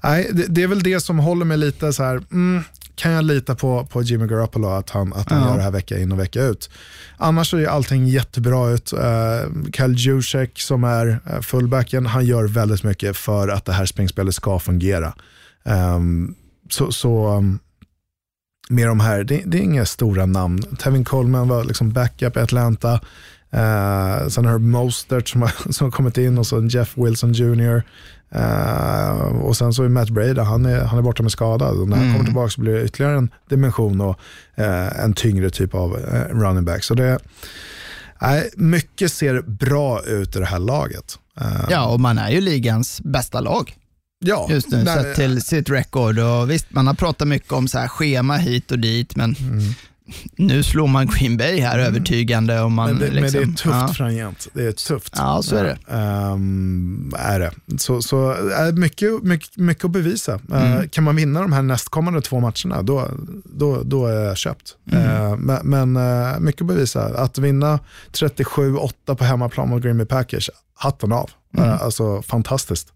nej, 0.03 0.29
det, 0.33 0.45
det 0.49 0.63
är 0.63 0.67
väl 0.67 0.83
det 0.83 0.99
som 0.99 1.19
håller 1.19 1.45
mig 1.45 1.57
lite 1.57 1.93
så 1.93 2.03
här, 2.03 2.21
mm, 2.31 2.63
kan 2.95 3.11
jag 3.11 3.25
lita 3.25 3.55
på, 3.55 3.85
på 3.85 4.01
Jimmy 4.01 4.27
Garoppolo 4.27 4.67
att 4.67 4.89
han, 4.89 5.13
att 5.13 5.29
han 5.29 5.41
Ja. 5.41 5.49
gör 5.49 5.57
det 5.57 5.63
här 5.63 5.71
vecka 5.71 5.97
in 5.99 6.11
och 6.11 6.19
vecka 6.19 6.43
ut. 6.43 6.69
Annars 7.17 7.49
ser 7.51 7.65
allting 7.67 8.07
jättebra 8.07 8.69
ut. 8.69 8.93
Uh, 8.93 9.63
Kyle 9.73 9.93
Juszek 9.95 10.59
som 10.59 10.83
är 10.83 11.19
fullbacken, 11.41 12.05
han 12.05 12.25
gör 12.25 12.47
väldigt 12.47 12.83
mycket 12.83 13.17
för 13.17 13.47
att 13.47 13.65
det 13.65 13.73
här 13.73 13.85
springspelet 13.85 14.35
ska 14.35 14.59
fungera. 14.59 15.13
Ehm, 15.65 16.35
så 16.69 16.91
så 16.91 17.37
um, 17.37 17.59
med 18.69 18.87
de 18.87 18.99
här, 18.99 19.23
det, 19.23 19.43
det 19.45 19.57
är 19.57 19.61
inga 19.61 19.85
stora 19.85 20.25
namn. 20.25 20.63
Tevin 20.63 21.05
Coleman 21.05 21.47
var 21.47 21.63
liksom 21.63 21.91
backup 21.91 22.37
i 22.37 22.39
Atlanta. 22.39 22.93
Uh, 23.53 24.27
sen 24.27 24.45
har 24.45 24.53
du 24.53 24.59
Mostert 24.59 25.29
som 25.29 25.41
har, 25.41 25.51
som 25.71 25.85
har 25.85 25.91
kommit 25.91 26.17
in 26.17 26.37
och 26.37 26.47
så 26.47 26.61
Jeff 26.65 26.97
Wilson 26.97 27.33
Jr. 27.33 27.83
Uh, 28.35 29.41
och 29.41 29.57
sen 29.57 29.73
så 29.73 29.83
är 29.83 29.89
Matt 29.89 30.09
Breda, 30.09 30.43
han 30.43 30.65
är, 30.65 30.81
han 30.81 30.99
är 30.99 31.03
borta 31.03 31.23
med 31.23 31.31
skada. 31.31 31.67
Och 31.67 31.87
när 31.87 31.97
han 31.97 32.11
kommer 32.11 32.25
tillbaka 32.25 32.49
så 32.49 32.61
blir 32.61 32.73
det 32.73 32.83
ytterligare 32.83 33.17
en 33.17 33.29
dimension 33.49 34.01
och 34.01 34.19
eh, 34.55 35.03
en 35.03 35.13
tyngre 35.13 35.49
typ 35.49 35.73
av 35.73 35.97
eh, 35.97 36.37
running 36.37 36.65
back. 36.65 36.83
Så 36.83 36.93
det, 36.93 37.19
nej, 38.21 38.49
mycket 38.55 39.11
ser 39.13 39.41
bra 39.41 40.01
ut 40.03 40.35
i 40.35 40.39
det 40.39 40.45
här 40.45 40.59
laget. 40.59 41.19
Eh, 41.41 41.47
Ja, 41.69 41.85
och 41.87 41.99
man 41.99 42.17
är 42.17 42.29
ju 42.29 42.41
ligans 42.41 43.01
bästa 43.01 43.39
lag 43.39 43.75
ja, 44.19 44.47
just 44.49 44.71
nu, 44.71 44.83
nej, 44.83 45.03
sett 45.03 45.15
till 45.15 45.41
sitt 45.41 45.69
record. 45.69 46.19
Och 46.19 46.51
visst, 46.51 46.65
man 46.69 46.87
har 46.87 46.93
pratat 46.93 47.27
mycket 47.27 47.51
om 47.51 47.67
så 47.67 47.79
här 47.79 47.87
schema 47.87 48.37
hit 48.37 48.71
och 48.71 48.79
dit, 48.79 49.15
men 49.15 49.35
Mm. 49.39 49.73
nu 50.35 50.63
slår 50.63 50.87
man 50.87 51.07
Green 51.07 51.37
Bay 51.37 51.59
här 51.61 51.79
övertygande. 51.79 52.61
Och 52.61 52.71
man, 52.71 52.89
Men 52.89 52.99
det, 52.99 53.05
men 53.05 53.13
det 53.13 53.37
är 53.37 53.45
liksom, 53.45 53.55
tufft 53.55 53.75
ja. 53.87 53.93
framgent. 53.93 54.47
Det 54.53 54.63
är 54.63 54.71
tufft. 54.71 55.13
Ja, 55.17 55.41
så 55.41 55.55
är 55.55 55.63
det. 55.63 55.77
Ehm, 55.95 57.13
är 57.17 57.39
det. 57.39 57.51
Så, 57.77 58.01
så 58.01 58.31
är 58.31 58.71
mycket, 58.71 59.23
mycket, 59.23 59.57
mycket 59.57 59.85
att 59.85 59.91
bevisa. 59.91 60.39
Mm. 60.51 60.77
Eh, 60.77 60.87
kan 60.89 61.03
man 61.03 61.15
vinna 61.15 61.41
de 61.41 61.53
här 61.53 61.61
nästkommande 61.61 62.21
två 62.21 62.39
matcherna, 62.39 62.81
då, 62.81 63.07
då, 63.45 63.83
då 63.83 64.05
är 64.05 64.13
jag 64.25 64.37
köpt. 64.37 64.75
Mm. 64.91 65.03
Eh, 65.03 65.37
men 65.37 65.59
men 65.63 65.95
eh, 66.33 66.39
mycket 66.39 66.61
att 66.61 66.67
bevisa. 66.67 67.01
Att 67.01 67.37
vinna 67.37 67.79
37-8 68.11 69.15
på 69.15 69.23
hemmaplan 69.23 69.69
mot 69.69 69.83
Green 69.83 69.97
Bay 69.97 70.05
Packers, 70.07 70.49
hatten 70.75 71.11
av. 71.11 71.29
Mm. 71.57 71.69
Eh, 71.69 71.81
alltså 71.81 72.21
fantastiskt. 72.21 72.93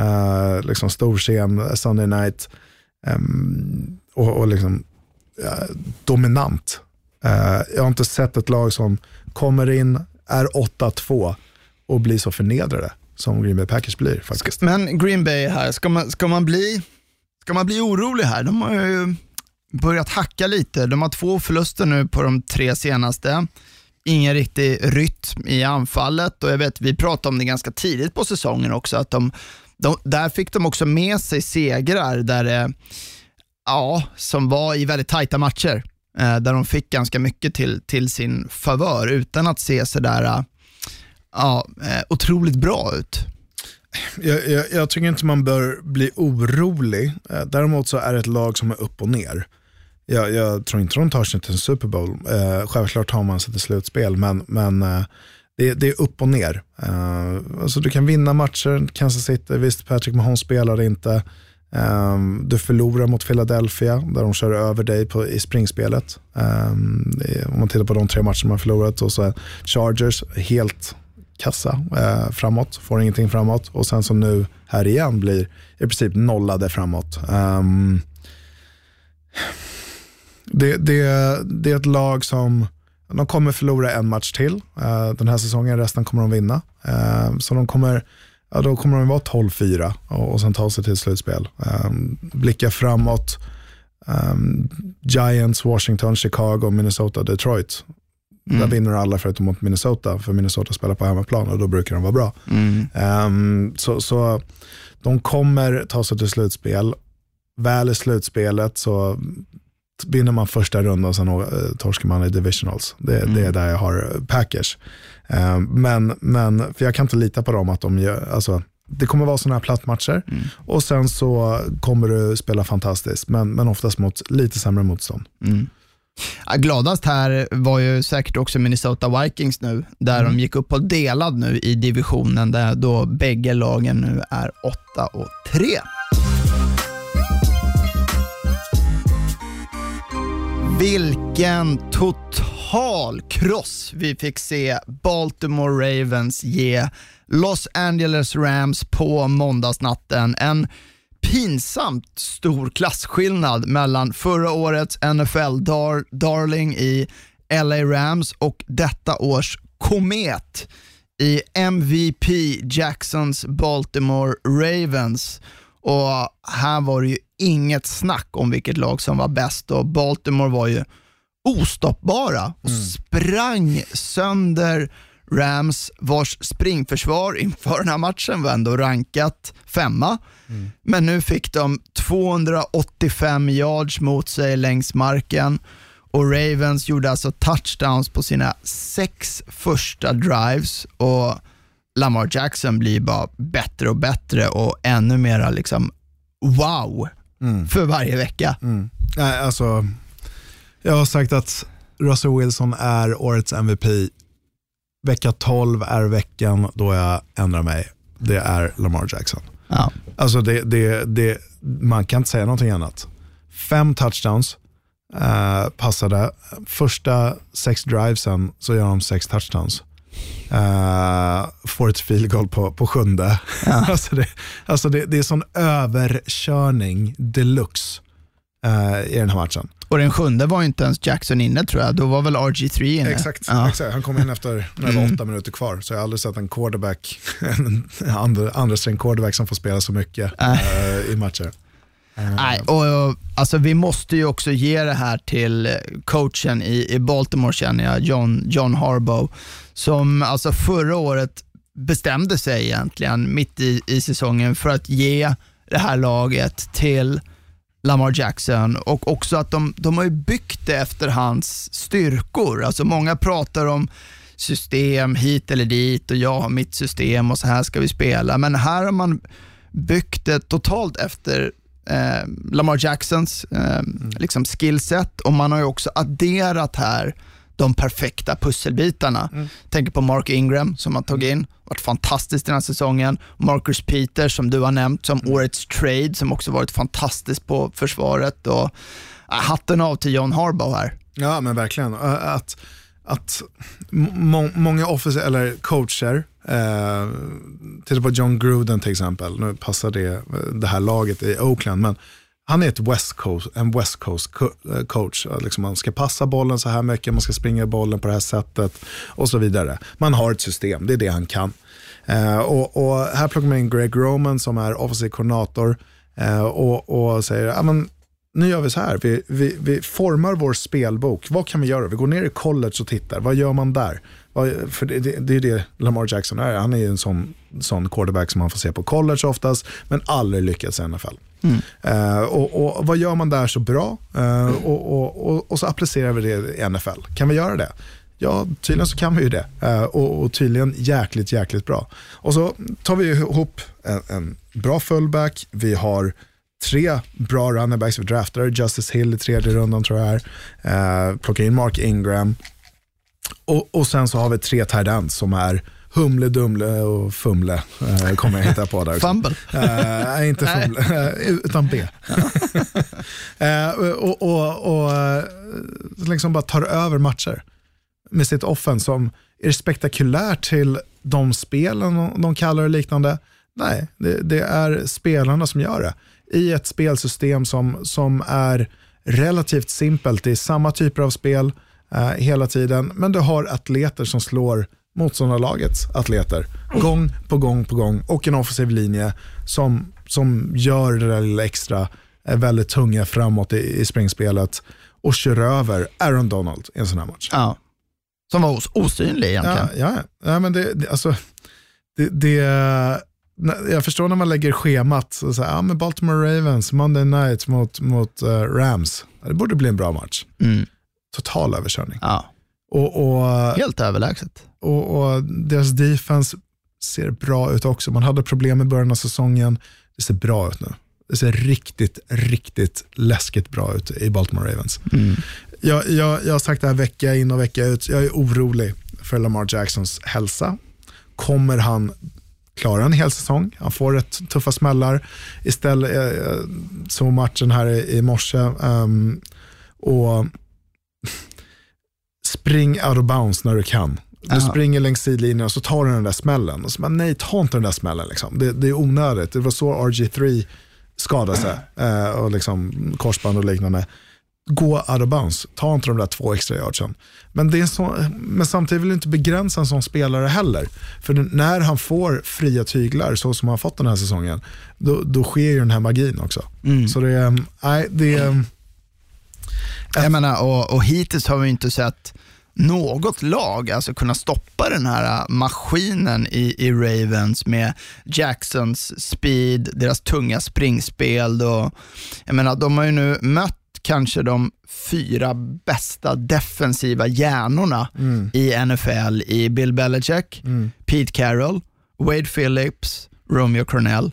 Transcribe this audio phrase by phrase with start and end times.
[0.00, 2.48] Uh, liksom stor scen, Sunday night.
[3.06, 4.84] Ehm, och, och liksom
[5.42, 6.80] eh, dominant.
[7.24, 8.98] Eh, jag har inte sett ett lag som
[9.32, 11.34] kommer in, är 8-2
[11.86, 14.60] och blir så förnedrade som Green Bay Packers blir faktiskt.
[14.60, 16.82] Men Green Bay här, ska man, ska, man bli,
[17.44, 18.42] ska man bli orolig här?
[18.42, 19.14] De har ju
[19.72, 20.86] börjat hacka lite.
[20.86, 23.46] De har två förluster nu på de tre senaste.
[24.04, 28.24] Ingen riktig rytm i anfallet och jag vet, vi pratade om det ganska tidigt på
[28.24, 29.32] säsongen också, att de,
[29.82, 32.72] de, där fick de också med sig segrar där det,
[33.66, 35.82] ja, som var i väldigt tajta matcher,
[36.18, 40.42] eh, där de fick ganska mycket till, till sin favör utan att se sådär eh,
[41.32, 43.18] ja, eh, otroligt bra ut.
[44.20, 47.12] Jag, jag, jag tycker inte man bör bli orolig.
[47.30, 49.46] Eh, Däremot så är det ett lag som är upp och ner.
[50.06, 52.10] Jag, jag tror inte de tar sig till en Super Bowl.
[52.10, 55.04] Eh, självklart har man sig till slutspel, men, men eh,
[55.56, 56.62] det, det är upp och ner.
[56.82, 61.22] Uh, alltså du kan vinna matcher, Kansas City, visst Patrick Mahomes spelar inte.
[61.70, 66.18] Um, du förlorar mot Philadelphia där de kör över dig på, i springspelet.
[66.32, 67.12] Um,
[67.46, 69.02] om man tittar på de tre matcher man förlorat.
[69.02, 69.34] Och så är
[69.64, 70.96] Chargers helt
[71.36, 73.70] kassa eh, framåt, får ingenting framåt.
[73.72, 75.48] Och sen som nu här igen blir
[75.78, 77.18] i princip nollade framåt.
[77.28, 78.00] Um,
[80.44, 81.02] det, det,
[81.44, 82.66] det är ett lag som
[83.14, 86.62] de kommer förlora en match till eh, den här säsongen, resten kommer de vinna.
[86.84, 88.04] Eh, så de kommer,
[88.50, 91.48] ja, då kommer de vara 12-4 och, och sen ta sig till slutspel.
[91.66, 91.90] Eh,
[92.20, 93.38] blicka framåt,
[95.00, 97.84] Giants, Washington, Chicago, Minnesota, Detroit.
[98.44, 102.02] Där vinner alla förutom mot Minnesota, för Minnesota spelar på hemmaplan och då brukar de
[102.02, 102.32] vara bra.
[102.94, 104.40] Ehm, så, så
[105.02, 106.94] de kommer ta sig till slutspel.
[107.56, 109.20] Väl i slutspelet så
[110.04, 111.44] vinner man första rundan och sen uh,
[111.78, 112.94] torskar man i divisionals.
[112.98, 114.78] Det, det är där jag har eh, Packers.
[115.28, 119.06] Ehm, men, men, för jag kan inte lita på dem att de gör, alltså, det
[119.06, 120.22] kommer vara sådana här plattmatcher
[120.66, 125.28] och sen så kommer du spela fantastiskt, men, men oftast mot lite sämre motstånd.
[126.46, 130.78] Ja, gladast här var ju säkert också Minnesota Vikings nu, där de gick upp på
[130.78, 135.66] delad nu i divisionen, där då bägge lagen nu är 8 och 3.
[140.78, 146.88] Vilken total kross vi fick se Baltimore Ravens ge
[147.28, 150.34] Los Angeles Rams på måndagsnatten.
[150.38, 150.68] En
[151.20, 157.06] pinsamt stor klasskillnad mellan förra årets NFL-darling i
[157.64, 160.68] LA Rams och detta års komet
[161.22, 162.24] i MVP
[162.62, 165.40] Jacksons Baltimore Ravens.
[165.82, 170.50] Och här var det ju inget snack om vilket lag som var bäst och Baltimore
[170.50, 170.84] var ju
[171.48, 174.90] ostoppbara och sprang sönder
[175.32, 180.18] Rams vars springförsvar inför den här matchen var ändå rankat femma.
[180.82, 185.58] Men nu fick de 285 yards mot sig längs marken
[186.12, 191.38] och Ravens gjorde alltså touchdowns på sina sex första drives och
[191.98, 195.90] Lamar Jackson blir bara bättre och bättre och ännu mera liksom
[196.44, 197.08] wow
[197.68, 198.56] för varje vecka.
[199.16, 199.86] Nej, alltså,
[200.82, 201.66] jag har sagt att
[201.98, 203.84] Russell Wilson är årets MVP.
[205.06, 207.88] Vecka 12 är veckan då jag ändrar mig.
[208.18, 209.42] Det är Lamar Jackson.
[209.68, 209.92] Ja.
[210.16, 211.38] Alltså det, det, det,
[211.80, 213.08] man kan inte säga någonting annat.
[213.68, 214.56] Fem touchdowns
[215.14, 216.30] eh, passade.
[216.66, 219.82] Första sex drivesen så gör de sex touchdowns.
[220.50, 223.40] Eh, får ett field goal på, på sjunde.
[223.66, 224.26] alltså det,
[224.66, 228.00] alltså det, det är sån överkörning deluxe.
[228.66, 229.68] eh, i den här matchen.
[229.88, 232.82] Och den sjunde var ju inte ens Jackson inne tror jag, då var väl RG3
[232.82, 233.10] inne.
[233.10, 233.68] Exakt, Ja.
[233.68, 233.92] exakt.
[233.92, 236.36] han kom in efter när det var åtta minuter kvar, så jag har aldrig sett
[236.36, 241.50] en quarterback, en andra, andra quarterback som får spela så mycket eh, i matcher.
[242.14, 245.68] Nej, och, och, alltså, vi måste ju också ge det här till
[246.04, 249.32] coachen i, i Baltimore känner jag, John, John Harbaugh,
[249.74, 251.44] som alltså förra året
[251.74, 255.34] bestämde sig egentligen mitt i, i säsongen för att ge
[255.70, 257.20] det här laget till
[257.82, 262.64] Lamar Jackson och också att de, de har ju byggt det efter hans styrkor.
[262.64, 263.88] Alltså många pratar om
[264.36, 268.38] system hit eller dit och jag har mitt system och så här ska vi spela.
[268.38, 269.20] Men här har man
[269.70, 271.52] byggt det totalt efter
[271.86, 273.82] eh, Lamar Jacksons eh,
[274.18, 277.14] liksom skillset och man har ju också adderat här
[277.56, 279.30] de perfekta pusselbitarna.
[279.70, 283.18] Tänker på Mark Ingram som man tagit in, varit fantastiskt den här säsongen.
[283.36, 288.46] Marcus Peters som du har nämnt som årets trade som också varit fantastiskt på försvaret.
[288.46, 288.70] Och,
[289.32, 290.98] äh, hatten av till John Harbaugh här.
[291.14, 291.94] Ja, men verkligen.
[291.94, 292.56] Att,
[293.04, 293.42] att
[293.90, 297.08] må, många officer, eller coacher, eh,
[297.84, 300.20] titta på John Gruden till exempel, nu passar det, eh,
[300.54, 301.96] det här laget i Oakland, men
[302.44, 305.26] han är ett West Coast, en West Coast co- eh, coach.
[305.40, 308.20] Liksom man ska passa bollen så här mycket, man ska springa bollen på det här
[308.20, 309.78] sättet och så vidare.
[309.98, 311.52] Man har ett system, det är det han kan.
[312.06, 315.76] Eh, och, och här plockar man in Greg Roman som är offensiv koordinator
[316.14, 317.88] eh, och, och säger, ja, men,
[318.34, 321.26] nu gör vi så här, vi, vi, vi formar vår spelbok.
[321.30, 321.88] Vad kan vi göra?
[321.88, 323.20] Vi går ner i college och tittar.
[323.20, 324.00] Vad gör man där?
[324.68, 326.54] För det, det, det är det Lamar Jackson är.
[326.54, 330.00] Han är ju en sån, sån quarterback som man får se på college oftast, men
[330.06, 331.14] aldrig lyckats i NFL.
[331.82, 333.96] Eh, och, och Vad gör man där så bra?
[334.14, 337.00] Eh, och, och, och, så applicerar vi det i NFL.
[337.16, 337.72] Kan vi göra det?
[338.18, 339.46] Ja, tydligen så kan vi ju det.
[339.86, 341.88] Och, och tydligen jäkligt, jäkligt bra.
[341.94, 345.46] Och så tar vi ihop en, en bra fullback.
[345.50, 346.14] Vi har
[346.62, 347.98] tre bra running backs.
[347.98, 350.22] Vi draftar Justice Hill i tredje rundan tror jag är.
[350.62, 352.36] Eh, plockar in Mark Ingram.
[353.44, 355.62] Och, och sen så har vi tre tight som är
[355.94, 357.62] Humle, Dumle och Fumle.
[357.80, 358.98] Eh, kommer jag hitta på där.
[358.98, 359.34] Fumble.
[359.52, 360.46] Eh, inte.
[360.46, 361.86] Fumle, eh, utan B.
[363.38, 365.24] eh, och och, och eh,
[365.96, 367.42] liksom bara tar över matcher
[368.10, 369.10] med sitt offen som
[369.42, 373.18] är spektakulärt till de spelen de kallar det liknande.
[373.54, 375.94] Nej, det, det är spelarna som gör det.
[376.32, 378.70] I ett spelsystem som, som är
[379.04, 380.24] relativt simpelt.
[380.24, 381.52] Det är samma typer av spel
[381.94, 386.46] eh, hela tiden, men du har atleter som slår motståndarlagets atleter
[386.80, 389.14] gång på gång på gång och en offensiv linje
[389.46, 391.88] som, som gör det där lilla extra
[392.28, 394.62] eh, väldigt tunga framåt i, i springspelet
[395.02, 397.28] och kör över Aaron Donald i en sån här match.
[397.32, 397.56] Ja.
[398.32, 399.68] Som var os- osynlig egentligen.
[399.76, 400.30] Ja, ja.
[400.32, 401.14] ja men det, det, alltså,
[401.96, 402.40] det, det,
[403.70, 407.48] jag förstår när man lägger schemat, så så här, ja, men Baltimore Ravens, Monday night
[407.48, 409.04] mot, mot eh, Rams.
[409.26, 410.24] Det borde bli en bra match.
[410.40, 410.66] Mm.
[411.16, 411.98] Total överkörning.
[412.00, 412.32] Ja.
[412.70, 413.26] Och, och,
[413.56, 414.42] Helt överlägset.
[414.60, 416.36] och, och deras defense
[416.82, 417.90] ser bra ut också.
[417.90, 419.58] Man hade problem i början av säsongen.
[419.96, 420.68] Det ser bra ut nu.
[421.08, 424.80] Det ser riktigt, riktigt läskigt bra ut i Baltimore Ravens.
[425.60, 427.88] Jag, jag, jag har sagt det här vecka in och vecka ut.
[427.88, 430.58] Jag är orolig för Lamar Jacksons hälsa.
[431.16, 431.92] Kommer han
[432.54, 433.56] klara en hel säsong?
[433.58, 435.06] Han får rätt tuffa smällar.
[435.44, 436.36] Istället eh,
[436.88, 439.20] så matchen här i, i morse ehm,
[439.80, 440.26] och
[442.26, 444.00] spring out of bounds när du kan.
[444.20, 444.40] Du Ja.
[444.40, 446.64] springer längs sidlinjen och så tar du den där smällen.
[446.64, 448.08] Och så bara, nej, ta inte den där smällen.
[448.08, 448.38] Liksom.
[448.38, 449.32] Det, det är onödigt.
[449.32, 450.46] Det var så RG3
[450.96, 451.56] skadade sig.
[451.76, 453.86] Eh, och liksom korsband och liknande.
[454.50, 455.46] Gå out of bounds.
[455.54, 456.94] Ta inte de där två extra yardsen.
[457.32, 460.68] Men, det är så, men samtidigt vill du inte begränsa en sån spelare heller.
[461.00, 464.40] För när han får fria tyglar, så som han har fått den här säsongen,
[464.78, 466.42] då, då sker ju den här magin också.
[466.88, 468.44] Så det är, nej, det är,
[469.94, 472.14] Jag menar, och, och hittills har vi inte sett
[472.54, 477.72] något lag alltså kunna stoppa den här äh, maskinen i, i Ravens med
[478.04, 481.42] Jacksons speed, deras tunga springspel.
[481.42, 481.74] Och,
[482.24, 484.50] jag menar, de har ju nu mött kanske de
[484.90, 485.34] fyra
[485.66, 487.88] bästa defensiva hjärnorna
[488.32, 490.42] i NFL i Bill Belichick,
[490.86, 491.60] Pete Carroll,
[491.98, 494.12] Wade Phillips, Romeo Cornell.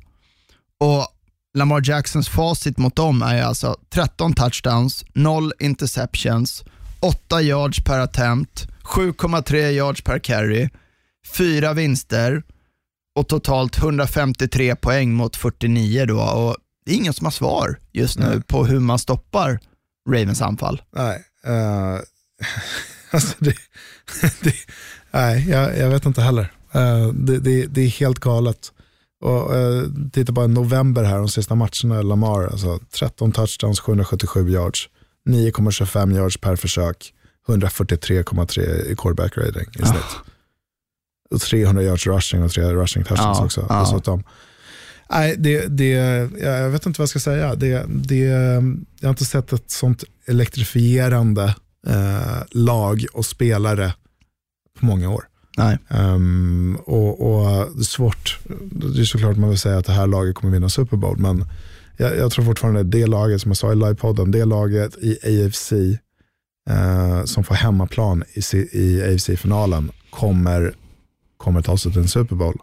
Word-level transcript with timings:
Och 0.79 1.07
Lamar 1.53 1.81
Jacksons 1.89 2.29
facit 2.29 2.77
mot 2.77 2.95
dem 2.95 3.21
är 3.21 3.43
alltså 3.43 3.75
13 3.89 4.33
touchdowns, 4.33 5.05
0 5.13 5.51
interceptions, 5.59 6.63
8 6.99 7.41
yards 7.41 7.83
per 7.83 7.99
attempt, 7.99 8.67
7,3 8.83 9.69
yards 9.69 10.01
per 10.01 10.19
carry, 10.19 10.69
4 11.37 11.73
vinster 11.73 12.43
och 13.15 13.27
totalt 13.27 13.77
153 13.77 14.75
poäng 14.75 15.13
mot 15.13 15.35
49 15.35 16.05
då. 16.05 16.21
Och 16.21 16.57
det 16.89 16.93
är 16.93 16.97
ingen 16.97 17.13
som 17.13 17.25
har 17.25 17.31
svar 17.31 17.79
just 17.91 18.19
nu 18.19 18.41
på 18.47 18.65
hur 18.65 18.79
man 18.79 18.99
stoppar 18.99 19.59
Ravens 20.09 20.41
anfall. 20.41 20.81
nej. 20.95 21.23
eh, 21.45 21.99
alltså 23.11 23.35
det, 23.39 23.53
det, 24.41 24.53
nej, 25.11 25.49
jag, 25.49 25.77
jag 25.77 25.89
vet 25.89 26.05
inte 26.05 26.21
heller. 26.21 26.51
Eh, 26.73 27.07
det, 27.07 27.39
det, 27.39 27.65
det 27.65 27.81
är 27.81 27.87
helt 27.87 28.19
galet. 28.19 28.71
Och, 29.21 29.55
eh, 29.55 29.83
titta 30.13 30.33
på 30.33 30.47
november 30.47 31.03
här, 31.03 31.17
de 31.17 31.29
sista 31.29 31.55
matcherna, 31.55 32.01
Lamar, 32.01 32.43
alltså 32.47 32.79
13 32.99 33.31
touchdowns, 33.31 33.79
777 33.79 34.49
yards, 34.49 34.89
9,25 35.29 36.15
yards 36.15 36.37
per 36.37 36.55
försök, 36.55 37.13
143,3 37.47 38.85
i 38.91 38.95
quarterback 38.95 39.37
rating 39.37 39.67
i 39.83 39.85
snitt. 39.87 40.15
Och 41.31 41.41
300 41.41 41.83
yards 41.83 42.07
rushing 42.07 42.43
och 42.43 42.51
3 42.51 42.63
rushing 42.63 43.03
touchdowns 43.03 43.37
Ja, 43.39 43.45
också. 43.45 43.65
ja. 43.69 43.79
Dessutom. 43.79 44.23
Nej, 45.11 45.35
det, 45.37 45.67
det, 45.67 45.89
jag 46.39 46.69
vet 46.69 46.85
inte 46.85 46.99
vad 46.99 47.03
jag 47.03 47.09
ska 47.09 47.19
säga. 47.19 47.55
Det, 47.55 47.85
det, 47.87 48.25
jag 48.99 49.07
har 49.07 49.09
inte 49.09 49.25
sett 49.25 49.53
ett 49.53 49.71
sånt 49.71 50.03
elektrifierande 50.27 51.55
eh, 51.87 52.43
lag 52.51 53.05
och 53.13 53.25
spelare 53.25 53.93
på 54.79 54.85
många 54.85 55.09
år. 55.09 55.23
Nej. 55.57 55.77
Ehm, 55.87 56.77
och, 56.85 57.21
och 57.21 57.45
det 57.75 57.81
är 57.81 57.83
svårt, 57.83 58.39
det 58.71 59.01
är 59.01 59.05
såklart 59.05 59.37
man 59.37 59.49
vill 59.49 59.59
säga 59.59 59.77
att 59.77 59.85
det 59.85 59.91
här 59.91 60.07
laget 60.07 60.35
kommer 60.35 60.53
vinna 60.53 60.69
Super 60.69 60.97
Bowl, 60.97 61.17
men 61.17 61.45
jag, 61.97 62.17
jag 62.17 62.31
tror 62.31 62.45
fortfarande 62.45 62.83
det 62.83 63.05
laget, 63.05 63.41
som 63.41 63.51
jag 63.51 63.57
sa 63.57 63.71
i 63.71 63.75
livepodden, 63.75 64.31
det 64.31 64.45
laget 64.45 64.97
i 64.97 65.43
AFC 65.45 65.71
eh, 66.69 67.23
som 67.25 67.43
får 67.43 67.55
hemmaplan 67.55 68.23
i, 68.33 68.57
i 68.71 69.01
AFC-finalen 69.03 69.91
kommer, 70.09 70.73
kommer 71.37 71.61
ta 71.61 71.77
sig 71.77 71.91
till 71.91 72.01
en 72.01 72.07
Super 72.07 72.35
Bowl. 72.35 72.59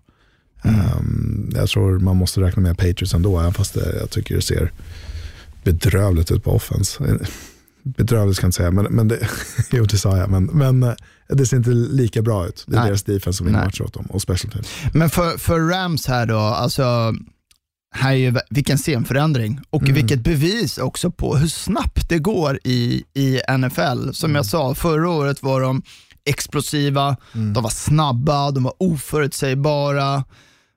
Ehm, 0.62 1.50
jag 1.54 1.68
tror 1.68 1.98
man 1.98 2.16
måste 2.16 2.40
räkna 2.40 2.62
med 2.62 2.78
Patriots 2.78 3.14
ändå, 3.14 3.40
även 3.40 3.54
fast 3.54 3.74
det, 3.74 3.96
jag 4.00 4.10
tycker 4.10 4.34
det 4.34 4.42
ser 4.42 4.72
bedrövligt 5.64 6.30
ut 6.30 6.44
på 6.44 6.50
offense. 6.50 7.18
Bedrövligt 7.82 8.38
kan 8.38 8.46
jag 8.46 8.48
inte 8.48 8.56
säga, 8.56 8.70
men, 8.70 8.84
men 8.84 9.08
det, 9.08 9.28
jo 9.70 9.84
det 9.84 9.98
sa 9.98 10.16
jag, 10.16 10.30
men, 10.30 10.44
men 10.44 10.82
eh, 10.82 10.94
det 11.28 11.46
ser 11.46 11.56
inte 11.56 11.70
lika 11.70 12.22
bra 12.22 12.46
ut. 12.46 12.64
Det 12.66 12.76
är 12.76 12.80
Nej. 12.80 12.88
deras 12.88 13.02
defense 13.02 13.36
som 13.36 13.46
vinner 13.46 13.64
matcher 13.64 13.82
åt 13.82 13.94
dem 13.94 14.06
och 14.06 14.22
special 14.22 14.52
teams. 14.52 14.68
Men 14.92 15.10
för, 15.10 15.38
för 15.38 15.60
Rams 15.60 16.06
här 16.06 16.26
då, 16.26 16.38
alltså, 16.38 17.14
här 17.94 18.12
är 18.12 18.16
ju, 18.16 18.34
vilken 18.50 18.78
scenförändring 18.78 19.60
och 19.70 19.88
vilket 19.88 20.20
bevis 20.20 20.78
också 20.78 21.10
på 21.10 21.36
hur 21.36 21.48
snabbt 21.48 22.08
det 22.08 22.18
går 22.18 22.58
i, 22.64 23.04
i 23.14 23.40
NFL. 23.58 24.12
Som 24.12 24.34
jag 24.34 24.46
sa, 24.46 24.74
förra 24.74 25.10
året 25.10 25.42
var 25.42 25.60
de 25.60 25.82
explosiva, 26.24 27.16
de 27.32 27.62
var 27.62 27.70
snabba, 27.70 28.50
de 28.50 28.64
var 28.64 28.74
oförutsägbara 28.78 30.24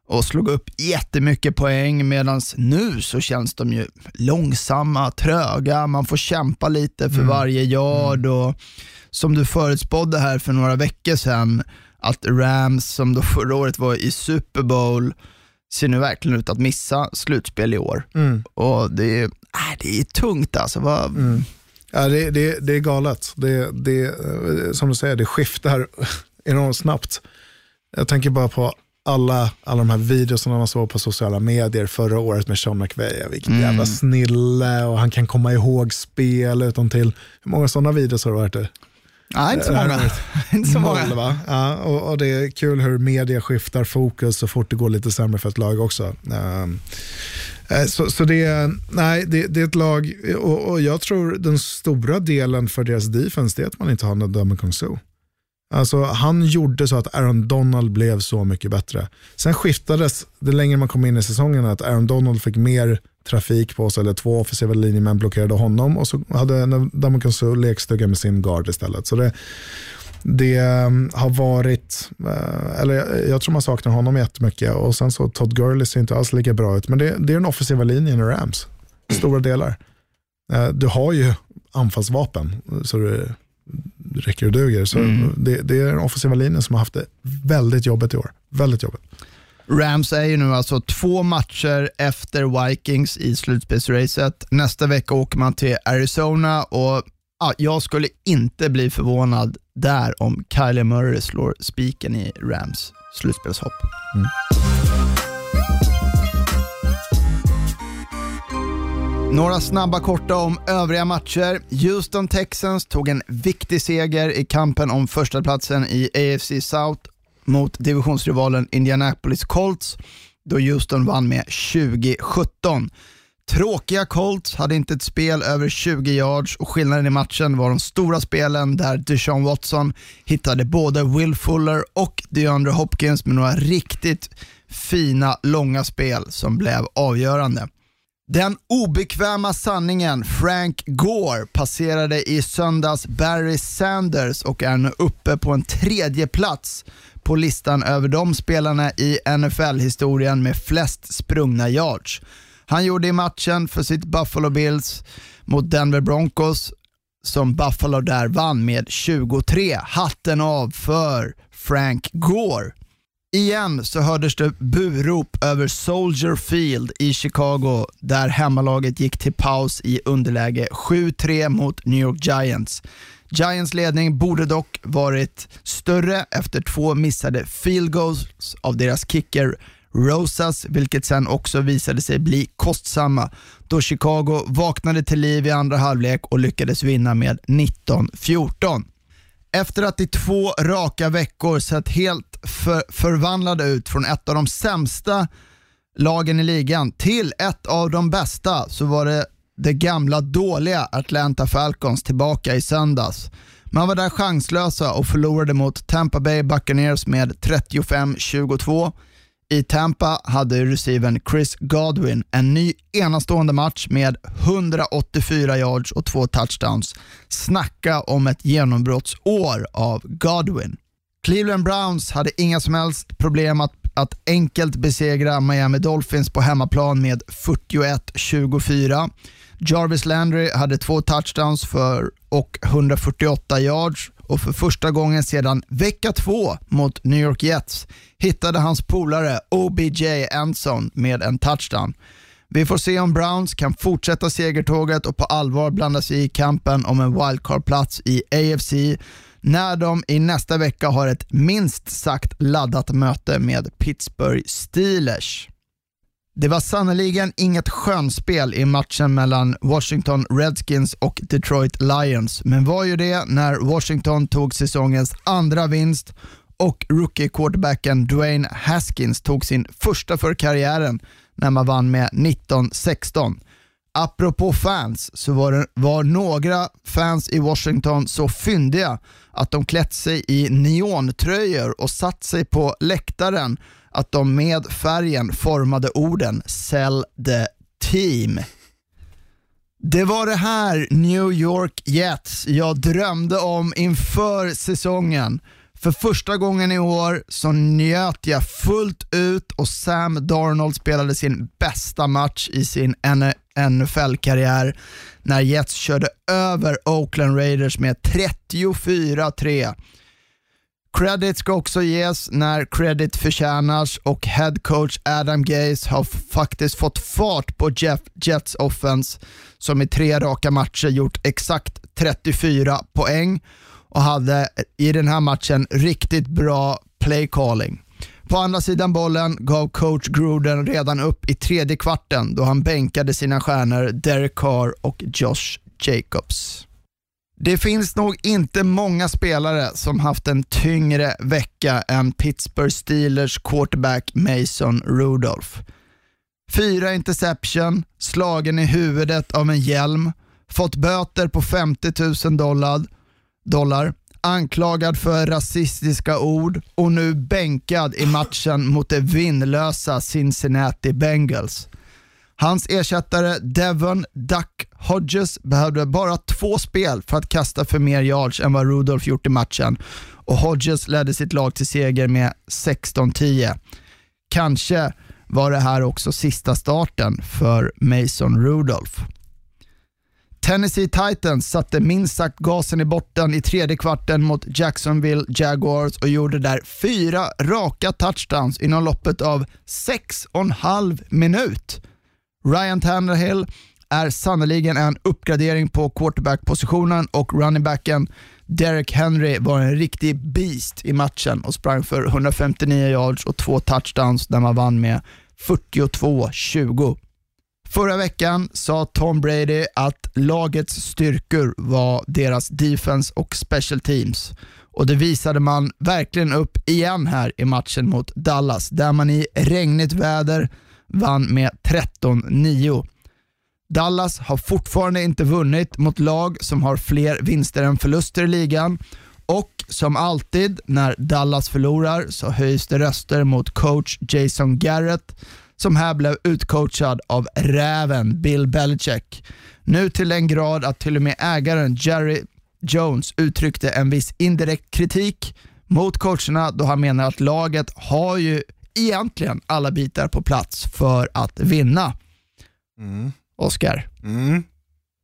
och 0.10 0.26
slog 0.26 0.48
upp 0.48 0.70
jättemycket 0.78 1.56
poäng 1.56 2.08
medan 2.08 2.42
nu 2.56 3.02
så 3.02 3.20
känns 3.20 3.54
de 3.54 3.74
ju 3.74 3.88
långsamma, 4.14 5.12
tröga, 5.12 5.88
man 5.88 6.06
får 6.06 6.18
kämpa 6.18 6.68
lite 6.68 7.10
för 7.10 7.22
varje 7.24 7.64
yard 7.64 8.26
och 8.26 8.56
som 9.10 9.36
du 9.36 9.46
förutspådde 9.46 10.20
här 10.20 10.40
för 10.40 10.54
några 10.54 10.76
veckor 10.76 11.16
sedan 11.16 11.64
att 12.00 12.26
Rams 12.26 12.86
som 12.90 13.14
då 13.14 13.22
förra 13.22 13.56
året 13.56 13.80
var 13.80 13.96
i 13.96 14.12
Super 14.12 14.62
Bowl 14.62 15.14
ser 15.74 15.88
nu 15.88 16.00
verkligen 16.00 16.40
ut 16.40 16.50
att 16.50 16.60
missa 16.60 17.10
slutspel 17.14 17.74
i 17.74 17.78
år. 17.78 18.08
Och 18.54 18.92
det 18.92 19.20
är, 19.20 19.24
äh, 19.24 19.78
det 19.80 20.00
är 20.00 20.04
tungt 20.04 20.56
alltså. 20.56 20.80
Vad, 20.80 21.12
Ja, 21.92 22.08
det, 22.08 22.30
det, 22.30 22.60
det 22.68 22.74
är 22.74 22.80
galet. 22.80 23.34
Det, 23.36 23.72
det, 23.72 24.06
eh, 24.06 24.72
som 24.74 24.90
du 24.90 24.96
säger, 24.96 25.16
det 25.16 25.26
skiftar 25.26 25.88
enormt 26.46 26.78
snabbt. 26.78 27.22
Jag 27.98 28.08
tänker 28.08 28.30
bara 28.30 28.48
på 28.48 28.74
alla, 29.10 29.52
alla 29.64 29.78
de 29.78 29.90
här 29.90 29.98
videorna 29.98 30.58
man 30.58 30.68
såg 30.68 30.90
på 30.90 31.00
sociala 31.00 31.40
medier 31.40 31.86
förra 31.86 32.20
året 32.20 32.48
med 32.48 32.60
Sean 32.60 32.78
McVay. 32.78 33.24
Vilken 33.32 33.60
jävla 33.60 33.86
snille 33.86 34.84
och 34.84 35.00
han 35.00 35.10
kan 35.12 35.28
komma 35.28 35.54
ihåg 35.54 35.94
spel 35.94 36.62
utan 36.62 36.90
till. 36.90 37.14
Hur 37.44 37.52
många 37.52 37.68
sådana 37.68 37.92
videos 37.92 38.26
har 38.26 38.32
det 38.32 38.38
varit? 38.38 38.54
Det? 38.54 38.70
Nej, 39.36 39.54
inte 39.54 39.66
så 39.66 39.74
här 39.74 39.88
många. 39.88 40.02
inte 40.54 40.70
så 40.70 40.80
Noll, 40.80 40.98
många. 41.10 41.16
va? 41.16 41.38
Ja, 41.48 41.76
och, 41.76 42.10
och 42.12 42.18
det 42.18 42.28
är 42.28 42.52
kul 42.52 42.82
hur 42.82 42.98
media 42.98 43.42
skiftar 43.42 43.84
fokus 43.84 44.38
så 44.38 44.48
fort 44.48 44.70
det 44.70 44.76
går 44.76 44.90
lite 44.90 45.12
sämre 45.12 45.40
för 45.40 45.50
ett 45.50 45.58
lag 45.58 45.80
också. 45.80 46.16
Eh, 46.32 47.86
så, 47.86 48.12
så 48.12 48.24
det, 48.24 48.44
är- 48.46 48.72
nej, 48.92 49.26
det, 49.28 49.48
det 49.48 49.62
är 49.62 49.66
ett 49.66 49.76
lag, 49.76 50.14
och, 50.38 50.70
och 50.70 50.82
jag 50.82 51.02
tror 51.02 51.32
den 51.38 51.60
stora 51.60 52.20
delen 52.20 52.68
för 52.70 52.84
deras 52.84 53.06
defense 53.06 53.62
är 53.62 53.66
att 53.68 53.80
man 53.80 53.90
inte 53.90 54.06
har 54.06 54.16
någon 54.16 54.58
Kung 54.58 54.74
Su. 54.74 54.88
Alltså, 55.74 56.04
han 56.04 56.46
gjorde 56.46 56.88
så 56.88 56.96
att 56.96 57.16
Aaron 57.16 57.48
Donald 57.48 57.92
blev 57.92 58.20
så 58.20 58.44
mycket 58.44 58.72
bättre. 58.72 59.08
Sen 59.36 59.54
skiftades 59.54 60.28
det 60.40 60.52
längre 60.52 60.78
man 60.78 60.88
kom 60.88 61.06
in 61.06 61.18
i 61.18 61.24
säsongen 61.24 61.66
att 61.66 61.82
Aaron 61.82 62.08
Donald 62.08 62.42
fick 62.42 62.56
mer 62.56 63.00
trafik 63.30 63.76
på 63.76 63.90
sig, 63.90 64.02
eller 64.02 64.14
två 64.14 64.42
offensiva 64.42 64.74
linjemän 64.74 65.18
blockerade 65.18 65.54
honom 65.54 65.98
och 65.98 66.08
så 66.08 66.22
hade 66.30 66.66
Damon 66.94 67.32
Su 67.32 67.56
lekstuga 67.56 68.08
med 68.08 68.18
sin 68.18 68.42
guard 68.42 68.70
istället. 68.70 69.08
Så 69.08 69.16
det, 69.16 69.34
det 70.24 70.60
um, 70.60 71.10
har 71.14 71.30
varit, 71.30 72.10
eh, 72.28 72.82
eller 72.82 73.28
jag, 73.30 73.42
tror 73.42 73.54
man 73.54 73.62
saknar 73.62 73.92
honom 73.92 74.18
jättemycket 74.18 74.76
och 74.76 74.96
sen 74.96 75.12
så 75.12 75.30
Todd 75.30 75.56
Gurley 75.56 75.86
ser 75.86 76.00
inte 76.00 76.16
alls 76.16 76.34
lika 76.34 76.54
bra 76.54 76.78
ut, 76.78 76.88
men 76.88 77.00
det, 77.00 77.16
det 77.20 77.34
är 77.34 77.36
den 77.36 77.46
offensiva 77.46 77.84
linjen 77.84 78.20
i 78.20 78.24
Rams, 78.24 78.68
stora 79.12 79.40
delar. 79.40 79.78
Eh, 80.54 80.68
du 80.68 80.88
har 80.88 81.14
ju 81.14 81.34
anfallsvapen 81.72 82.56
så 82.84 82.98
du, 82.98 83.30
räcker 84.16 84.46
och 84.46 84.52
duger. 84.52 84.86
Så 84.86 84.98
det, 85.38 85.62
det 85.62 85.82
är 85.82 85.86
den 85.86 86.00
offensiva 86.00 86.36
linjen 86.36 86.62
som 86.62 86.74
har 86.74 86.80
haft 86.80 86.94
det 86.94 87.06
väldigt 87.44 87.86
jobbigt 87.86 88.14
i 88.14 88.18
år. 88.18 88.32
Väldigt 88.50 88.84
jobbigt. 88.84 89.02
Rams 89.72 90.14
är 90.14 90.24
ju 90.24 90.38
nu 90.38 90.54
alltså 90.54 90.82
två 90.82 91.24
matcher 91.24 91.90
efter 91.98 92.68
Vikings 92.68 93.18
i 93.18 93.36
slutspelsracet. 93.36 94.46
Nästa 94.52 94.88
vecka 94.88 95.14
åker 95.14 95.38
man 95.38 95.54
till 95.54 95.78
Arizona 95.86 96.64
och 96.64 97.04
ja, 97.40 97.54
jag 97.58 97.82
skulle 97.82 98.08
inte 98.26 98.70
bli 98.70 98.90
förvånad 98.90 99.58
där 99.76 100.24
om 100.24 100.44
Kyler 100.54 100.84
Murray 100.84 101.22
slår 101.22 101.56
spiken 101.60 102.16
i 102.16 102.32
Rams 102.42 102.94
slutspelshopp. 103.16 103.74
Några 109.32 109.60
snabba 109.60 110.00
korta 110.00 110.36
om 110.36 110.60
övriga 110.68 111.06
matcher. 111.06 111.62
Houston 111.88 112.28
Texans 112.28 112.86
tog 112.86 113.10
en 113.10 113.22
viktig 113.28 113.82
seger 113.82 114.30
i 114.30 114.46
kampen 114.46 114.92
om 114.92 115.08
första 115.08 115.42
platsen 115.42 115.86
i 115.86 116.10
AFC 116.14 116.52
South 116.62 117.02
mot 117.46 117.80
divisionsrivalen 117.80 118.68
Indianapolis 118.72 119.44
Colts 119.44 119.98
då 120.46 120.60
Houston 120.60 121.06
vann 121.06 121.28
med 121.28 121.46
2017. 121.46 122.90
Tråkiga 123.50 124.06
Colts 124.06 124.56
hade 124.56 124.76
inte 124.76 124.94
ett 124.94 125.02
spel 125.02 125.42
över 125.42 125.70
20 125.70 126.12
yards 126.12 126.56
och 126.56 126.70
skillnaden 126.70 127.06
i 127.06 127.10
matchen 127.10 127.58
var 127.58 127.70
de 127.70 127.80
stora 127.80 128.22
spelen 128.22 128.78
där 128.78 128.98
Deshaun 128.98 129.44
Watson 129.44 129.94
hittade 130.26 130.66
både 130.66 131.04
Will 131.04 131.36
Fuller 131.36 131.84
och 131.94 132.24
DeAndre 132.30 132.72
Hopkins 132.72 133.26
med 133.26 133.36
några 133.36 133.56
riktigt 133.56 134.30
fina 134.70 135.38
långa 135.44 135.84
spel 135.84 136.26
som 136.30 136.58
blev 136.58 136.86
avgörande. 136.96 137.68
Den 138.32 138.58
obekväma 138.70 139.54
sanningen 139.54 140.24
Frank 140.24 140.84
Gore 140.86 141.46
passerade 141.46 142.30
i 142.30 142.42
söndags 142.42 143.08
Barry 143.08 143.58
Sanders 143.58 144.42
och 144.42 144.64
är 144.64 144.78
nu 144.78 144.92
uppe 144.98 145.38
på 145.38 145.52
en 145.54 145.62
tredje 145.64 146.28
plats 146.28 146.86
på 147.24 147.36
listan 147.36 147.84
över 147.84 148.08
de 148.08 148.34
spelarna 148.34 148.92
i 148.92 149.20
NFL-historien 149.38 150.44
med 150.44 150.58
flest 150.58 151.14
sprungna 151.14 151.70
yards. 151.70 152.22
Han 152.66 152.86
gjorde 152.86 153.08
i 153.08 153.12
matchen 153.12 153.68
för 153.68 153.84
sitt 153.84 154.06
Buffalo 154.06 154.50
Bills 154.50 155.04
mot 155.46 155.72
Denver 155.72 156.02
Broncos 156.02 156.74
som 157.24 157.56
Buffalo 157.56 158.02
där 158.02 158.28
vann 158.28 158.66
med 158.66 158.90
23. 158.90 159.80
Hatten 159.84 160.42
av 160.42 160.72
för 160.72 161.34
Frank 161.52 162.10
Gore. 162.14 162.72
Igen 163.32 163.86
så 163.86 164.02
hördes 164.02 164.36
det 164.36 164.60
burop 164.60 165.44
över 165.44 165.68
Soldier 165.68 166.36
Field 166.36 166.92
i 167.00 167.14
Chicago 167.14 167.86
där 168.00 168.28
hemmalaget 168.28 169.00
gick 169.00 169.18
till 169.18 169.34
paus 169.34 169.82
i 169.84 170.02
underläge 170.06 170.68
7-3 170.72 171.50
mot 171.50 171.86
New 171.86 172.00
York 172.00 172.26
Giants. 172.26 172.84
Giants 173.30 173.74
ledning 173.74 174.18
borde 174.18 174.46
dock 174.46 174.80
varit 174.84 175.48
större 175.64 176.26
efter 176.32 176.62
två 176.62 176.96
missade 176.96 177.46
field 177.46 177.92
goals 177.92 178.56
av 178.62 178.78
deras 178.78 179.12
kicker 179.12 179.56
Rosas, 179.94 180.66
vilket 180.70 181.06
sen 181.06 181.28
också 181.28 181.62
visade 181.62 182.02
sig 182.02 182.20
bli 182.20 182.48
kostsamma 182.56 183.32
då 183.68 183.82
Chicago 183.82 184.44
vaknade 184.48 185.04
till 185.04 185.20
liv 185.20 185.48
i 185.48 185.52
andra 185.52 185.78
halvlek 185.78 186.26
och 186.26 186.40
lyckades 186.40 186.84
vinna 186.84 187.14
med 187.14 187.40
19-14. 187.48 188.84
Efter 189.52 189.84
att 189.84 190.00
i 190.00 190.08
två 190.08 190.52
raka 190.60 191.10
veckor 191.10 191.60
sett 191.60 191.90
helt 191.90 192.40
för, 192.44 192.84
förvandlade 192.90 193.64
ut 193.64 193.90
från 193.90 194.06
ett 194.06 194.30
av 194.30 194.36
de 194.36 194.48
sämsta 194.48 195.28
lagen 195.98 196.40
i 196.40 196.44
ligan 196.44 196.92
till 196.92 197.34
ett 197.40 197.66
av 197.66 197.90
de 197.90 198.10
bästa 198.10 198.70
så 198.70 198.86
var 198.86 199.06
det 199.06 199.26
det 199.58 199.74
gamla 199.74 200.22
dåliga 200.22 200.82
Atlanta 200.92 201.48
Falcons 201.48 202.04
tillbaka 202.04 202.56
i 202.56 202.62
söndags. 202.62 203.32
Man 203.72 203.88
var 203.88 203.96
där 203.96 204.10
chanslösa 204.10 204.94
och 204.94 205.06
förlorade 205.06 205.54
mot 205.54 205.88
Tampa 205.88 206.20
Bay 206.20 206.44
Buccaneers 206.44 207.08
med 207.08 207.32
35-22. 207.32 208.92
I 209.52 209.64
Tampa 209.64 210.22
hade 210.24 210.66
receivern 210.66 211.20
Chris 211.32 211.56
Godwin 211.60 212.24
en 212.32 212.54
ny 212.54 212.74
enastående 212.92 213.54
match 213.54 213.88
med 213.90 214.18
184 214.40 215.58
yards 215.58 215.92
och 215.92 216.06
två 216.06 216.28
touchdowns. 216.28 216.96
Snacka 217.30 218.02
om 218.02 218.28
ett 218.28 218.46
genombrottsår 218.46 219.68
av 219.74 220.02
Godwin. 220.04 220.78
Cleveland 221.24 221.64
Browns 221.64 222.12
hade 222.12 222.42
inga 222.42 222.60
som 222.60 222.74
helst 222.74 223.18
problem 223.18 223.62
att, 223.62 223.74
att 223.94 224.30
enkelt 224.30 224.76
besegra 224.76 225.40
Miami 225.40 225.80
Dolphins 225.80 226.30
på 226.30 226.42
hemmaplan 226.42 227.02
med 227.02 227.24
41-24. 227.28 229.10
Jarvis 229.60 230.06
Landry 230.06 230.50
hade 230.52 230.78
två 230.78 231.02
touchdowns 231.02 231.66
för 231.66 232.12
och 232.30 232.60
148 232.64 233.60
yards 233.60 234.12
och 234.30 234.42
för 234.42 234.52
första 234.52 234.92
gången 234.92 235.24
sedan 235.24 235.64
vecka 235.68 236.12
två 236.12 236.58
mot 236.68 237.04
New 237.04 237.20
York 237.20 237.44
Jets 237.44 237.88
hittade 238.18 238.60
hans 238.60 238.82
polare 238.82 239.40
OBJ 239.52 240.06
Enson 240.32 240.92
med 240.94 241.24
en 241.24 241.40
touchdown. 241.40 241.94
Vi 242.50 242.66
får 242.66 242.78
se 242.78 243.00
om 243.00 243.14
Browns 243.14 243.54
kan 243.54 243.74
fortsätta 243.74 244.30
segertåget 244.30 245.06
och 245.06 245.18
på 245.18 245.24
allvar 245.24 245.72
blanda 245.72 246.02
sig 246.02 246.24
i 246.24 246.30
kampen 246.30 246.86
om 246.86 247.00
en 247.00 247.14
wildcard-plats 247.14 248.02
i 248.06 248.24
AFC 248.32 248.74
när 249.42 249.76
de 249.76 250.04
i 250.08 250.20
nästa 250.20 250.58
vecka 250.58 250.90
har 250.90 251.08
ett 251.08 251.32
minst 251.32 251.90
sagt 251.90 252.34
laddat 252.40 252.92
möte 252.92 253.40
med 253.40 253.70
Pittsburgh 253.78 254.44
Steelers. 254.46 255.50
Det 256.42 256.48
var 256.48 256.60
sannoliken 256.60 257.34
inget 257.38 257.70
skönspel 257.70 258.54
i 258.54 258.66
matchen 258.66 259.14
mellan 259.14 259.56
Washington 259.62 260.26
Redskins 260.30 260.94
och 260.94 261.20
Detroit 261.24 261.82
Lions, 261.82 262.46
men 262.46 262.66
var 262.66 262.84
ju 262.84 262.96
det 262.96 263.26
när 263.28 263.56
Washington 263.56 264.28
tog 264.28 264.56
säsongens 264.56 265.16
andra 265.24 265.68
vinst 265.68 266.14
och 266.58 266.86
rookie-quarterbacken 266.90 268.08
Dwayne 268.08 268.50
Haskins 268.52 269.22
tog 269.22 269.46
sin 269.46 269.66
första 269.80 270.18
för 270.18 270.34
karriären 270.34 271.00
när 271.36 271.50
man 271.50 271.66
vann 271.66 271.92
med 271.92 272.10
19-16. 272.14 273.40
Apropå 273.94 274.54
fans 274.54 275.12
så 275.14 275.34
var, 275.34 275.52
det, 275.52 275.66
var 275.74 276.04
några 276.04 276.70
fans 276.86 277.30
i 277.30 277.40
Washington 277.40 278.08
så 278.08 278.28
fyndiga 278.28 279.00
att 279.32 279.52
de 279.52 279.66
klätt 279.66 279.94
sig 279.94 280.24
i 280.28 280.50
neontröjor 280.50 281.82
och 281.82 281.90
satt 281.90 282.24
sig 282.24 282.46
på 282.46 282.76
läktaren 282.80 283.58
att 284.00 284.12
de 284.12 284.36
med 284.36 284.66
färgen 284.66 285.34
formade 285.34 285.90
orden 285.90 286.42
“Sell 286.46 287.06
the 287.26 287.46
team”. 287.92 288.40
Det 289.84 290.04
var 290.04 290.26
det 290.26 290.36
här 290.36 290.88
New 290.92 291.34
York 291.34 291.82
Jets 291.86 292.48
jag 292.48 292.82
drömde 292.82 293.38
om 293.38 293.74
inför 293.76 294.50
säsongen. 294.50 295.40
För 295.80 295.92
första 295.92 296.38
gången 296.38 296.72
i 296.72 296.80
år 296.80 297.24
så 297.28 297.52
njöt 297.52 298.28
jag 298.28 298.44
fullt 298.44 299.16
ut 299.16 299.52
och 299.52 299.68
Sam 299.68 300.28
Darnold 300.28 300.76
spelade 300.76 301.16
sin 301.16 301.50
bästa 301.60 302.08
match 302.08 302.50
i 302.54 302.66
sin 302.66 302.96
NFL-karriär 303.70 304.78
när 305.24 305.42
Jets 305.42 305.74
körde 305.74 306.08
över 306.32 306.78
Oakland 306.86 307.38
Raiders 307.38 307.80
med 307.80 307.96
34-3. 308.04 309.76
Credit 310.98 311.38
ska 311.38 311.54
också 311.54 311.82
ges 311.82 312.32
när 312.32 312.66
credit 312.66 313.16
förtjänas 313.16 313.98
och 313.98 314.28
head 314.28 314.54
coach 314.62 315.00
Adam 315.06 315.44
Gaze 315.44 315.90
har 315.90 316.04
faktiskt 316.04 316.76
fått 316.76 317.00
fart 317.00 317.58
på 317.58 317.70
Jeff 317.76 318.00
Jets 318.24 318.56
offense 318.56 319.20
som 319.58 319.82
i 319.82 319.88
tre 319.88 320.20
raka 320.20 320.52
matcher 320.52 320.88
gjort 320.88 321.28
exakt 321.28 321.80
34 321.96 322.80
poäng 322.94 323.42
och 323.90 324.02
hade 324.02 324.40
eh, 324.42 324.88
i 324.88 324.92
den 324.92 325.08
här 325.08 325.20
matchen 325.20 325.68
riktigt 325.70 326.28
bra 326.28 326.80
play 327.00 327.28
calling. 327.28 327.82
På 328.30 328.38
andra 328.38 328.62
sidan 328.62 328.94
bollen 328.94 329.38
gav 329.40 329.70
coach 329.70 330.08
Gruden 330.08 330.66
redan 330.66 331.00
upp 331.00 331.30
i 331.30 331.36
tredje 331.36 331.78
kvarten 331.78 332.36
då 332.36 332.44
han 332.44 332.62
bänkade 332.62 333.14
sina 333.14 333.42
stjärnor 333.42 333.92
Derek 333.92 334.36
Carr 334.36 334.74
och 334.82 335.04
Josh 335.14 335.60
Jacobs. 335.82 336.69
Det 337.42 337.58
finns 337.58 337.96
nog 337.96 338.16
inte 338.24 338.64
många 338.64 339.10
spelare 339.10 339.70
som 339.76 340.00
haft 340.00 340.28
en 340.28 340.44
tyngre 340.44 341.16
vecka 341.20 341.84
än 341.88 342.12
Pittsburgh 342.12 342.74
Steelers 342.74 343.38
quarterback 343.38 344.12
Mason 344.14 344.82
Rudolph. 344.86 345.50
Fyra 346.52 346.94
interception, 346.94 347.84
slagen 348.00 348.60
i 348.60 348.66
huvudet 348.66 349.32
av 349.32 349.50
en 349.50 349.60
hjälm, 349.60 350.12
fått 350.52 350.76
böter 350.76 351.28
på 351.28 351.42
50 351.42 352.28
000 352.28 352.38
dollar, 352.38 352.86
dollar 353.46 353.94
anklagad 354.22 354.98
för 354.98 355.26
rasistiska 355.26 356.20
ord 356.20 356.62
och 356.76 356.92
nu 356.92 357.14
bänkad 357.14 357.96
i 357.96 358.06
matchen 358.06 358.68
mot 358.68 358.90
det 358.90 359.00
vinnlösa 359.00 360.02
Cincinnati 360.02 360.94
Bengals. 360.94 361.69
Hans 362.42 362.66
ersättare 362.70 363.40
Devon 363.40 364.06
Duck 364.14 364.68
Hodges 364.72 365.40
behövde 365.44 365.86
bara 365.86 366.18
två 366.18 366.58
spel 366.58 367.02
för 367.08 367.18
att 367.18 367.30
kasta 367.30 367.66
för 367.66 367.80
mer 367.80 368.02
yards 368.02 368.40
än 368.40 368.54
vad 368.54 368.68
Rudolph 368.68 369.08
gjort 369.08 369.26
i 369.26 369.30
matchen 369.30 369.78
och 370.26 370.38
Hodges 370.38 370.88
ledde 370.88 371.14
sitt 371.14 371.34
lag 371.34 371.56
till 371.56 371.68
seger 371.68 372.08
med 372.08 372.34
16-10. 372.52 373.60
Kanske 374.30 374.94
var 375.28 375.52
det 375.52 375.60
här 375.60 375.82
också 375.82 376.12
sista 376.12 376.56
starten 376.56 377.22
för 377.22 377.72
Mason 377.76 378.46
Rudolph. 378.46 379.02
Tennessee 380.40 380.90
Titans 380.90 381.50
satte 381.50 381.80
minst 381.80 382.16
sagt 382.16 382.40
gasen 382.40 382.82
i 382.82 382.86
botten 382.86 383.34
i 383.34 383.42
tredje 383.42 383.78
kvarten 383.78 384.24
mot 384.24 384.60
Jacksonville 384.60 385.26
Jaguars 385.28 385.98
och 385.98 386.10
gjorde 386.10 386.40
där 386.40 386.62
fyra 386.66 387.28
raka 387.42 387.92
touchdowns 387.92 388.60
inom 388.60 388.84
loppet 388.84 389.22
av 389.22 389.46
sex 389.66 390.26
och 390.32 390.42
en 390.42 390.52
halv 390.52 391.04
minut. 391.10 391.82
Ryan 392.46 392.82
Tannehill 392.82 393.46
är 393.90 394.10
sannoliken 394.10 394.78
en 394.78 394.98
uppgradering 395.04 395.70
på 395.70 395.90
quarterback-positionen 395.90 397.08
och 397.12 397.34
runningbacken 397.34 398.08
Derek 398.46 398.92
Henry 398.92 399.38
var 399.40 399.60
en 399.60 399.76
riktig 399.76 400.20
beast 400.20 400.86
i 400.86 400.94
matchen 400.94 401.42
och 401.42 401.54
sprang 401.54 401.84
för 401.84 402.08
159 402.08 402.88
yards 402.88 403.26
och 403.26 403.38
två 403.38 403.60
touchdowns 403.60 404.28
där 404.28 404.40
man 404.40 404.56
vann 404.56 404.82
med 404.82 405.02
42-20. 405.48 406.98
Förra 407.70 407.98
veckan 407.98 408.50
sa 408.54 408.86
Tom 408.86 409.22
Brady 409.22 409.66
att 409.76 410.12
lagets 410.16 410.74
styrkor 410.76 411.54
var 411.58 412.04
deras 412.08 412.48
defense 412.48 413.14
och 413.16 413.36
special 413.36 413.80
teams. 413.80 414.32
Och 414.74 414.88
Det 414.88 414.96
visade 414.96 415.40
man 415.40 415.72
verkligen 415.80 416.34
upp 416.34 416.70
igen 416.70 417.08
här 417.08 417.32
i 417.38 417.46
matchen 417.46 417.90
mot 417.90 418.16
Dallas, 418.16 418.70
där 418.70 418.92
man 418.92 419.10
i 419.10 419.28
regnigt 419.36 419.94
väder 419.94 420.50
vann 420.90 421.24
med 421.24 421.50
13-9. 421.64 422.88
Dallas 423.70 424.20
har 424.20 424.38
fortfarande 424.38 425.04
inte 425.04 425.24
vunnit 425.24 425.78
mot 425.78 426.00
lag 426.00 426.38
som 426.42 426.64
har 426.64 426.78
fler 426.78 427.20
vinster 427.22 427.64
än 427.64 427.78
förluster 427.78 428.24
i 428.24 428.28
ligan 428.28 428.80
och 429.26 429.52
som 429.68 429.96
alltid 429.96 430.60
när 430.66 430.96
Dallas 430.98 431.50
förlorar 431.50 432.06
så 432.10 432.30
höjs 432.30 432.68
det 432.68 432.80
röster 432.80 433.24
mot 433.24 433.50
coach 433.50 433.98
Jason 434.02 434.60
Garrett 434.60 435.16
som 435.56 435.76
här 435.76 435.94
blev 435.94 436.16
utcoachad 436.24 437.02
av 437.08 437.28
räven 437.36 438.22
Bill 438.22 438.48
Belichick. 438.48 439.24
Nu 439.64 439.90
till 439.90 440.10
den 440.10 440.28
grad 440.28 440.66
att 440.66 440.80
till 440.80 440.96
och 440.96 441.02
med 441.02 441.16
ägaren 441.20 441.76
Jerry 441.76 442.24
Jones 442.62 443.14
uttryckte 443.18 443.70
en 443.70 443.90
viss 443.90 444.14
indirekt 444.18 444.72
kritik 444.72 445.36
mot 445.68 445.98
coacherna 445.98 446.52
då 446.52 446.66
han 446.66 446.80
menar 446.80 447.08
att 447.08 447.20
laget 447.20 447.72
har 447.76 448.18
ju 448.18 448.44
egentligen 448.86 449.42
alla 449.46 449.72
bitar 449.72 450.08
på 450.08 450.22
plats 450.22 450.66
för 450.66 451.10
att 451.14 451.40
vinna. 451.40 451.94
Mm. 452.80 453.12
Oscar, 453.36 453.88
mm. 454.04 454.44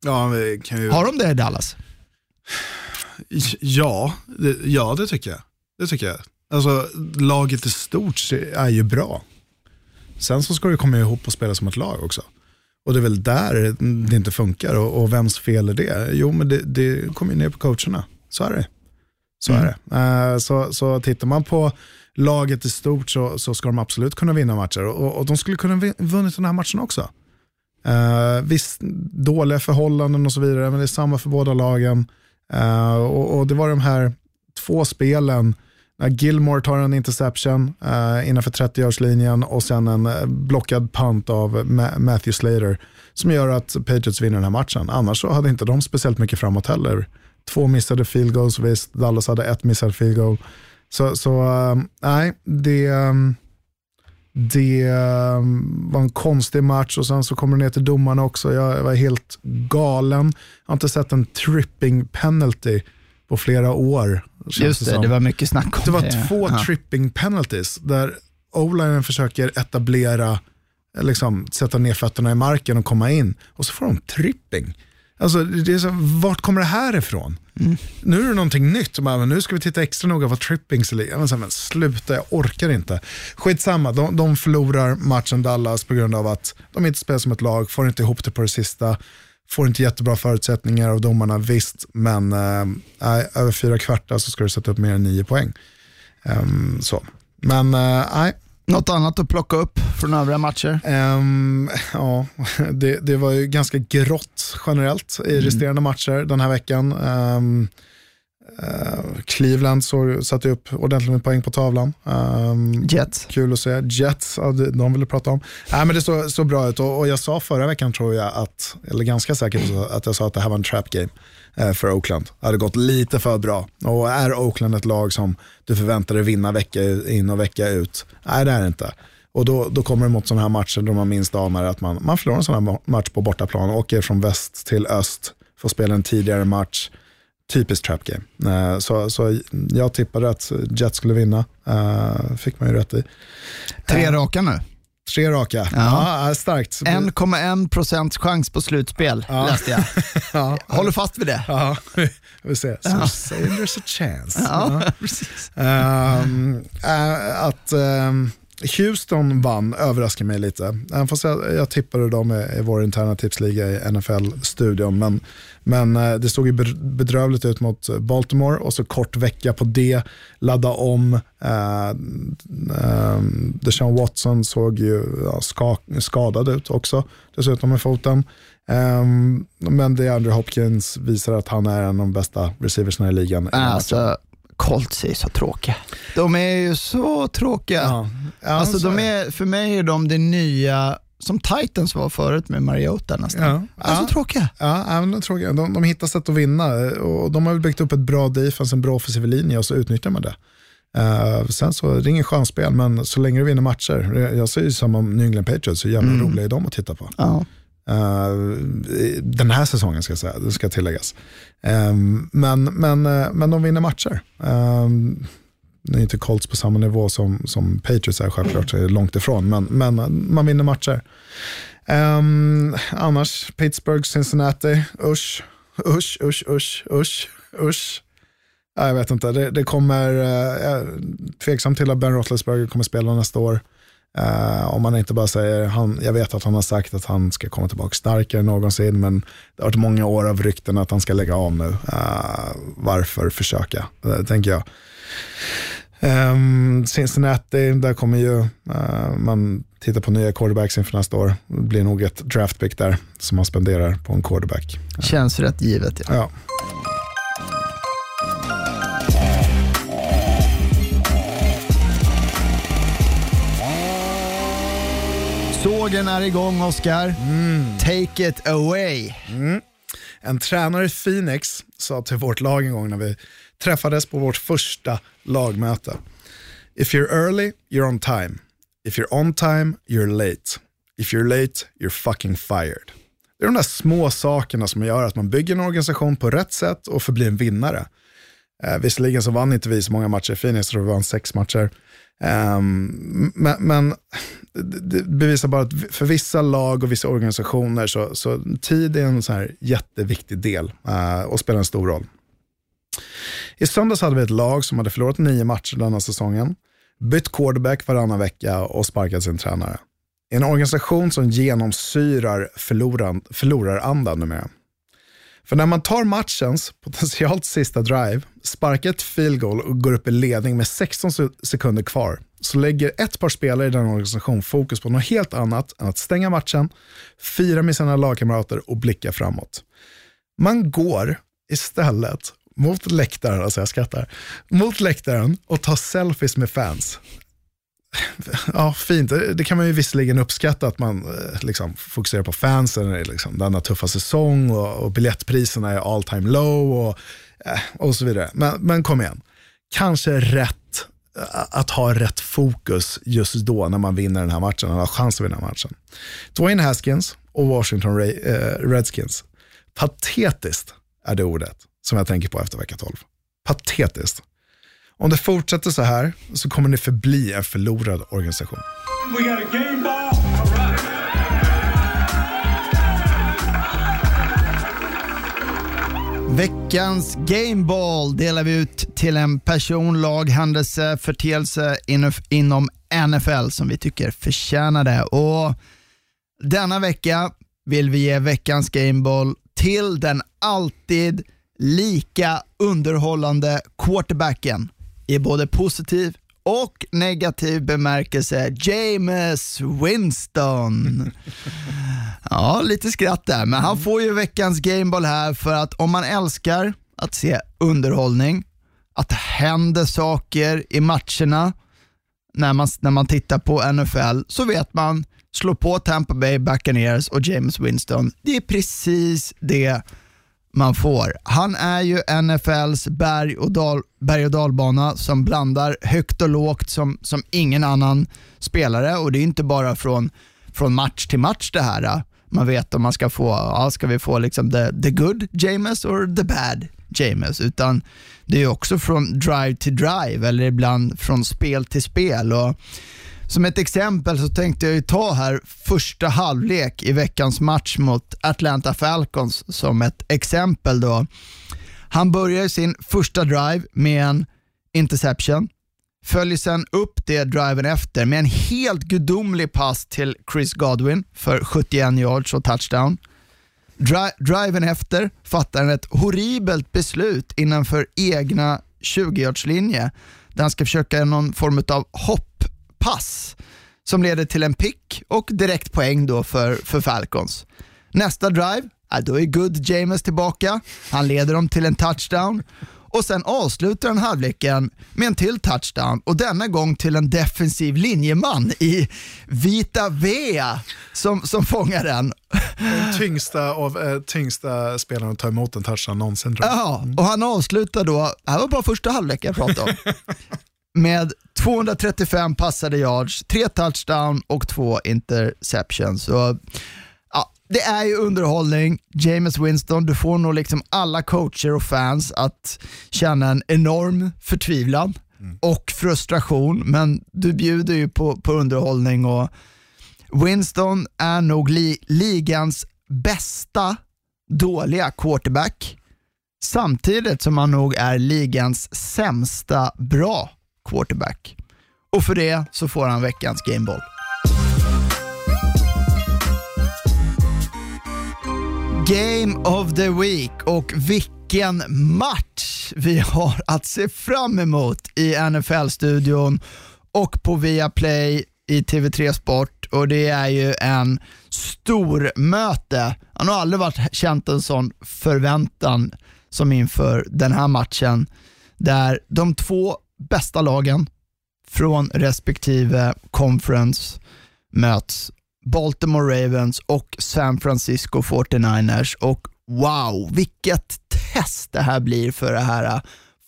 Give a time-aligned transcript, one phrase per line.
[0.04, 0.90] ja, ju...
[0.90, 1.76] har de det i Dallas?
[3.60, 5.40] Ja det, ja, det tycker jag.
[5.78, 6.18] Det tycker jag.
[6.50, 6.88] Alltså,
[7.20, 9.22] laget i stort är ju bra.
[10.18, 12.22] Sen så ska det komma ihop och spela som ett lag också.
[12.86, 13.74] Och det är väl där
[14.10, 16.10] det inte funkar och, och vems fel är det?
[16.12, 18.04] Jo, men det, det kommer ju ner på coacherna.
[18.28, 18.66] Så är det.
[19.38, 19.64] Så mm.
[19.64, 20.32] är det.
[20.32, 21.72] Uh, så, så tittar man på
[22.16, 25.56] laget i stort så, så ska de absolut kunna vinna matcher och, och de skulle
[25.56, 27.10] kunna vunnit den här matchen också.
[27.86, 28.80] Uh, visst,
[29.12, 32.06] dåliga förhållanden och så vidare, men det är samma för båda lagen.
[32.54, 34.12] Uh, och, och, Det var de här
[34.66, 35.54] två spelen
[35.98, 41.90] när Gilmore tar en interception uh, innanför 30-årslinjen och sen en blockad punt av Ma
[41.98, 42.78] Matthew Slater
[43.14, 44.90] som gör att Patriots vinner den här matchen.
[44.90, 47.08] Annars så hade inte de speciellt mycket framåt heller.
[47.50, 48.92] Två missade field goals, visst.
[48.92, 50.38] Dallas hade ett missat field goal.
[50.88, 53.36] Så, så uh, nej, det, um,
[54.32, 58.52] det um, var en konstig match och sen så kommer det ner till domarna också.
[58.52, 60.32] Jag var helt galen.
[60.66, 62.80] Jag har inte sett en tripping penalty
[63.28, 64.26] på flera år.
[64.46, 65.90] Just det, det, det var mycket snack om det.
[65.90, 66.26] var det.
[66.28, 66.64] två ja.
[66.66, 68.14] tripping penalties där
[68.52, 70.40] O-linen försöker etablera,
[71.00, 74.74] liksom, sätta ner fötterna i marken och komma in och så får de tripping.
[75.18, 75.88] Alltså, det är så,
[76.22, 77.38] vart kommer det här ifrån?
[78.00, 80.92] Nu är det någonting nytt, men nu ska vi titta extra noga vad trippings.
[80.92, 83.00] Men, men sluta, jag orkar inte.
[83.36, 87.40] Skitsamma, de, de förlorar matchen Dallas på grund av att de inte spelar som ett
[87.40, 88.96] lag, får inte ihop det på det sista,
[89.50, 94.50] får inte jättebra förutsättningar av domarna, visst, men äh, över fyra kvartar så ska du
[94.50, 95.52] sätta upp mer än nio poäng.
[96.24, 97.02] Ehm, så.
[97.42, 98.32] Men eh, nej,
[98.68, 100.80] Något annat att plocka upp från övriga matcher?
[100.84, 102.26] Ehm, ja,
[102.72, 106.92] det, det var ju ganska grått generellt i resterande matcher den här veckan.
[106.92, 107.68] Ehm,
[108.62, 111.92] eh, Cleveland så, satte upp ordentligt med poäng på tavlan.
[112.04, 113.26] Ehm, Jets.
[113.30, 113.82] Kul att se.
[113.90, 115.40] Jets, ja, de ville prata om.
[115.72, 118.32] Nej, men det såg så bra ut och, och jag sa förra veckan tror jag,
[118.34, 121.08] att, eller ganska säkert att jag sa att det här var en trap game
[121.74, 122.28] för Oakland.
[122.40, 123.68] Det hade gått lite för bra.
[123.84, 128.06] Och är Oakland ett lag som du förväntar dig vinna vecka in och vecka ut?
[128.26, 128.92] Nej, det är det inte.
[129.32, 131.98] Och då, då kommer det mot sådana här matcher då man minst anar att man,
[132.00, 135.68] man förlorar en sån här ma- match på bortaplan, åker från väst till öst, får
[135.68, 136.90] spela en tidigare match.
[137.52, 138.22] Typiskt trap game.
[138.72, 139.38] Eh, Så, så
[139.68, 141.44] jag tippade att Jets skulle vinna.
[141.66, 143.02] Eh, Fick man ju rätt i.
[143.86, 144.60] Tre raka nu.
[145.14, 145.68] Tre raka.
[145.72, 146.34] Ja.
[146.34, 146.82] starkt.
[146.82, 149.84] 1,1 procents chans på slutspel läste jag.
[150.32, 150.58] Ja.
[150.66, 151.44] Håller fast vid det.
[151.48, 152.08] Ja, vi
[152.42, 152.76] får se.
[152.82, 154.40] So say there's a chance.
[154.44, 155.50] Ja, precis.
[155.54, 158.30] Ehm, äh, att ehm,
[158.78, 160.78] Houston vann överraskar mig lite.
[160.92, 164.98] Även fast jag, jag tippade dem i, i vår interna tipsliga i NFL-studion.
[164.98, 165.20] Men,
[165.68, 170.02] men eh, det såg ju bedrövligt ut mot Baltimore och så kort vecka på det.
[170.38, 171.20] Ladda om.
[171.44, 171.94] Uh,
[173.60, 177.04] Deshaun Watson såg ju ja, ska, skadad ut också,
[177.36, 178.24] dessutom med foten.
[178.68, 183.12] Ehm, men det Andrew Hopkins visar att han är en av de bästa receiversna i
[183.12, 183.48] ligan.
[183.52, 184.16] Alltså,
[184.56, 185.76] Colts är så tråkiga.
[186.14, 187.82] De är ju så tråkiga.
[187.82, 188.08] Ja.
[188.42, 192.62] Alltså, så de är, för mig är de det nya, som Titans var förut med
[192.62, 193.42] Mariota nästan.
[193.42, 193.62] Ja.
[193.76, 194.08] Alltså Ja.
[194.12, 194.48] tråkiga.
[194.58, 195.52] Ja, de, tråkiga.
[195.52, 196.66] De, de hittar sätt att vinna
[197.02, 199.74] och de har väl byggt upp ett bra defense, en bra offensiv linje och så
[199.74, 200.34] utnyttjar man det.
[200.98, 204.66] Eh, sen så är det ingen chanspel, men så länge du vinner matcher, jag- säger
[204.66, 207.10] ju samma om New England Patriots, så jävla roliga är de att titta på.
[207.16, 207.44] Ja.
[207.88, 208.30] Eh,
[209.22, 211.14] den här säsongen ska jag säga, det ska tilläggas.
[211.62, 211.94] Eh,
[212.32, 214.20] men, men, eh, men de vinner matcher.
[215.88, 218.88] Nu är inte Colts på samma nivå som, som Patriots är självklart, så är det
[218.88, 219.94] långt ifrån, men, men
[220.34, 221.02] man vinner matcher.
[221.88, 225.42] Um, annars, Pittsburgh, Cincinnati, usch,
[225.86, 227.28] usch, usch, usch, usch,
[227.60, 228.02] usch.
[228.76, 230.98] Ja, Jag vet inte, det, det kommer, eh, jag är
[231.44, 233.60] tveksam till att Ben Roethlisberger kommer spela nästa år.
[234.16, 237.32] Eh, om man inte bara säger, han, jag vet att han har sagt att han
[237.32, 239.20] ska komma tillbaka starkare än någonsin, men
[239.56, 241.76] det har varit många år av rykten att han ska lägga av nu.
[241.92, 244.62] Eh, varför försöka, uh, tänker jag.
[246.00, 248.40] Ehm, Cincinnati, där kommer ju
[248.70, 251.34] eh, man titta på nya quarterbacks inför nästa år.
[251.46, 254.78] Det blir nog ett draftpick där som man spenderar på en quarterback.
[255.00, 256.02] Känns rätt givet.
[256.08, 256.14] Ja.
[256.14, 256.30] Ja.
[265.86, 267.14] Sågen är igång Oscar.
[267.78, 269.14] Take it away.
[269.28, 269.60] Mm.
[270.20, 273.16] En tränare i Phoenix sa till vårt lag en gång när vi
[273.62, 275.96] träffades på vårt första lagmöte.
[276.74, 278.38] If you're early, you're on time.
[278.88, 280.60] If you're on time, you're late.
[280.98, 282.92] If you're late, you're fucking fired.
[283.38, 286.52] Det är de där små sakerna som gör att man bygger en organisation på rätt
[286.52, 287.86] sätt och förblir en vinnare.
[288.64, 291.04] Eh, visserligen så vann inte vi så många matcher i Phoenix, jag tror vi vann
[291.04, 291.70] sex matcher.
[292.24, 293.94] Um, men, men
[294.82, 299.22] det, bevisar bara att för vissa lag och vissa organisationer så, så tid är en
[299.22, 302.06] så här jätteviktig del uh, och spelar en stor roll.
[303.58, 306.54] I söndags hade vi ett lag som hade förlorat nio matcher denna säsongen,
[307.00, 309.78] bytt quarterback varannan vecka och sparkat sin tränare.
[310.30, 314.48] En organisation som genomsyrar förlorar, förlorarandan numera.
[315.46, 320.08] För när man tar matchens potentiellt sista drive, sparkar ett field goal och går upp
[320.08, 321.10] i ledning med 16
[321.42, 325.80] sekunder kvar, så lägger ett par spelare i den organisation fokus på något helt annat
[325.80, 326.68] än att stänga matchen,
[327.20, 329.64] fira med sina lagkamrater och blicka framåt.
[330.42, 331.20] Man går
[331.52, 334.08] istället mot läktaren, alltså jag skrattar,
[334.50, 337.00] mot läktaren och tar selfies med fans.
[338.54, 339.12] Ja, fint.
[339.34, 343.60] Det kan man ju visserligen uppskatta att man eh, liksom, fokuserar på fansen, liksom denna
[343.60, 346.98] tuffa säsong och, och biljettpriserna är all time low och,
[347.44, 348.30] eh, och så vidare.
[348.34, 349.20] Men, men kom igen,
[349.74, 350.86] kanske rätt
[351.18, 354.86] eh, att ha rätt fokus just då när man vinner den här matchen, eller har
[354.86, 355.74] chans att vinna matchen.
[356.32, 359.24] Dwayne Haskins och Washington Ray, eh, Redskins.
[359.74, 360.74] Patetiskt
[361.06, 362.96] är det ordet som jag tänker på efter vecka 12.
[363.44, 364.22] Patetiskt.
[364.98, 368.58] Om det fortsätter så här så kommer ni förbli en förlorad organisation.
[369.18, 369.92] We got a game ball.
[369.92, 370.96] All right.
[376.36, 381.76] Veckans Gameball delar vi ut till en person, lag, händelse, förteelse
[382.28, 382.68] inom
[383.08, 385.02] NFL som vi tycker förtjänar det.
[385.02, 385.54] Och
[386.42, 387.30] denna vecka
[387.64, 391.22] vill vi ge veckans Gameball till den alltid
[391.58, 394.68] lika underhållande quarterbacken
[395.06, 401.12] i både positiv och negativ bemärkelse, James Winston.
[402.30, 406.04] Ja, lite skratt där, men han får ju veckans Gameball här för att om man
[406.04, 408.44] älskar att se underhållning,
[408.94, 411.52] att det händer saker i matcherna
[412.34, 415.04] när man, när man tittar på NFL, så vet man,
[415.36, 418.12] slå på Tampa Bay Buccaneers och James Winston.
[418.22, 419.82] Det är precis det
[420.56, 421.12] man får.
[421.22, 426.70] Han är ju NFLs berg och, dal, berg och dalbana som blandar högt och lågt
[426.70, 428.06] som, som ingen annan
[428.38, 430.10] spelare och det är inte bara från,
[430.52, 431.82] från match till match det här.
[431.82, 432.00] Äh.
[432.28, 435.84] Man vet om man ska få, ja, ska vi få liksom the, the good James
[435.84, 437.82] or the bad James, utan
[438.24, 442.32] det är också från drive till drive eller ibland från spel till spel.
[442.32, 442.54] Och
[443.28, 448.14] som ett exempel så tänkte jag ju ta här första halvlek i veckans match mot
[448.20, 450.80] Atlanta Falcons som ett exempel.
[450.80, 451.06] då.
[451.88, 454.26] Han börjar sin första drive med en
[454.74, 455.48] interception,
[456.04, 461.44] följer sen upp det driven efter med en helt gudomlig pass till Chris Godwin för
[461.44, 462.98] 71 yards och touchdown.
[463.78, 469.90] Dri driven efter fattar han ett horribelt beslut innanför egna 20-yardslinje
[470.34, 472.44] där han ska försöka någon form av hopp
[472.86, 473.36] hopppass
[473.84, 477.46] som leder till en pick och direkt poäng då för, för Falcons.
[477.92, 480.60] Nästa drive, ja, då är Good James tillbaka.
[480.90, 486.00] Han leder dem till en touchdown och sen avslutar han halvleken med en till touchdown
[486.04, 488.88] och denna gång till en defensiv linjeman i
[489.26, 490.42] vita V
[490.92, 492.12] som, som fångar den.
[492.58, 496.36] Den tyngsta av eh, tyngsta spelarna att ta emot en touchdown någonsin.
[496.36, 496.56] Tror jag.
[496.58, 499.92] Ja, och han avslutar då, det här var bara första halvleken jag pratade om,
[500.76, 506.02] med 235 passade yards, tre touchdown och två interceptions.
[506.02, 506.38] Så,
[507.12, 508.78] ja, det är ju underhållning.
[508.94, 512.58] James Winston, du får nog liksom alla coacher och fans att
[512.90, 514.94] känna en enorm förtvivlan
[515.40, 519.28] och frustration, men du bjuder ju på, på underhållning och
[520.12, 523.76] Winston är nog li, ligans bästa
[524.30, 525.78] dåliga quarterback
[526.44, 530.30] samtidigt som han nog är ligans sämsta bra
[530.66, 531.36] quarterback.
[531.96, 533.80] Och för det så får han veckans gameball.
[538.88, 541.62] Game of the Week och vilken
[541.96, 546.40] match vi har att se fram emot i NFL-studion
[546.92, 551.00] och på Viaplay i TV3 Sport och det är ju en
[551.30, 552.96] stor möte.
[553.12, 555.92] Han har aldrig varit känt en sån förväntan
[556.30, 558.06] som inför den här matchen
[558.56, 560.86] där de två bästa lagen
[561.48, 564.00] från respektive conference
[564.52, 565.12] möts.
[565.44, 572.40] Baltimore Ravens och San Francisco 49ers och wow, vilket test det här blir för det
[572.40, 572.80] här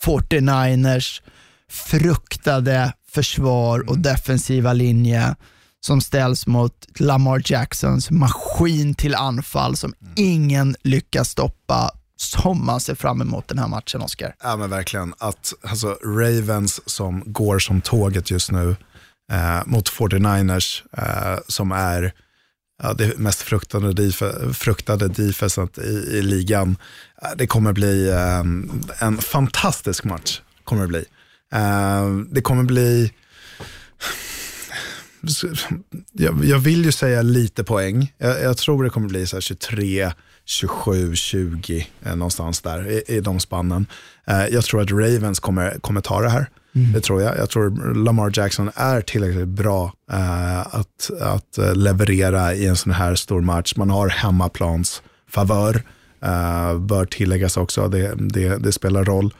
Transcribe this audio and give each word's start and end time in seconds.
49ers 0.05 1.23
fruktade 1.69 2.93
försvar 3.09 3.91
och 3.91 3.99
defensiva 3.99 4.73
linje 4.73 5.37
som 5.81 6.01
ställs 6.01 6.47
mot 6.47 6.87
Lamar 6.99 7.43
Jacksons 7.45 8.11
maskin 8.11 8.95
till 8.95 9.15
anfall 9.15 9.77
som 9.77 9.95
ingen 10.17 10.77
lyckas 10.83 11.29
stoppa 11.29 11.91
som 12.21 12.67
man 12.67 12.81
ser 12.81 12.95
fram 12.95 13.21
emot 13.21 13.49
den 13.49 13.59
här 13.59 13.69
matchen, 13.69 14.01
Oscar. 14.01 14.35
Ja 14.43 14.57
men 14.57 14.71
verkligen. 14.71 15.15
Att, 15.19 15.55
alltså, 15.63 15.99
Ravens 16.05 16.89
som 16.91 17.23
går 17.27 17.59
som 17.59 17.81
tåget 17.81 18.31
just 18.31 18.51
nu 18.51 18.77
eh, 19.33 19.67
mot 19.67 19.91
49ers 19.91 20.83
eh, 20.99 21.39
som 21.49 21.73
är 21.73 22.13
ja, 22.83 22.93
det 22.93 23.19
mest 23.19 23.43
fruktade, 23.43 23.93
def 23.93 24.23
fruktade 24.53 25.09
defenset 25.09 25.79
i, 25.79 25.91
i 25.91 26.23
ligan. 26.23 26.77
Eh, 27.23 27.29
det 27.37 27.47
kommer 27.47 27.73
bli 27.73 28.09
eh, 28.09 28.41
en 29.07 29.19
fantastisk 29.19 30.05
match. 30.05 30.41
Kommer 30.65 30.83
det 30.83 30.89
bli. 30.89 31.05
Eh, 31.53 32.09
det 32.31 32.41
kommer 32.41 32.63
bli 32.63 33.13
jag, 36.13 36.45
jag 36.45 36.59
vill 36.59 36.85
ju 36.85 36.93
säga 36.93 37.23
lite 37.23 37.65
poäng. 37.65 38.13
Jag, 38.19 38.43
jag 38.43 38.57
tror 38.57 38.85
det 38.85 38.91
kommer 38.91 39.09
bli 39.09 39.27
så 39.27 39.41
23, 39.41 40.13
27, 40.49 41.15
20 41.15 41.87
eh, 42.03 42.17
någonstans 42.17 42.61
där 42.61 42.91
i, 42.91 43.03
i 43.17 43.21
de 43.21 43.41
spannen. 43.41 43.87
Eh, 44.27 44.47
jag 44.47 44.65
tror 44.65 44.81
att 44.81 44.91
Ravens 44.91 45.41
kommer, 45.41 45.79
kommer 45.81 46.01
ta 46.01 46.21
det 46.21 46.29
här. 46.29 46.51
Det 46.95 47.01
tror 47.01 47.23
jag. 47.23 47.39
Jag 47.39 47.51
tror 47.51 47.95
Lamar 47.95 48.31
Jackson 48.35 48.71
är 48.75 49.01
tillräckligt 49.01 49.49
bra 49.49 49.93
eh, 50.13 50.61
att, 50.61 51.11
att 51.21 51.59
eh, 51.59 51.75
leverera 51.75 52.55
i 52.55 52.67
en 52.67 52.77
sån 52.77 52.93
här 52.93 53.15
stor 53.15 53.41
match. 53.41 53.77
Man 53.77 53.91
har 53.91 54.09
hemmaplans 54.09 55.03
favör, 55.29 55.83
eh, 56.23 56.79
bör 56.79 57.05
tilläggas 57.05 57.57
också. 57.57 57.89
Det, 57.89 58.15
det, 58.19 58.57
det 58.57 58.73
spelar 58.73 59.05
roll. 59.05 59.35